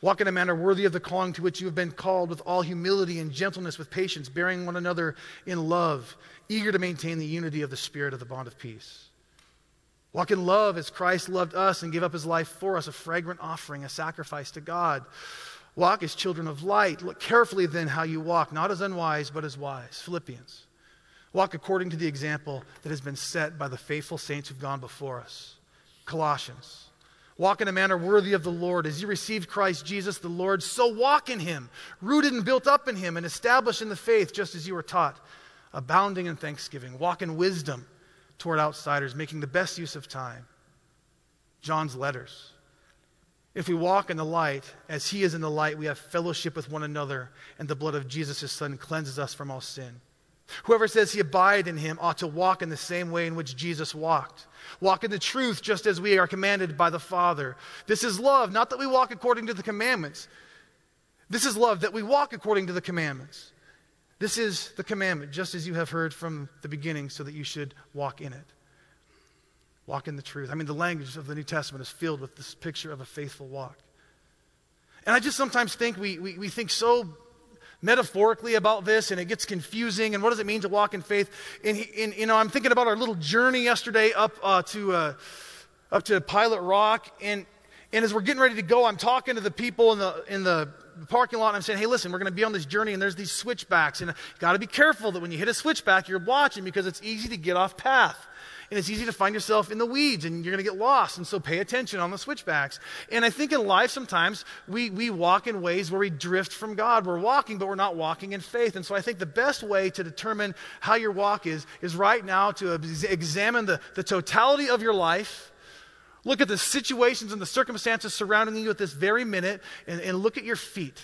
Walk 0.00 0.20
in 0.20 0.26
a 0.26 0.32
manner 0.32 0.56
worthy 0.56 0.84
of 0.84 0.92
the 0.92 0.98
calling 0.98 1.32
to 1.34 1.42
which 1.42 1.60
you 1.60 1.66
have 1.66 1.76
been 1.76 1.92
called 1.92 2.28
with 2.28 2.42
all 2.44 2.62
humility 2.62 3.20
and 3.20 3.30
gentleness, 3.30 3.78
with 3.78 3.88
patience, 3.88 4.28
bearing 4.28 4.66
one 4.66 4.74
another 4.76 5.14
in 5.46 5.68
love, 5.68 6.16
eager 6.56 6.72
to 6.72 6.78
maintain 6.78 7.18
the 7.18 7.26
unity 7.26 7.62
of 7.62 7.70
the 7.70 7.76
Spirit 7.76 8.14
of 8.14 8.20
the 8.20 8.26
bond 8.26 8.48
of 8.48 8.58
peace. 8.58 9.06
Walk 10.12 10.30
in 10.30 10.44
love 10.44 10.76
as 10.76 10.90
Christ 10.90 11.28
loved 11.28 11.54
us 11.54 11.82
and 11.82 11.92
gave 11.92 12.02
up 12.02 12.12
his 12.12 12.26
life 12.26 12.48
for 12.48 12.76
us, 12.76 12.86
a 12.86 12.92
fragrant 12.92 13.40
offering, 13.40 13.84
a 13.84 13.88
sacrifice 13.88 14.50
to 14.52 14.60
God. 14.60 15.04
Walk 15.74 16.02
as 16.02 16.14
children 16.14 16.46
of 16.46 16.62
light. 16.62 17.00
Look 17.00 17.18
carefully 17.18 17.64
then 17.64 17.88
how 17.88 18.02
you 18.02 18.20
walk, 18.20 18.52
not 18.52 18.70
as 18.70 18.82
unwise, 18.82 19.30
but 19.30 19.44
as 19.44 19.56
wise. 19.56 20.02
Philippians. 20.04 20.66
Walk 21.32 21.54
according 21.54 21.88
to 21.90 21.96
the 21.96 22.06
example 22.06 22.62
that 22.82 22.90
has 22.90 23.00
been 23.00 23.16
set 23.16 23.58
by 23.58 23.68
the 23.68 23.78
faithful 23.78 24.18
saints 24.18 24.50
who've 24.50 24.60
gone 24.60 24.80
before 24.80 25.18
us. 25.18 25.54
Colossians. 26.04 26.88
Walk 27.38 27.62
in 27.62 27.68
a 27.68 27.72
manner 27.72 27.96
worthy 27.96 28.34
of 28.34 28.42
the 28.42 28.50
Lord. 28.50 28.86
As 28.86 29.00
you 29.00 29.08
received 29.08 29.48
Christ 29.48 29.86
Jesus 29.86 30.18
the 30.18 30.28
Lord, 30.28 30.62
so 30.62 30.88
walk 30.88 31.30
in 31.30 31.40
him, 31.40 31.70
rooted 32.02 32.34
and 32.34 32.44
built 32.44 32.66
up 32.66 32.86
in 32.86 32.96
him, 32.96 33.16
and 33.16 33.24
established 33.24 33.80
in 33.80 33.88
the 33.88 33.96
faith 33.96 34.34
just 34.34 34.54
as 34.54 34.68
you 34.68 34.74
were 34.74 34.82
taught, 34.82 35.18
abounding 35.72 36.26
in 36.26 36.36
thanksgiving. 36.36 36.98
Walk 36.98 37.22
in 37.22 37.36
wisdom 37.36 37.86
toward 38.38 38.58
outsiders, 38.58 39.14
making 39.14 39.40
the 39.40 39.46
best 39.46 39.78
use 39.78 39.96
of 39.96 40.08
time. 40.08 40.46
John's 41.60 41.94
letters. 41.94 42.50
If 43.54 43.68
we 43.68 43.74
walk 43.74 44.10
in 44.10 44.16
the 44.16 44.24
light, 44.24 44.64
as 44.88 45.08
he 45.08 45.22
is 45.22 45.34
in 45.34 45.40
the 45.40 45.50
light, 45.50 45.78
we 45.78 45.86
have 45.86 45.98
fellowship 45.98 46.56
with 46.56 46.70
one 46.70 46.82
another, 46.82 47.30
and 47.58 47.68
the 47.68 47.76
blood 47.76 47.94
of 47.94 48.08
Jesus, 48.08 48.40
his 48.40 48.50
son, 48.50 48.78
cleanses 48.78 49.18
us 49.18 49.34
from 49.34 49.50
all 49.50 49.60
sin. 49.60 50.00
Whoever 50.64 50.88
says 50.88 51.12
he 51.12 51.20
abide 51.20 51.68
in 51.68 51.76
him 51.76 51.98
ought 52.00 52.18
to 52.18 52.26
walk 52.26 52.62
in 52.62 52.68
the 52.68 52.76
same 52.76 53.10
way 53.10 53.26
in 53.26 53.34
which 53.34 53.56
Jesus 53.56 53.94
walked. 53.94 54.46
Walk 54.80 55.04
in 55.04 55.10
the 55.10 55.18
truth 55.18 55.62
just 55.62 55.86
as 55.86 56.00
we 56.00 56.18
are 56.18 56.26
commanded 56.26 56.76
by 56.76 56.90
the 56.90 56.98
Father. 56.98 57.56
This 57.86 58.04
is 58.04 58.18
love, 58.18 58.52
not 58.52 58.70
that 58.70 58.78
we 58.78 58.86
walk 58.86 59.12
according 59.12 59.46
to 59.46 59.54
the 59.54 59.62
commandments. 59.62 60.28
This 61.30 61.46
is 61.46 61.56
love, 61.56 61.80
that 61.80 61.92
we 61.92 62.02
walk 62.02 62.32
according 62.32 62.66
to 62.66 62.72
the 62.72 62.80
commandments. 62.80 63.51
This 64.22 64.38
is 64.38 64.70
the 64.76 64.84
commandment, 64.84 65.32
just 65.32 65.56
as 65.56 65.66
you 65.66 65.74
have 65.74 65.90
heard 65.90 66.14
from 66.14 66.48
the 66.60 66.68
beginning, 66.68 67.10
so 67.10 67.24
that 67.24 67.34
you 67.34 67.42
should 67.42 67.74
walk 67.92 68.20
in 68.20 68.32
it. 68.32 68.44
Walk 69.88 70.06
in 70.06 70.14
the 70.14 70.22
truth. 70.22 70.48
I 70.48 70.54
mean, 70.54 70.68
the 70.68 70.74
language 70.74 71.16
of 71.16 71.26
the 71.26 71.34
New 71.34 71.42
Testament 71.42 71.82
is 71.82 71.88
filled 71.88 72.20
with 72.20 72.36
this 72.36 72.54
picture 72.54 72.92
of 72.92 73.00
a 73.00 73.04
faithful 73.04 73.48
walk. 73.48 73.76
And 75.06 75.16
I 75.16 75.18
just 75.18 75.36
sometimes 75.36 75.74
think 75.74 75.96
we, 75.96 76.20
we, 76.20 76.38
we 76.38 76.48
think 76.48 76.70
so 76.70 77.08
metaphorically 77.82 78.54
about 78.54 78.84
this 78.84 79.10
and 79.10 79.18
it 79.18 79.24
gets 79.24 79.44
confusing. 79.44 80.14
And 80.14 80.22
what 80.22 80.30
does 80.30 80.38
it 80.38 80.46
mean 80.46 80.60
to 80.60 80.68
walk 80.68 80.94
in 80.94 81.02
faith? 81.02 81.28
And, 81.64 81.84
and 81.98 82.14
you 82.14 82.26
know, 82.26 82.36
I'm 82.36 82.48
thinking 82.48 82.70
about 82.70 82.86
our 82.86 82.94
little 82.94 83.16
journey 83.16 83.64
yesterday 83.64 84.12
up 84.12 84.36
uh, 84.40 84.62
to, 84.62 84.92
uh, 84.92 85.14
up 85.90 86.04
to 86.04 86.20
Pilot 86.20 86.60
Rock. 86.60 87.08
And, 87.20 87.44
and 87.92 88.04
as 88.04 88.14
we're 88.14 88.20
getting 88.20 88.40
ready 88.40 88.54
to 88.54 88.62
go, 88.62 88.84
I'm 88.84 88.98
talking 88.98 89.34
to 89.34 89.40
the 89.40 89.50
people 89.50 89.92
in 89.92 89.98
the, 89.98 90.24
in 90.28 90.44
the 90.44 90.68
parking 91.08 91.38
lot 91.38 91.48
and 91.48 91.56
I'm 91.56 91.62
saying, 91.62 91.78
hey, 91.78 91.86
listen, 91.86 92.12
we're 92.12 92.18
going 92.18 92.30
to 92.30 92.36
be 92.36 92.44
on 92.44 92.52
this 92.52 92.66
journey 92.66 92.92
and 92.92 93.02
there's 93.02 93.16
these 93.16 93.32
switchbacks. 93.32 94.00
And 94.00 94.14
got 94.38 94.52
to 94.52 94.58
be 94.58 94.66
careful 94.66 95.12
that 95.12 95.20
when 95.20 95.32
you 95.32 95.38
hit 95.38 95.48
a 95.48 95.54
switchback, 95.54 96.08
you're 96.08 96.18
watching 96.18 96.64
because 96.64 96.86
it's 96.86 97.02
easy 97.02 97.28
to 97.28 97.36
get 97.36 97.56
off 97.56 97.76
path 97.76 98.26
and 98.72 98.78
it's 98.78 98.88
easy 98.88 99.04
to 99.04 99.12
find 99.12 99.34
yourself 99.34 99.70
in 99.70 99.76
the 99.76 99.84
weeds 99.84 100.24
and 100.24 100.42
you're 100.42 100.50
going 100.50 100.64
to 100.64 100.70
get 100.70 100.78
lost. 100.78 101.18
And 101.18 101.26
so 101.26 101.38
pay 101.38 101.58
attention 101.58 102.00
on 102.00 102.10
the 102.10 102.16
switchbacks. 102.16 102.80
And 103.10 103.22
I 103.22 103.28
think 103.28 103.52
in 103.52 103.66
life 103.66 103.90
sometimes 103.90 104.46
we, 104.66 104.88
we 104.88 105.10
walk 105.10 105.46
in 105.46 105.60
ways 105.60 105.90
where 105.90 105.98
we 105.98 106.08
drift 106.08 106.54
from 106.54 106.74
God. 106.74 107.04
We're 107.04 107.18
walking, 107.18 107.58
but 107.58 107.68
we're 107.68 107.74
not 107.74 107.96
walking 107.96 108.32
in 108.32 108.40
faith. 108.40 108.74
And 108.74 108.86
so 108.86 108.94
I 108.94 109.02
think 109.02 109.18
the 109.18 109.26
best 109.26 109.62
way 109.62 109.90
to 109.90 110.02
determine 110.02 110.54
how 110.80 110.94
your 110.94 111.12
walk 111.12 111.46
is, 111.46 111.66
is 111.82 111.94
right 111.94 112.24
now 112.24 112.52
to 112.52 112.72
examine 112.72 113.66
the, 113.66 113.78
the 113.94 114.02
totality 114.02 114.70
of 114.70 114.80
your 114.80 114.94
life. 114.94 115.51
Look 116.24 116.40
at 116.40 116.48
the 116.48 116.58
situations 116.58 117.32
and 117.32 117.42
the 117.42 117.46
circumstances 117.46 118.14
surrounding 118.14 118.56
you 118.56 118.70
at 118.70 118.78
this 118.78 118.92
very 118.92 119.24
minute 119.24 119.60
and, 119.86 120.00
and 120.00 120.18
look 120.18 120.38
at 120.38 120.44
your 120.44 120.56
feet. 120.56 121.00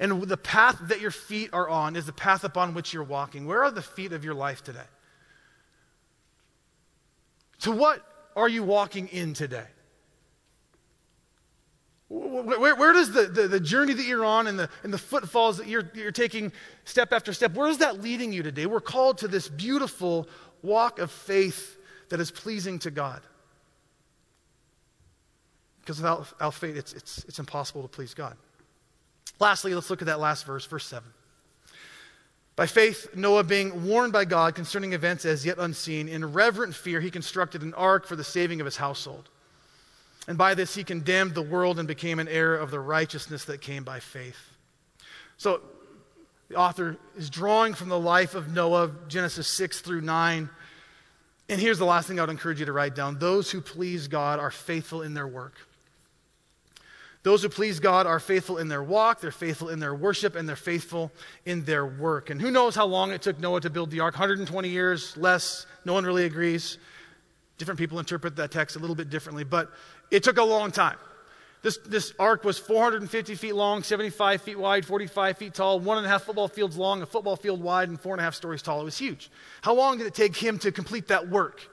And 0.00 0.22
the 0.22 0.36
path 0.36 0.78
that 0.82 1.00
your 1.00 1.10
feet 1.10 1.50
are 1.52 1.68
on 1.68 1.96
is 1.96 2.06
the 2.06 2.12
path 2.12 2.44
upon 2.44 2.74
which 2.74 2.92
you're 2.92 3.04
walking. 3.04 3.46
Where 3.46 3.64
are 3.64 3.70
the 3.70 3.82
feet 3.82 4.12
of 4.12 4.24
your 4.24 4.34
life 4.34 4.62
today? 4.62 4.80
To 7.60 7.72
what 7.72 8.04
are 8.36 8.48
you 8.48 8.62
walking 8.62 9.08
in 9.08 9.34
today? 9.34 9.66
Where, 12.08 12.74
where 12.74 12.92
does 12.94 13.12
the, 13.12 13.24
the, 13.24 13.48
the, 13.48 13.60
journey 13.60 13.92
that 13.92 14.06
you're 14.06 14.24
on 14.24 14.46
and 14.46 14.58
the, 14.58 14.70
and 14.82 14.92
the 14.92 14.98
footfalls 14.98 15.58
that 15.58 15.66
you're, 15.66 15.90
you're 15.94 16.10
taking 16.10 16.52
step 16.86 17.12
after 17.12 17.34
step, 17.34 17.52
where 17.52 17.68
is 17.68 17.78
that 17.78 18.00
leading 18.00 18.32
you 18.32 18.42
today? 18.42 18.64
We're 18.64 18.80
called 18.80 19.18
to 19.18 19.28
this 19.28 19.46
beautiful 19.46 20.26
walk 20.62 21.00
of 21.00 21.10
faith 21.10 21.76
that 22.08 22.18
is 22.18 22.30
pleasing 22.30 22.78
to 22.80 22.90
God. 22.90 23.20
Because 25.88 26.02
without, 26.02 26.18
without 26.18 26.52
faith, 26.52 26.76
it's, 26.76 26.92
it's, 26.92 27.24
it's 27.28 27.38
impossible 27.38 27.80
to 27.80 27.88
please 27.88 28.12
God. 28.12 28.36
Lastly, 29.40 29.74
let's 29.74 29.88
look 29.88 30.02
at 30.02 30.06
that 30.06 30.20
last 30.20 30.44
verse, 30.44 30.66
verse 30.66 30.84
7. 30.84 31.08
By 32.56 32.66
faith, 32.66 33.16
Noah, 33.16 33.42
being 33.42 33.86
warned 33.86 34.12
by 34.12 34.26
God 34.26 34.54
concerning 34.54 34.92
events 34.92 35.24
as 35.24 35.46
yet 35.46 35.56
unseen, 35.56 36.06
in 36.06 36.34
reverent 36.34 36.74
fear, 36.74 37.00
he 37.00 37.10
constructed 37.10 37.62
an 37.62 37.72
ark 37.72 38.06
for 38.06 38.16
the 38.16 38.24
saving 38.24 38.60
of 38.60 38.66
his 38.66 38.76
household. 38.76 39.30
And 40.26 40.36
by 40.36 40.52
this, 40.52 40.74
he 40.74 40.84
condemned 40.84 41.34
the 41.34 41.40
world 41.40 41.78
and 41.78 41.88
became 41.88 42.18
an 42.18 42.28
heir 42.28 42.54
of 42.54 42.70
the 42.70 42.80
righteousness 42.80 43.46
that 43.46 43.62
came 43.62 43.82
by 43.82 43.98
faith. 43.98 44.36
So, 45.38 45.62
the 46.50 46.56
author 46.56 46.98
is 47.16 47.30
drawing 47.30 47.72
from 47.72 47.88
the 47.88 47.98
life 47.98 48.34
of 48.34 48.52
Noah, 48.52 48.90
Genesis 49.08 49.48
6 49.48 49.80
through 49.80 50.02
9. 50.02 50.50
And 51.48 51.58
here's 51.58 51.78
the 51.78 51.86
last 51.86 52.08
thing 52.08 52.18
I 52.18 52.24
would 52.24 52.30
encourage 52.30 52.60
you 52.60 52.66
to 52.66 52.74
write 52.74 52.94
down 52.94 53.18
those 53.18 53.50
who 53.50 53.62
please 53.62 54.06
God 54.06 54.38
are 54.38 54.50
faithful 54.50 55.00
in 55.00 55.14
their 55.14 55.26
work. 55.26 55.54
Those 57.24 57.42
who 57.42 57.48
please 57.48 57.80
God 57.80 58.06
are 58.06 58.20
faithful 58.20 58.58
in 58.58 58.68
their 58.68 58.82
walk, 58.82 59.20
they're 59.20 59.32
faithful 59.32 59.68
in 59.68 59.80
their 59.80 59.94
worship, 59.94 60.36
and 60.36 60.48
they're 60.48 60.56
faithful 60.56 61.10
in 61.44 61.64
their 61.64 61.84
work. 61.84 62.30
And 62.30 62.40
who 62.40 62.50
knows 62.50 62.76
how 62.76 62.86
long 62.86 63.10
it 63.10 63.22
took 63.22 63.40
Noah 63.40 63.60
to 63.62 63.70
build 63.70 63.90
the 63.90 64.00
ark? 64.00 64.14
120 64.14 64.68
years, 64.68 65.16
less. 65.16 65.66
No 65.84 65.94
one 65.94 66.04
really 66.04 66.24
agrees. 66.24 66.78
Different 67.58 67.78
people 67.78 67.98
interpret 67.98 68.36
that 68.36 68.52
text 68.52 68.76
a 68.76 68.78
little 68.78 68.94
bit 68.94 69.10
differently, 69.10 69.42
but 69.42 69.72
it 70.10 70.22
took 70.22 70.38
a 70.38 70.44
long 70.44 70.70
time. 70.70 70.96
This, 71.60 71.78
this 71.78 72.14
ark 72.20 72.44
was 72.44 72.56
450 72.56 73.34
feet 73.34 73.54
long, 73.54 73.82
75 73.82 74.42
feet 74.42 74.58
wide, 74.58 74.86
45 74.86 75.36
feet 75.36 75.54
tall, 75.54 75.80
one 75.80 75.98
and 75.98 76.06
a 76.06 76.08
half 76.08 76.22
football 76.22 76.46
fields 76.46 76.76
long, 76.76 77.02
a 77.02 77.06
football 77.06 77.34
field 77.34 77.60
wide, 77.60 77.88
and 77.88 78.00
four 78.00 78.14
and 78.14 78.20
a 78.20 78.24
half 78.24 78.36
stories 78.36 78.62
tall. 78.62 78.80
It 78.80 78.84
was 78.84 78.96
huge. 78.96 79.28
How 79.62 79.74
long 79.74 79.98
did 79.98 80.06
it 80.06 80.14
take 80.14 80.36
him 80.36 80.58
to 80.60 80.70
complete 80.70 81.08
that 81.08 81.28
work? 81.28 81.68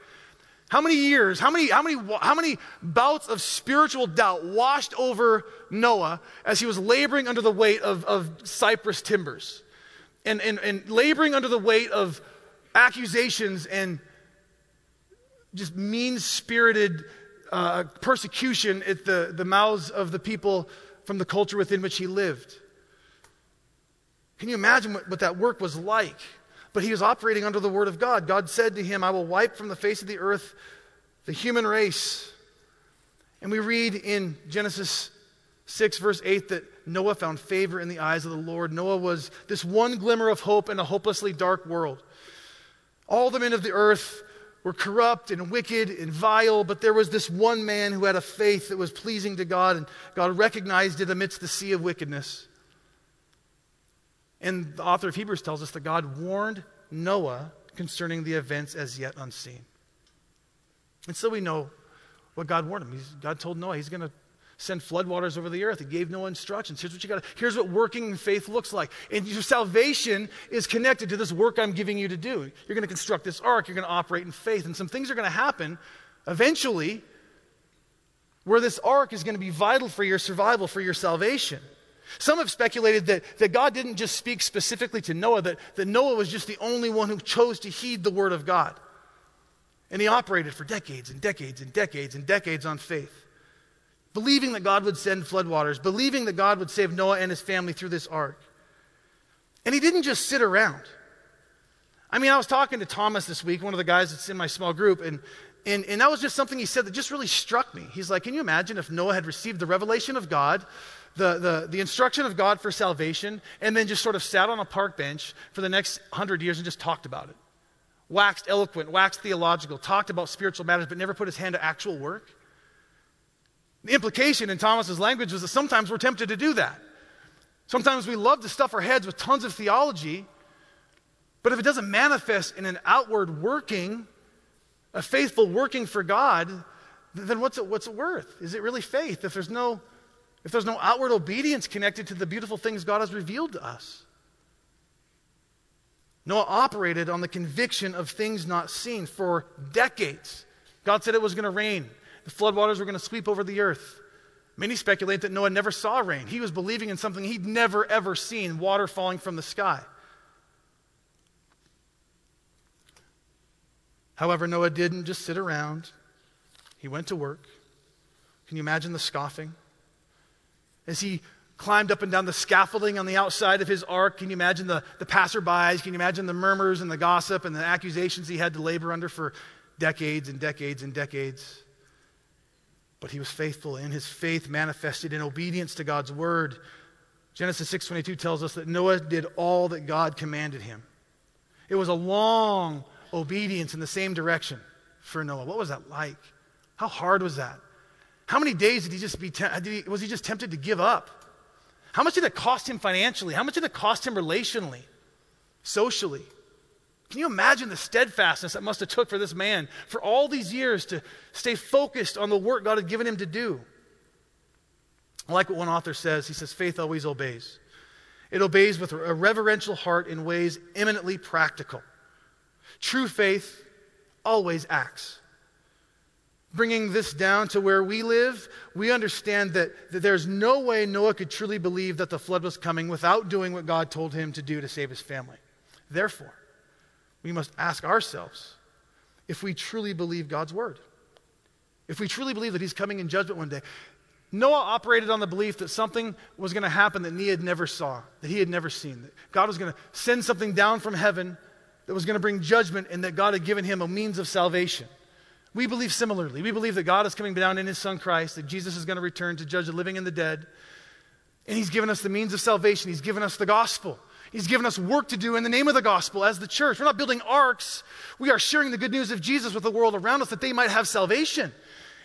How 0.70 0.82
many 0.82 0.96
years, 0.96 1.40
how 1.40 1.52
many, 1.52 1.70
how 1.70 1.84
many, 1.84 1.96
how 2.22 2.34
many 2.34 2.58
bouts 2.82 3.28
of 3.28 3.42
spiritual 3.42 4.08
doubt 4.08 4.44
washed 4.46 4.94
over 5.00 5.46
Noah 5.70 6.20
as 6.44 6.60
he 6.60 6.66
was 6.66 6.80
laboring 6.80 7.28
under 7.28 7.42
the 7.42 7.52
weight 7.52 7.82
of, 7.82 8.04
of 8.06 8.48
cypress 8.48 9.02
timbers 9.02 9.64
and, 10.26 10.42
and, 10.42 10.58
and 10.60 10.90
laboring 10.90 11.36
under 11.36 11.48
the 11.48 11.60
weight 11.60 11.92
of 11.92 12.20
accusations 12.74 13.68
and 13.68 14.00
just 15.54 15.76
mean 15.76 16.20
spirited 16.20 17.04
uh, 17.52 17.84
persecution 18.02 18.82
at 18.84 19.06
the, 19.06 19.32
the 19.36 19.46
mouths 19.46 19.92
of 19.92 20.12
the 20.12 20.20
people 20.20 20.68
from 21.06 21.20
the 21.20 21.26
culture 21.26 21.58
within 21.58 21.82
which 21.82 21.98
he 21.98 22.08
lived? 22.08 22.56
Can 24.40 24.50
you 24.50 24.56
imagine 24.56 24.94
what, 24.94 25.10
what 25.10 25.20
that 25.20 25.38
work 25.38 25.62
was 25.62 25.78
like? 25.78 26.20
But 26.76 26.84
he 26.84 26.92
was 26.92 27.02
operating 27.02 27.46
under 27.46 27.62
the 27.62 27.70
word 27.70 27.88
of 27.88 28.00
God. 28.00 28.28
God 28.28 28.50
said 28.50 28.76
to 28.76 28.84
him, 28.84 29.02
I 29.02 29.10
will 29.10 29.26
wipe 29.26 29.56
from 29.56 29.70
the 29.70 29.78
face 29.78 30.02
of 30.02 30.10
the 30.10 30.20
earth 30.20 30.54
the 31.24 31.32
human 31.32 31.66
race. 31.66 32.30
And 33.42 33.50
we 33.50 33.60
read 33.60 33.96
in 33.96 34.38
Genesis 34.50 35.10
6, 35.68 36.00
verse 36.00 36.22
8, 36.26 36.50
that 36.50 36.66
Noah 36.86 37.16
found 37.16 37.40
favor 37.40 37.80
in 37.80 37.88
the 37.88 38.00
eyes 38.00 38.26
of 38.26 38.32
the 38.32 38.38
Lord. 38.38 38.74
Noah 38.74 38.98
was 38.98 39.32
this 39.48 39.64
one 39.64 39.98
glimmer 40.00 40.28
of 40.28 40.42
hope 40.42 40.70
in 40.70 40.78
a 40.78 40.84
hopelessly 40.84 41.32
dark 41.32 41.66
world. 41.66 42.04
All 43.08 43.30
the 43.30 43.40
men 43.40 43.54
of 43.54 43.64
the 43.64 43.72
earth 43.72 44.22
were 44.66 44.74
corrupt 44.74 45.32
and 45.32 45.50
wicked 45.50 45.90
and 45.90 46.12
vile, 46.12 46.66
but 46.66 46.82
there 46.82 46.94
was 46.94 47.10
this 47.10 47.30
one 47.30 47.64
man 47.64 47.94
who 47.94 48.04
had 48.04 48.18
a 48.18 48.22
faith 48.22 48.68
that 48.68 48.78
was 48.78 48.92
pleasing 48.92 49.38
to 49.38 49.46
God, 49.46 49.78
and 49.78 49.88
God 50.14 50.38
recognized 50.38 51.00
it 51.00 51.10
amidst 51.10 51.40
the 51.40 51.48
sea 51.48 51.72
of 51.72 51.80
wickedness. 51.80 52.50
And 54.46 54.78
the 54.78 54.84
author 54.84 55.10
of 55.10 55.16
Hebrews 55.16 55.42
tells 55.42 55.64
us 55.64 55.72
that 55.72 55.82
God 55.82 56.20
warned 56.20 56.64
Noah 56.92 57.52
concerning 57.76 58.24
the 58.24 58.34
events 58.34 58.76
as 58.76 58.98
yet 58.98 59.16
unseen. 59.18 59.66
And 61.08 61.16
so 61.16 61.30
we 61.30 61.42
know 61.42 61.72
what 62.36 62.46
God 62.46 62.70
warned 62.70 62.86
him. 62.86 62.92
He's, 62.92 63.08
God 63.22 63.40
told 63.40 63.58
Noah 63.58 63.76
he's 63.76 63.90
going 63.90 64.02
to 64.02 64.12
send 64.58 64.82
floodwaters 64.82 65.36
over 65.36 65.50
the 65.50 65.64
earth. 65.64 65.80
He 65.80 65.86
gave 65.86 66.12
Noah 66.12 66.28
instructions. 66.28 66.80
Here's 66.80 66.94
what 66.94 67.04
you 67.04 67.10
got. 67.10 67.24
Here's 67.36 67.58
what 67.58 67.70
working 67.70 68.12
in 68.12 68.18
faith 68.18 68.48
looks 68.48 68.72
like. 68.72 68.92
And 69.12 69.28
your 69.28 69.42
salvation 69.42 70.30
is 70.52 70.68
connected 70.68 71.10
to 71.10 71.18
this 71.18 71.34
work 71.34 71.58
I'm 71.58 71.74
giving 71.74 71.98
you 71.98 72.08
to 72.08 72.18
do. 72.18 72.52
You're 72.68 72.76
going 72.76 72.82
to 72.82 72.88
construct 72.88 73.24
this 73.24 73.42
ark. 73.42 73.68
You're 73.68 73.76
going 73.76 73.88
to 73.88 73.92
operate 73.92 74.26
in 74.26 74.32
faith, 74.32 74.66
and 74.66 74.76
some 74.76 74.88
things 74.88 75.10
are 75.10 75.16
going 75.16 75.26
to 75.26 75.30
happen 75.32 75.80
eventually 76.28 77.02
where 78.44 78.62
this 78.62 78.78
ark 78.80 79.12
is 79.12 79.24
going 79.24 79.36
to 79.36 79.40
be 79.40 79.50
vital 79.50 79.90
for 79.90 80.04
your 80.04 80.20
survival, 80.20 80.68
for 80.68 80.82
your 80.82 80.94
salvation. 80.94 81.60
Some 82.20 82.40
have 82.40 82.52
speculated 82.52 83.06
that, 83.08 83.24
that 83.40 83.52
God 83.52 83.74
didn't 83.74 83.96
just 83.96 84.16
speak 84.16 84.42
specifically 84.42 85.02
to 85.02 85.14
Noah, 85.14 85.42
that, 85.44 85.60
that 85.76 85.88
Noah 85.88 86.16
was 86.16 86.30
just 86.30 86.48
the 86.48 86.58
only 86.60 86.90
one 86.90 87.10
who 87.10 87.18
chose 87.18 87.60
to 87.62 87.70
heed 87.70 88.04
the 88.04 88.12
word 88.12 88.32
of 88.32 88.46
God. 88.46 88.80
And 89.92 90.02
he 90.02 90.08
operated 90.08 90.54
for 90.54 90.64
decades 90.64 91.10
and 91.10 91.22
decades 91.22 91.62
and 91.62 91.72
decades 91.72 92.16
and 92.16 92.26
decades 92.26 92.66
on 92.66 92.78
faith, 92.78 93.26
believing 94.14 94.54
that 94.54 94.62
God 94.62 94.84
would 94.84 94.98
send 94.98 95.24
floodwaters, 95.24 95.82
believing 95.82 96.26
that 96.26 96.34
God 96.34 96.60
would 96.60 96.72
save 96.72 96.94
Noah 96.94 97.20
and 97.20 97.30
his 97.30 97.42
family 97.42 97.74
through 97.74 97.90
this 97.90 98.08
ark. 98.08 98.40
And 99.66 99.74
he 99.74 99.80
didn't 99.80 100.04
just 100.04 100.28
sit 100.28 100.42
around. 100.42 100.82
I 102.10 102.20
mean, 102.20 102.32
I 102.32 102.38
was 102.38 102.48
talking 102.48 102.80
to 102.80 102.86
Thomas 102.86 103.26
this 103.26 103.44
week, 103.44 103.64
one 103.64 103.74
of 103.74 103.78
the 103.78 103.84
guys 103.84 104.12
that's 104.12 104.30
in 104.30 104.38
my 104.38 104.48
small 104.48 104.74
group, 104.74 105.02
and, 105.02 105.20
and, 105.66 105.84
and 105.86 106.02
that 106.02 106.10
was 106.10 106.22
just 106.22 106.36
something 106.36 106.58
he 106.58 106.66
said 106.66 106.86
that 106.86 106.92
just 106.92 107.12
really 107.12 107.28
struck 107.28 107.74
me. 107.74 107.88
He's 107.92 108.10
like, 108.10 108.24
Can 108.24 108.34
you 108.34 108.40
imagine 108.40 108.78
if 108.78 108.92
Noah 108.92 109.14
had 109.14 109.26
received 109.26 109.60
the 109.60 109.66
revelation 109.66 110.16
of 110.16 110.30
God 110.30 110.66
the, 111.16 111.40
the, 111.40 111.68
the 111.70 111.80
instruction 111.80 112.26
of 112.26 112.36
God 112.36 112.60
for 112.60 112.72
salvation 112.72 113.42
and 113.62 113.76
then 113.76 113.88
just 113.88 114.04
sort 114.04 114.16
of 114.16 114.24
sat 114.24 114.50
on 114.50 114.60
a 114.60 114.66
park 114.66 114.98
bench 114.98 115.34
for 115.54 115.62
the 115.62 115.70
next 115.70 116.00
hundred 116.12 116.42
years 116.42 116.58
and 116.58 116.66
just 116.66 116.80
talked 116.80 117.06
about 117.06 117.30
it. 117.30 117.36
Waxed 118.10 118.46
eloquent, 118.48 118.92
waxed 118.92 119.22
theological, 119.22 119.78
talked 119.78 120.10
about 120.10 120.30
spiritual 120.30 120.66
matters, 120.66 120.86
but 120.88 120.98
never 120.98 121.14
put 121.14 121.28
his 121.28 121.38
hand 121.38 121.54
to 121.54 121.64
actual 121.64 121.98
work. 121.98 122.30
The 123.84 123.94
implication 123.94 124.50
in 124.50 124.58
Thomas's 124.58 125.00
language 125.00 125.32
was 125.32 125.42
that 125.42 125.48
sometimes 125.48 125.90
we're 125.90 125.98
tempted 125.98 126.30
to 126.30 126.38
do 126.38 126.54
that. 126.54 126.80
Sometimes 127.68 128.08
we 128.08 128.16
love 128.16 128.42
to 128.42 128.50
stuff 128.50 128.74
our 128.74 128.82
heads 128.82 129.08
with 129.08 129.18
tons 129.18 129.44
of 129.44 129.54
theology, 129.54 130.26
but 131.42 131.54
if 131.54 131.60
it 131.60 131.64
doesn't 131.64 131.90
manifest 131.90 132.58
in 132.58 132.66
an 132.66 132.80
outward 132.86 133.42
working, 133.42 134.08
a 134.94 135.02
faithful 135.02 135.48
working 135.48 135.86
for 135.86 136.04
God, 136.04 136.64
then 137.16 137.40
what's 137.40 137.58
it, 137.58 137.66
what's 137.66 137.88
it 137.88 137.96
worth? 137.96 138.36
Is 138.42 138.54
it 138.54 138.62
really 138.62 138.82
faith 138.82 139.24
if 139.24 139.34
there's 139.34 139.50
no 139.50 139.80
if 140.46 140.52
there's 140.52 140.66
no 140.66 140.78
outward 140.80 141.12
obedience 141.12 141.68
connected 141.68 142.08
to 142.08 142.14
the 142.14 142.28
beautiful 142.28 142.56
things 142.56 142.84
God 142.84 143.02
has 143.02 143.14
revealed 143.14 143.54
to 143.54 143.66
us. 143.66 144.04
Noah 146.26 146.46
operated 146.48 147.10
on 147.10 147.20
the 147.20 147.28
conviction 147.28 147.96
of 147.96 148.10
things 148.10 148.46
not 148.46 148.70
seen 148.70 149.08
for 149.08 149.48
decades. 149.74 150.46
God 150.84 151.04
said 151.04 151.16
it 151.16 151.22
was 151.22 151.36
going 151.36 151.44
to 151.44 151.50
rain, 151.50 151.90
the 152.24 152.32
floodwaters 152.32 152.80
were 152.80 152.86
going 152.86 152.94
to 152.94 153.00
sweep 153.00 153.28
over 153.28 153.44
the 153.44 153.60
earth. 153.60 154.00
Many 154.58 154.76
speculate 154.76 155.22
that 155.22 155.32
Noah 155.32 155.50
never 155.50 155.70
saw 155.70 156.00
rain. 156.00 156.28
He 156.28 156.40
was 156.40 156.50
believing 156.50 156.90
in 156.90 156.96
something 156.96 157.26
he'd 157.26 157.46
never, 157.46 157.86
ever 157.92 158.16
seen 158.16 158.58
water 158.58 158.88
falling 158.88 159.18
from 159.18 159.36
the 159.36 159.42
sky. 159.42 159.82
However, 164.16 164.48
Noah 164.48 164.70
didn't 164.70 165.06
just 165.06 165.24
sit 165.24 165.38
around, 165.38 165.92
he 166.78 166.88
went 166.88 167.08
to 167.08 167.16
work. 167.16 167.48
Can 168.48 168.56
you 168.58 168.64
imagine 168.64 168.94
the 168.94 169.00
scoffing? 169.00 169.54
As 170.88 171.00
he 171.00 171.22
climbed 171.58 171.92
up 171.92 172.02
and 172.02 172.12
down 172.12 172.26
the 172.26 172.34
scaffolding 172.34 173.00
on 173.00 173.06
the 173.06 173.18
outside 173.18 173.62
of 173.62 173.68
his 173.68 173.84
ark, 173.84 174.18
can 174.18 174.30
you 174.30 174.34
imagine 174.34 174.68
the, 174.68 174.84
the 175.00 175.06
passerbys? 175.06 175.82
Can 175.82 175.94
you 175.94 175.98
imagine 175.98 176.26
the 176.26 176.34
murmurs 176.34 176.82
and 176.82 176.92
the 176.92 176.98
gossip 176.98 177.46
and 177.46 177.56
the 177.56 177.64
accusations 177.64 178.28
he 178.28 178.38
had 178.38 178.54
to 178.54 178.62
labor 178.62 178.92
under 178.92 179.10
for 179.10 179.34
decades 179.80 180.30
and 180.30 180.40
decades 180.40 180.84
and 180.84 180.94
decades? 180.94 181.64
But 183.00 183.12
he 183.12 183.20
was 183.20 183.30
faithful, 183.30 183.78
and 183.78 183.94
his 183.94 184.08
faith 184.08 184.50
manifested 184.50 185.14
in 185.14 185.22
obedience 185.22 185.76
to 185.76 185.84
God's 185.84 186.12
word. 186.12 186.58
Genesis 187.34 187.70
6:22 187.70 188.18
tells 188.18 188.44
us 188.44 188.54
that 188.54 188.68
Noah 188.68 189.00
did 189.00 189.26
all 189.36 189.70
that 189.70 189.82
God 189.82 190.18
commanded 190.18 190.62
him. 190.62 190.84
It 191.70 191.76
was 191.76 191.90
a 191.90 191.94
long 191.94 192.84
obedience 193.14 193.74
in 193.74 193.80
the 193.80 193.88
same 193.88 194.14
direction 194.14 194.60
for 195.02 195.24
Noah. 195.24 195.46
What 195.46 195.58
was 195.58 195.70
that 195.70 195.90
like? 195.90 196.18
How 196.76 196.88
hard 196.88 197.22
was 197.22 197.36
that? 197.38 197.60
How 198.26 198.40
many 198.40 198.54
days 198.54 198.84
did 198.84 198.94
he 198.94 199.00
just 199.00 199.20
be, 199.20 199.30
te- 199.30 199.46
he, 199.64 199.84
was 199.88 200.02
he 200.02 200.08
just 200.08 200.24
tempted 200.24 200.52
to 200.52 200.58
give 200.58 200.80
up? 200.80 201.10
How 201.94 202.04
much 202.04 202.16
did 202.16 202.24
it 202.24 202.36
cost 202.36 202.68
him 202.68 202.80
financially? 202.80 203.34
How 203.34 203.44
much 203.44 203.54
did 203.54 203.64
it 203.64 203.74
cost 203.74 204.06
him 204.06 204.16
relationally, 204.16 204.82
socially? 205.64 206.24
Can 207.10 207.20
you 207.20 207.28
imagine 207.28 207.70
the 207.70 207.78
steadfastness 207.78 208.54
that 208.54 208.64
must 208.64 208.80
have 208.80 208.90
took 208.90 209.10
for 209.10 209.18
this 209.18 209.36
man 209.36 209.70
for 209.88 210.02
all 210.02 210.28
these 210.28 210.54
years 210.54 210.86
to 210.88 211.02
stay 211.34 211.56
focused 211.56 212.18
on 212.18 212.30
the 212.30 212.38
work 212.38 212.64
God 212.64 212.78
had 212.78 212.88
given 212.88 213.06
him 213.06 213.18
to 213.18 213.26
do? 213.26 213.62
I 215.30 215.34
like 215.34 215.50
what 215.50 215.58
one 215.58 215.70
author 215.70 215.94
says. 215.94 216.28
He 216.28 216.34
says, 216.34 216.52
faith 216.52 216.80
always 216.80 217.06
obeys. 217.06 217.60
It 218.32 218.42
obeys 218.42 218.80
with 218.80 218.92
a 218.92 219.14
reverential 219.14 219.76
heart 219.76 220.08
in 220.08 220.26
ways 220.26 220.60
eminently 220.76 221.18
practical. 221.18 221.82
True 222.82 223.08
faith 223.08 223.64
always 224.26 224.66
acts. 224.70 225.20
Bringing 226.56 226.94
this 226.94 227.14
down 227.14 227.50
to 227.50 227.60
where 227.60 227.84
we 227.84 228.02
live, 228.02 228.48
we 228.74 228.90
understand 228.90 229.54
that, 229.54 229.92
that 229.92 230.00
there's 230.00 230.26
no 230.26 230.62
way 230.62 230.86
Noah 230.86 231.14
could 231.14 231.30
truly 231.30 231.58
believe 231.58 231.98
that 231.98 232.10
the 232.10 232.18
flood 232.18 232.44
was 232.44 232.56
coming 232.56 232.88
without 232.88 233.28
doing 233.28 233.52
what 233.52 233.66
God 233.66 233.92
told 233.92 234.14
him 234.14 234.32
to 234.32 234.42
do 234.42 234.62
to 234.62 234.68
save 234.70 234.90
his 234.90 235.02
family. 235.02 235.38
Therefore, 235.92 236.34
we 237.24 237.34
must 237.34 237.52
ask 237.58 237.84
ourselves 237.84 238.56
if 239.28 239.44
we 239.44 239.54
truly 239.54 239.94
believe 239.94 240.30
God's 240.30 240.54
word. 240.54 240.80
If 241.88 242.00
we 242.00 242.08
truly 242.08 242.34
believe 242.34 242.54
that 242.54 242.62
he's 242.62 242.74
coming 242.74 243.00
in 243.00 243.10
judgment 243.10 243.38
one 243.38 243.50
day. 243.50 243.62
Noah 244.32 244.54
operated 244.54 245.10
on 245.10 245.20
the 245.20 245.28
belief 245.28 245.58
that 245.58 245.70
something 245.70 246.16
was 246.38 246.54
going 246.54 246.64
to 246.64 246.70
happen 246.70 247.04
that 247.04 247.14
he 247.14 247.28
had 247.28 247.44
never 247.44 247.68
saw, 247.68 248.02
that 248.22 248.30
he 248.30 248.40
had 248.40 248.50
never 248.50 248.70
seen. 248.70 249.02
That 249.04 249.14
God 249.32 249.48
was 249.48 249.58
going 249.58 249.72
to 249.72 249.78
send 249.92 250.26
something 250.26 250.54
down 250.54 250.80
from 250.80 250.94
heaven 250.94 251.38
that 251.86 251.94
was 251.94 252.06
going 252.06 252.16
to 252.16 252.20
bring 252.20 252.42
judgment 252.42 252.88
and 252.90 253.04
that 253.04 253.16
God 253.16 253.34
had 253.34 253.46
given 253.46 253.64
him 253.64 253.82
a 253.82 253.88
means 253.88 254.18
of 254.18 254.28
salvation. 254.28 254.88
We 255.56 255.68
believe 255.68 255.94
similarly. 255.94 256.42
We 256.42 256.52
believe 256.52 256.76
that 256.76 256.84
God 256.84 257.08
is 257.08 257.16
coming 257.16 257.34
down 257.34 257.58
in 257.58 257.66
his 257.66 257.78
son 257.78 257.98
Christ, 257.98 258.36
that 258.36 258.46
Jesus 258.46 258.76
is 258.76 258.84
going 258.84 258.98
to 258.98 259.02
return 259.02 259.38
to 259.38 259.46
judge 259.46 259.68
the 259.68 259.72
living 259.72 259.98
and 259.98 260.06
the 260.06 260.12
dead. 260.12 260.46
And 261.48 261.58
he's 261.58 261.70
given 261.70 261.90
us 261.90 262.02
the 262.02 262.10
means 262.10 262.34
of 262.34 262.42
salvation. 262.42 262.92
He's 262.92 263.02
given 263.02 263.24
us 263.24 263.38
the 263.38 263.46
gospel. 263.46 263.98
He's 264.34 264.48
given 264.48 264.66
us 264.66 264.78
work 264.78 265.08
to 265.10 265.18
do 265.18 265.38
in 265.38 265.44
the 265.44 265.50
name 265.50 265.70
of 265.70 265.74
the 265.74 265.82
gospel 265.82 266.26
as 266.26 266.40
the 266.40 266.48
church. 266.48 266.78
We're 266.78 266.86
not 266.86 266.98
building 266.98 267.22
arks. 267.22 267.84
We 268.20 268.32
are 268.32 268.40
sharing 268.40 268.72
the 268.72 268.78
good 268.78 268.92
news 268.92 269.12
of 269.12 269.22
Jesus 269.22 269.54
with 269.54 269.64
the 269.64 269.72
world 269.72 269.96
around 269.96 270.22
us 270.22 270.30
that 270.30 270.42
they 270.42 270.52
might 270.52 270.72
have 270.72 270.90
salvation. 270.90 271.54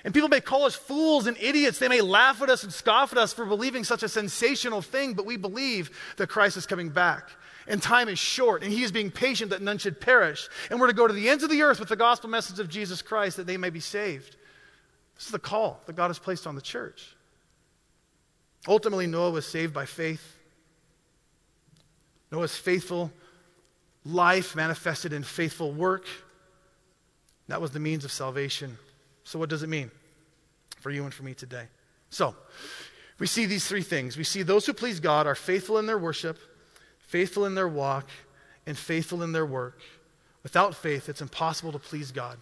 And 0.05 0.15
people 0.15 0.29
may 0.29 0.41
call 0.41 0.65
us 0.65 0.75
fools 0.75 1.27
and 1.27 1.37
idiots. 1.39 1.79
They 1.79 1.89
may 1.89 2.01
laugh 2.01 2.41
at 2.43 2.49
us 2.49 2.65
and 2.65 2.73
scoff 2.73 3.13
at 3.13 3.19
us 3.19 3.33
for 3.33 3.45
believing 3.45 3.85
such 3.85 4.03
a 4.03 4.09
sensational 4.09 4.83
thing, 4.83 5.15
but 5.15 5.27
we 5.27 5.37
believe 5.37 5.91
that 6.17 6.29
Christ 6.29 6.57
is 6.57 6.67
coming 6.67 6.89
back 6.89 7.31
and 7.71 7.81
time 7.81 8.09
is 8.09 8.19
short, 8.19 8.63
and 8.63 8.73
he 8.73 8.83
is 8.83 8.91
being 8.91 9.11
patient 9.11 9.51
that 9.51 9.63
none 9.63 9.79
should 9.79 10.01
perish. 10.01 10.49
And 10.71 10.81
we're 10.81 10.89
to 10.89 10.93
go 10.93 11.07
to 11.07 11.13
the 11.13 11.29
ends 11.29 11.45
of 11.45 11.51
the 11.51 11.63
earth 11.63 11.79
with 11.79 11.89
the 11.89 11.97
gospel 11.97 12.29
message 12.29 12.59
of 12.59 12.69
Jesus 12.69 13.01
Christ 13.01 13.37
that 13.37 13.47
they 13.47 13.57
may 13.57 13.71
be 13.71 13.81
saved. 13.81 14.37
This 15.15 15.27
is 15.27 15.33
the 15.33 15.39
call 15.39 15.81
that 15.87 15.95
God 15.97 16.09
has 16.09 16.19
placed 16.19 16.47
on 16.47 16.55
the 16.55 16.61
church. 16.61 17.15
Ultimately, 18.67 19.07
Noah 19.07 19.31
was 19.31 19.47
saved 19.47 19.73
by 19.73 19.87
faith. 19.87 20.37
Noah's 22.33 22.57
faithful 22.57 23.13
life 24.05 24.57
manifested 24.57 25.13
in 25.13 25.23
faithful 25.23 25.73
work. 25.73 26.07
That 27.49 27.61
was 27.61 27.71
the 27.71 27.81
means 27.81 28.05
of 28.05 28.13
salvation. 28.13 28.79
So, 29.31 29.39
what 29.39 29.49
does 29.49 29.63
it 29.63 29.69
mean 29.69 29.93
for 30.81 30.91
you 30.91 31.05
and 31.05 31.15
for 31.15 31.23
me 31.23 31.35
today? 31.35 31.67
So, 32.11 32.35
we 33.21 33.29
see 33.29 33.47
these 33.47 33.65
three 33.65 33.85
things. 33.85 34.17
We 34.17 34.25
see 34.25 34.43
those 34.43 34.67
who 34.67 34.73
please 34.73 34.99
God 34.99 35.29
are 35.29 35.37
faithful 35.37 35.79
in 35.79 35.87
their 35.87 35.99
worship, 35.99 36.37
faithful 36.99 37.45
in 37.45 37.55
their 37.55 37.69
walk, 37.69 38.09
and 38.67 38.77
faithful 38.77 39.23
in 39.23 39.31
their 39.31 39.47
work. 39.47 39.79
Without 40.43 40.75
faith, 40.75 41.09
it's 41.09 41.23
impossible 41.23 41.71
to 41.71 41.79
please 41.79 42.11
God. 42.11 42.39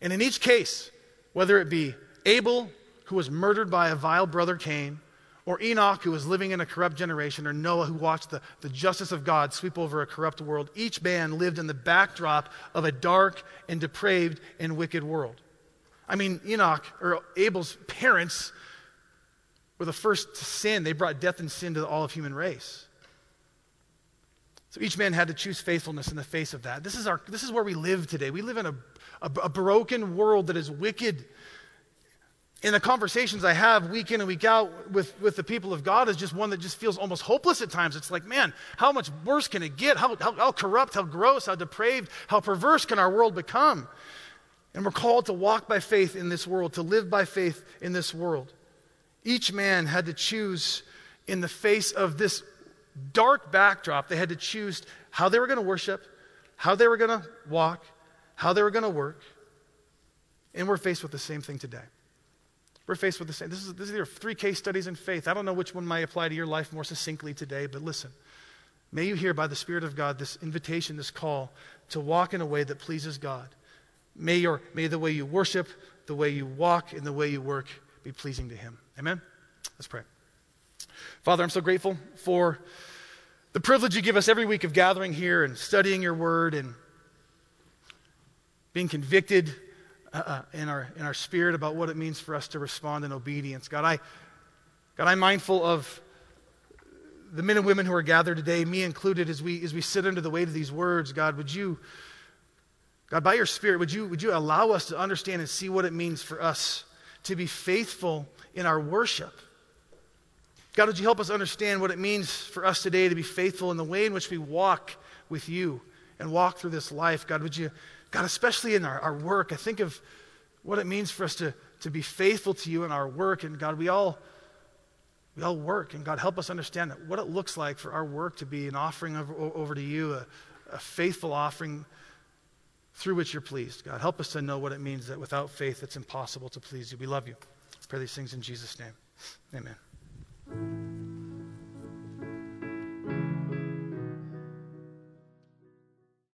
And 0.00 0.12
in 0.12 0.22
each 0.22 0.40
case, 0.40 0.92
whether 1.32 1.60
it 1.60 1.68
be 1.68 1.96
Abel, 2.26 2.70
who 3.06 3.16
was 3.16 3.28
murdered 3.28 3.72
by 3.72 3.88
a 3.88 3.96
vile 3.96 4.28
brother 4.28 4.54
Cain, 4.54 5.00
or 5.46 5.60
Enoch, 5.62 6.02
who 6.02 6.10
was 6.10 6.26
living 6.26 6.50
in 6.50 6.60
a 6.60 6.66
corrupt 6.66 6.96
generation, 6.96 7.46
or 7.46 7.52
Noah, 7.52 7.86
who 7.86 7.94
watched 7.94 8.30
the, 8.30 8.42
the 8.60 8.68
justice 8.68 9.12
of 9.12 9.24
God 9.24 9.52
sweep 9.54 9.78
over 9.78 10.02
a 10.02 10.06
corrupt 10.06 10.40
world, 10.40 10.70
each 10.74 11.02
man 11.02 11.38
lived 11.38 11.58
in 11.58 11.66
the 11.66 11.74
backdrop 11.74 12.50
of 12.74 12.84
a 12.84 12.92
dark 12.92 13.42
and 13.68 13.80
depraved 13.80 14.40
and 14.58 14.76
wicked 14.76 15.02
world. 15.02 15.40
I 16.08 16.16
mean, 16.16 16.40
Enoch, 16.46 16.84
or 17.00 17.20
Abel's 17.36 17.76
parents, 17.86 18.52
were 19.78 19.86
the 19.86 19.92
first 19.92 20.34
to 20.34 20.44
sin. 20.44 20.84
They 20.84 20.92
brought 20.92 21.20
death 21.20 21.40
and 21.40 21.50
sin 21.50 21.74
to 21.74 21.86
all 21.86 22.04
of 22.04 22.12
human 22.12 22.34
race. 22.34 22.86
So 24.70 24.80
each 24.80 24.96
man 24.96 25.12
had 25.12 25.28
to 25.28 25.34
choose 25.34 25.60
faithfulness 25.60 26.08
in 26.08 26.16
the 26.16 26.22
face 26.22 26.54
of 26.54 26.62
that. 26.62 26.84
This 26.84 26.94
is, 26.94 27.06
our, 27.06 27.20
this 27.26 27.42
is 27.42 27.50
where 27.50 27.64
we 27.64 27.74
live 27.74 28.06
today. 28.06 28.30
We 28.30 28.42
live 28.42 28.56
in 28.56 28.66
a, 28.66 28.74
a, 29.22 29.30
a 29.44 29.48
broken 29.48 30.16
world 30.16 30.46
that 30.46 30.56
is 30.56 30.70
wicked. 30.70 31.24
In 32.62 32.74
the 32.74 32.80
conversations 32.80 33.42
I 33.42 33.54
have 33.54 33.88
week 33.88 34.10
in 34.10 34.20
and 34.20 34.28
week 34.28 34.44
out 34.44 34.90
with, 34.90 35.18
with 35.20 35.34
the 35.34 35.42
people 35.42 35.72
of 35.72 35.82
God 35.82 36.10
is 36.10 36.16
just 36.16 36.34
one 36.34 36.50
that 36.50 36.60
just 36.60 36.76
feels 36.76 36.98
almost 36.98 37.22
hopeless 37.22 37.62
at 37.62 37.70
times. 37.70 37.96
It's 37.96 38.10
like, 38.10 38.26
man, 38.26 38.52
how 38.76 38.92
much 38.92 39.10
worse 39.24 39.48
can 39.48 39.62
it 39.62 39.76
get? 39.76 39.96
How, 39.96 40.14
how, 40.16 40.32
how 40.32 40.52
corrupt, 40.52 40.94
how 40.94 41.02
gross, 41.02 41.46
how 41.46 41.54
depraved, 41.54 42.10
how 42.26 42.40
perverse 42.40 42.84
can 42.84 42.98
our 42.98 43.10
world 43.10 43.34
become? 43.34 43.88
And 44.74 44.84
we're 44.84 44.90
called 44.90 45.26
to 45.26 45.32
walk 45.32 45.68
by 45.68 45.80
faith 45.80 46.14
in 46.14 46.28
this 46.28 46.46
world, 46.46 46.74
to 46.74 46.82
live 46.82 47.08
by 47.08 47.24
faith 47.24 47.64
in 47.80 47.92
this 47.92 48.12
world. 48.12 48.52
Each 49.24 49.52
man 49.52 49.86
had 49.86 50.06
to 50.06 50.12
choose 50.12 50.82
in 51.26 51.40
the 51.40 51.48
face 51.48 51.92
of 51.92 52.18
this 52.18 52.42
dark 53.12 53.50
backdrop, 53.50 54.08
they 54.08 54.16
had 54.16 54.28
to 54.28 54.36
choose 54.36 54.82
how 55.10 55.28
they 55.28 55.38
were 55.38 55.46
going 55.46 55.58
to 55.58 55.62
worship, 55.62 56.04
how 56.56 56.74
they 56.74 56.88
were 56.88 56.98
going 56.98 57.10
to 57.10 57.26
walk, 57.48 57.84
how 58.34 58.52
they 58.52 58.62
were 58.62 58.70
going 58.70 58.82
to 58.82 58.90
work. 58.90 59.22
And 60.54 60.68
we're 60.68 60.76
faced 60.76 61.02
with 61.02 61.12
the 61.12 61.18
same 61.18 61.40
thing 61.40 61.58
today. 61.58 61.84
We're 62.90 62.96
faced 62.96 63.20
with 63.20 63.28
the 63.28 63.34
same. 63.34 63.50
This 63.50 63.64
is, 63.64 63.72
this 63.74 63.88
is 63.88 64.08
three 64.08 64.34
case 64.34 64.58
studies 64.58 64.88
in 64.88 64.96
faith. 64.96 65.28
I 65.28 65.32
don't 65.32 65.44
know 65.44 65.52
which 65.52 65.76
one 65.76 65.86
might 65.86 66.00
apply 66.00 66.28
to 66.28 66.34
your 66.34 66.44
life 66.44 66.72
more 66.72 66.82
succinctly 66.82 67.32
today, 67.32 67.66
but 67.66 67.82
listen. 67.82 68.10
May 68.90 69.04
you 69.04 69.14
hear 69.14 69.32
by 69.32 69.46
the 69.46 69.54
Spirit 69.54 69.84
of 69.84 69.94
God 69.94 70.18
this 70.18 70.36
invitation, 70.42 70.96
this 70.96 71.12
call 71.12 71.52
to 71.90 72.00
walk 72.00 72.34
in 72.34 72.40
a 72.40 72.46
way 72.46 72.64
that 72.64 72.80
pleases 72.80 73.16
God. 73.16 73.46
May, 74.16 74.38
your, 74.38 74.60
may 74.74 74.88
the 74.88 74.98
way 74.98 75.12
you 75.12 75.24
worship, 75.24 75.68
the 76.06 76.16
way 76.16 76.30
you 76.30 76.46
walk, 76.46 76.92
and 76.92 77.04
the 77.04 77.12
way 77.12 77.28
you 77.28 77.40
work 77.40 77.68
be 78.02 78.10
pleasing 78.10 78.48
to 78.48 78.56
Him. 78.56 78.76
Amen? 78.98 79.22
Let's 79.78 79.86
pray. 79.86 80.02
Father, 81.22 81.44
I'm 81.44 81.50
so 81.50 81.60
grateful 81.60 81.96
for 82.16 82.58
the 83.52 83.60
privilege 83.60 83.94
you 83.94 84.02
give 84.02 84.16
us 84.16 84.26
every 84.26 84.46
week 84.46 84.64
of 84.64 84.72
gathering 84.72 85.12
here 85.12 85.44
and 85.44 85.56
studying 85.56 86.02
your 86.02 86.14
word 86.14 86.54
and 86.54 86.74
being 88.72 88.88
convicted 88.88 89.54
uh, 90.12 90.22
uh, 90.26 90.42
in, 90.52 90.68
our, 90.68 90.88
in 90.96 91.02
our 91.02 91.14
spirit 91.14 91.54
about 91.54 91.76
what 91.76 91.88
it 91.88 91.96
means 91.96 92.18
for 92.18 92.34
us 92.34 92.48
to 92.48 92.58
respond 92.58 93.04
in 93.04 93.12
obedience. 93.12 93.68
God, 93.68 93.84
I, 93.84 93.98
God, 94.96 95.06
I'm 95.06 95.18
mindful 95.18 95.64
of 95.64 96.00
the 97.32 97.42
men 97.42 97.56
and 97.56 97.64
women 97.64 97.86
who 97.86 97.92
are 97.92 98.02
gathered 98.02 98.36
today, 98.36 98.64
me 98.64 98.82
included, 98.82 99.30
as 99.30 99.42
we, 99.42 99.62
as 99.62 99.72
we 99.72 99.80
sit 99.80 100.04
under 100.04 100.20
the 100.20 100.30
weight 100.30 100.48
of 100.48 100.54
these 100.54 100.72
words. 100.72 101.12
God, 101.12 101.36
would 101.36 101.52
you, 101.52 101.78
God, 103.08 103.22
by 103.22 103.34
your 103.34 103.46
Spirit, 103.46 103.78
would 103.78 103.92
you, 103.92 104.06
would 104.08 104.20
you 104.20 104.34
allow 104.34 104.70
us 104.70 104.86
to 104.86 104.98
understand 104.98 105.40
and 105.40 105.48
see 105.48 105.68
what 105.68 105.84
it 105.84 105.92
means 105.92 106.22
for 106.22 106.42
us 106.42 106.84
to 107.24 107.36
be 107.36 107.46
faithful 107.46 108.26
in 108.54 108.66
our 108.66 108.80
worship? 108.80 109.32
God, 110.74 110.88
would 110.88 110.98
you 110.98 111.04
help 111.04 111.20
us 111.20 111.30
understand 111.30 111.80
what 111.80 111.90
it 111.90 111.98
means 111.98 112.30
for 112.32 112.64
us 112.64 112.82
today 112.82 113.08
to 113.08 113.14
be 113.14 113.22
faithful 113.22 113.70
in 113.70 113.76
the 113.76 113.84
way 113.84 114.06
in 114.06 114.12
which 114.12 114.30
we 114.30 114.38
walk 114.38 114.92
with 115.28 115.48
you 115.48 115.80
and 116.18 116.32
walk 116.32 116.58
through 116.58 116.70
this 116.70 116.90
life? 116.90 117.26
God, 117.26 117.42
would 117.42 117.56
you, 117.56 117.70
God, 118.10 118.24
especially 118.24 118.74
in 118.74 118.84
our, 118.84 119.00
our 119.00 119.14
work, 119.14 119.52
I 119.52 119.56
think 119.56 119.80
of 119.80 120.00
what 120.62 120.78
it 120.78 120.86
means 120.86 121.10
for 121.10 121.24
us 121.24 121.34
to, 121.36 121.54
to 121.80 121.90
be 121.90 122.02
faithful 122.02 122.54
to 122.54 122.70
you 122.70 122.84
in 122.84 122.92
our 122.92 123.08
work. 123.08 123.44
And 123.44 123.58
God, 123.58 123.78
we 123.78 123.88
all, 123.88 124.18
we 125.36 125.42
all 125.42 125.56
work. 125.56 125.94
And 125.94 126.04
God, 126.04 126.18
help 126.18 126.38
us 126.38 126.50
understand 126.50 126.92
what 127.06 127.18
it 127.18 127.28
looks 127.28 127.56
like 127.56 127.78
for 127.78 127.92
our 127.92 128.04
work 128.04 128.36
to 128.38 128.46
be 128.46 128.68
an 128.68 128.76
offering 128.76 129.16
over, 129.16 129.34
over 129.34 129.74
to 129.74 129.82
you, 129.82 130.14
a, 130.14 130.26
a 130.72 130.78
faithful 130.78 131.32
offering 131.32 131.84
through 132.94 133.14
which 133.14 133.32
you're 133.32 133.40
pleased. 133.40 133.84
God, 133.84 134.00
help 134.00 134.20
us 134.20 134.32
to 134.32 134.42
know 134.42 134.58
what 134.58 134.72
it 134.72 134.80
means 134.80 135.06
that 135.06 135.18
without 135.18 135.48
faith 135.48 135.82
it's 135.82 135.96
impossible 135.96 136.48
to 136.50 136.60
please 136.60 136.92
you. 136.92 136.98
We 136.98 137.06
love 137.06 137.26
you. 137.26 137.36
Pray 137.90 137.98
these 137.98 138.14
things 138.14 138.34
in 138.34 138.40
Jesus' 138.40 138.78
name. 138.78 138.92
Amen. 139.52 141.19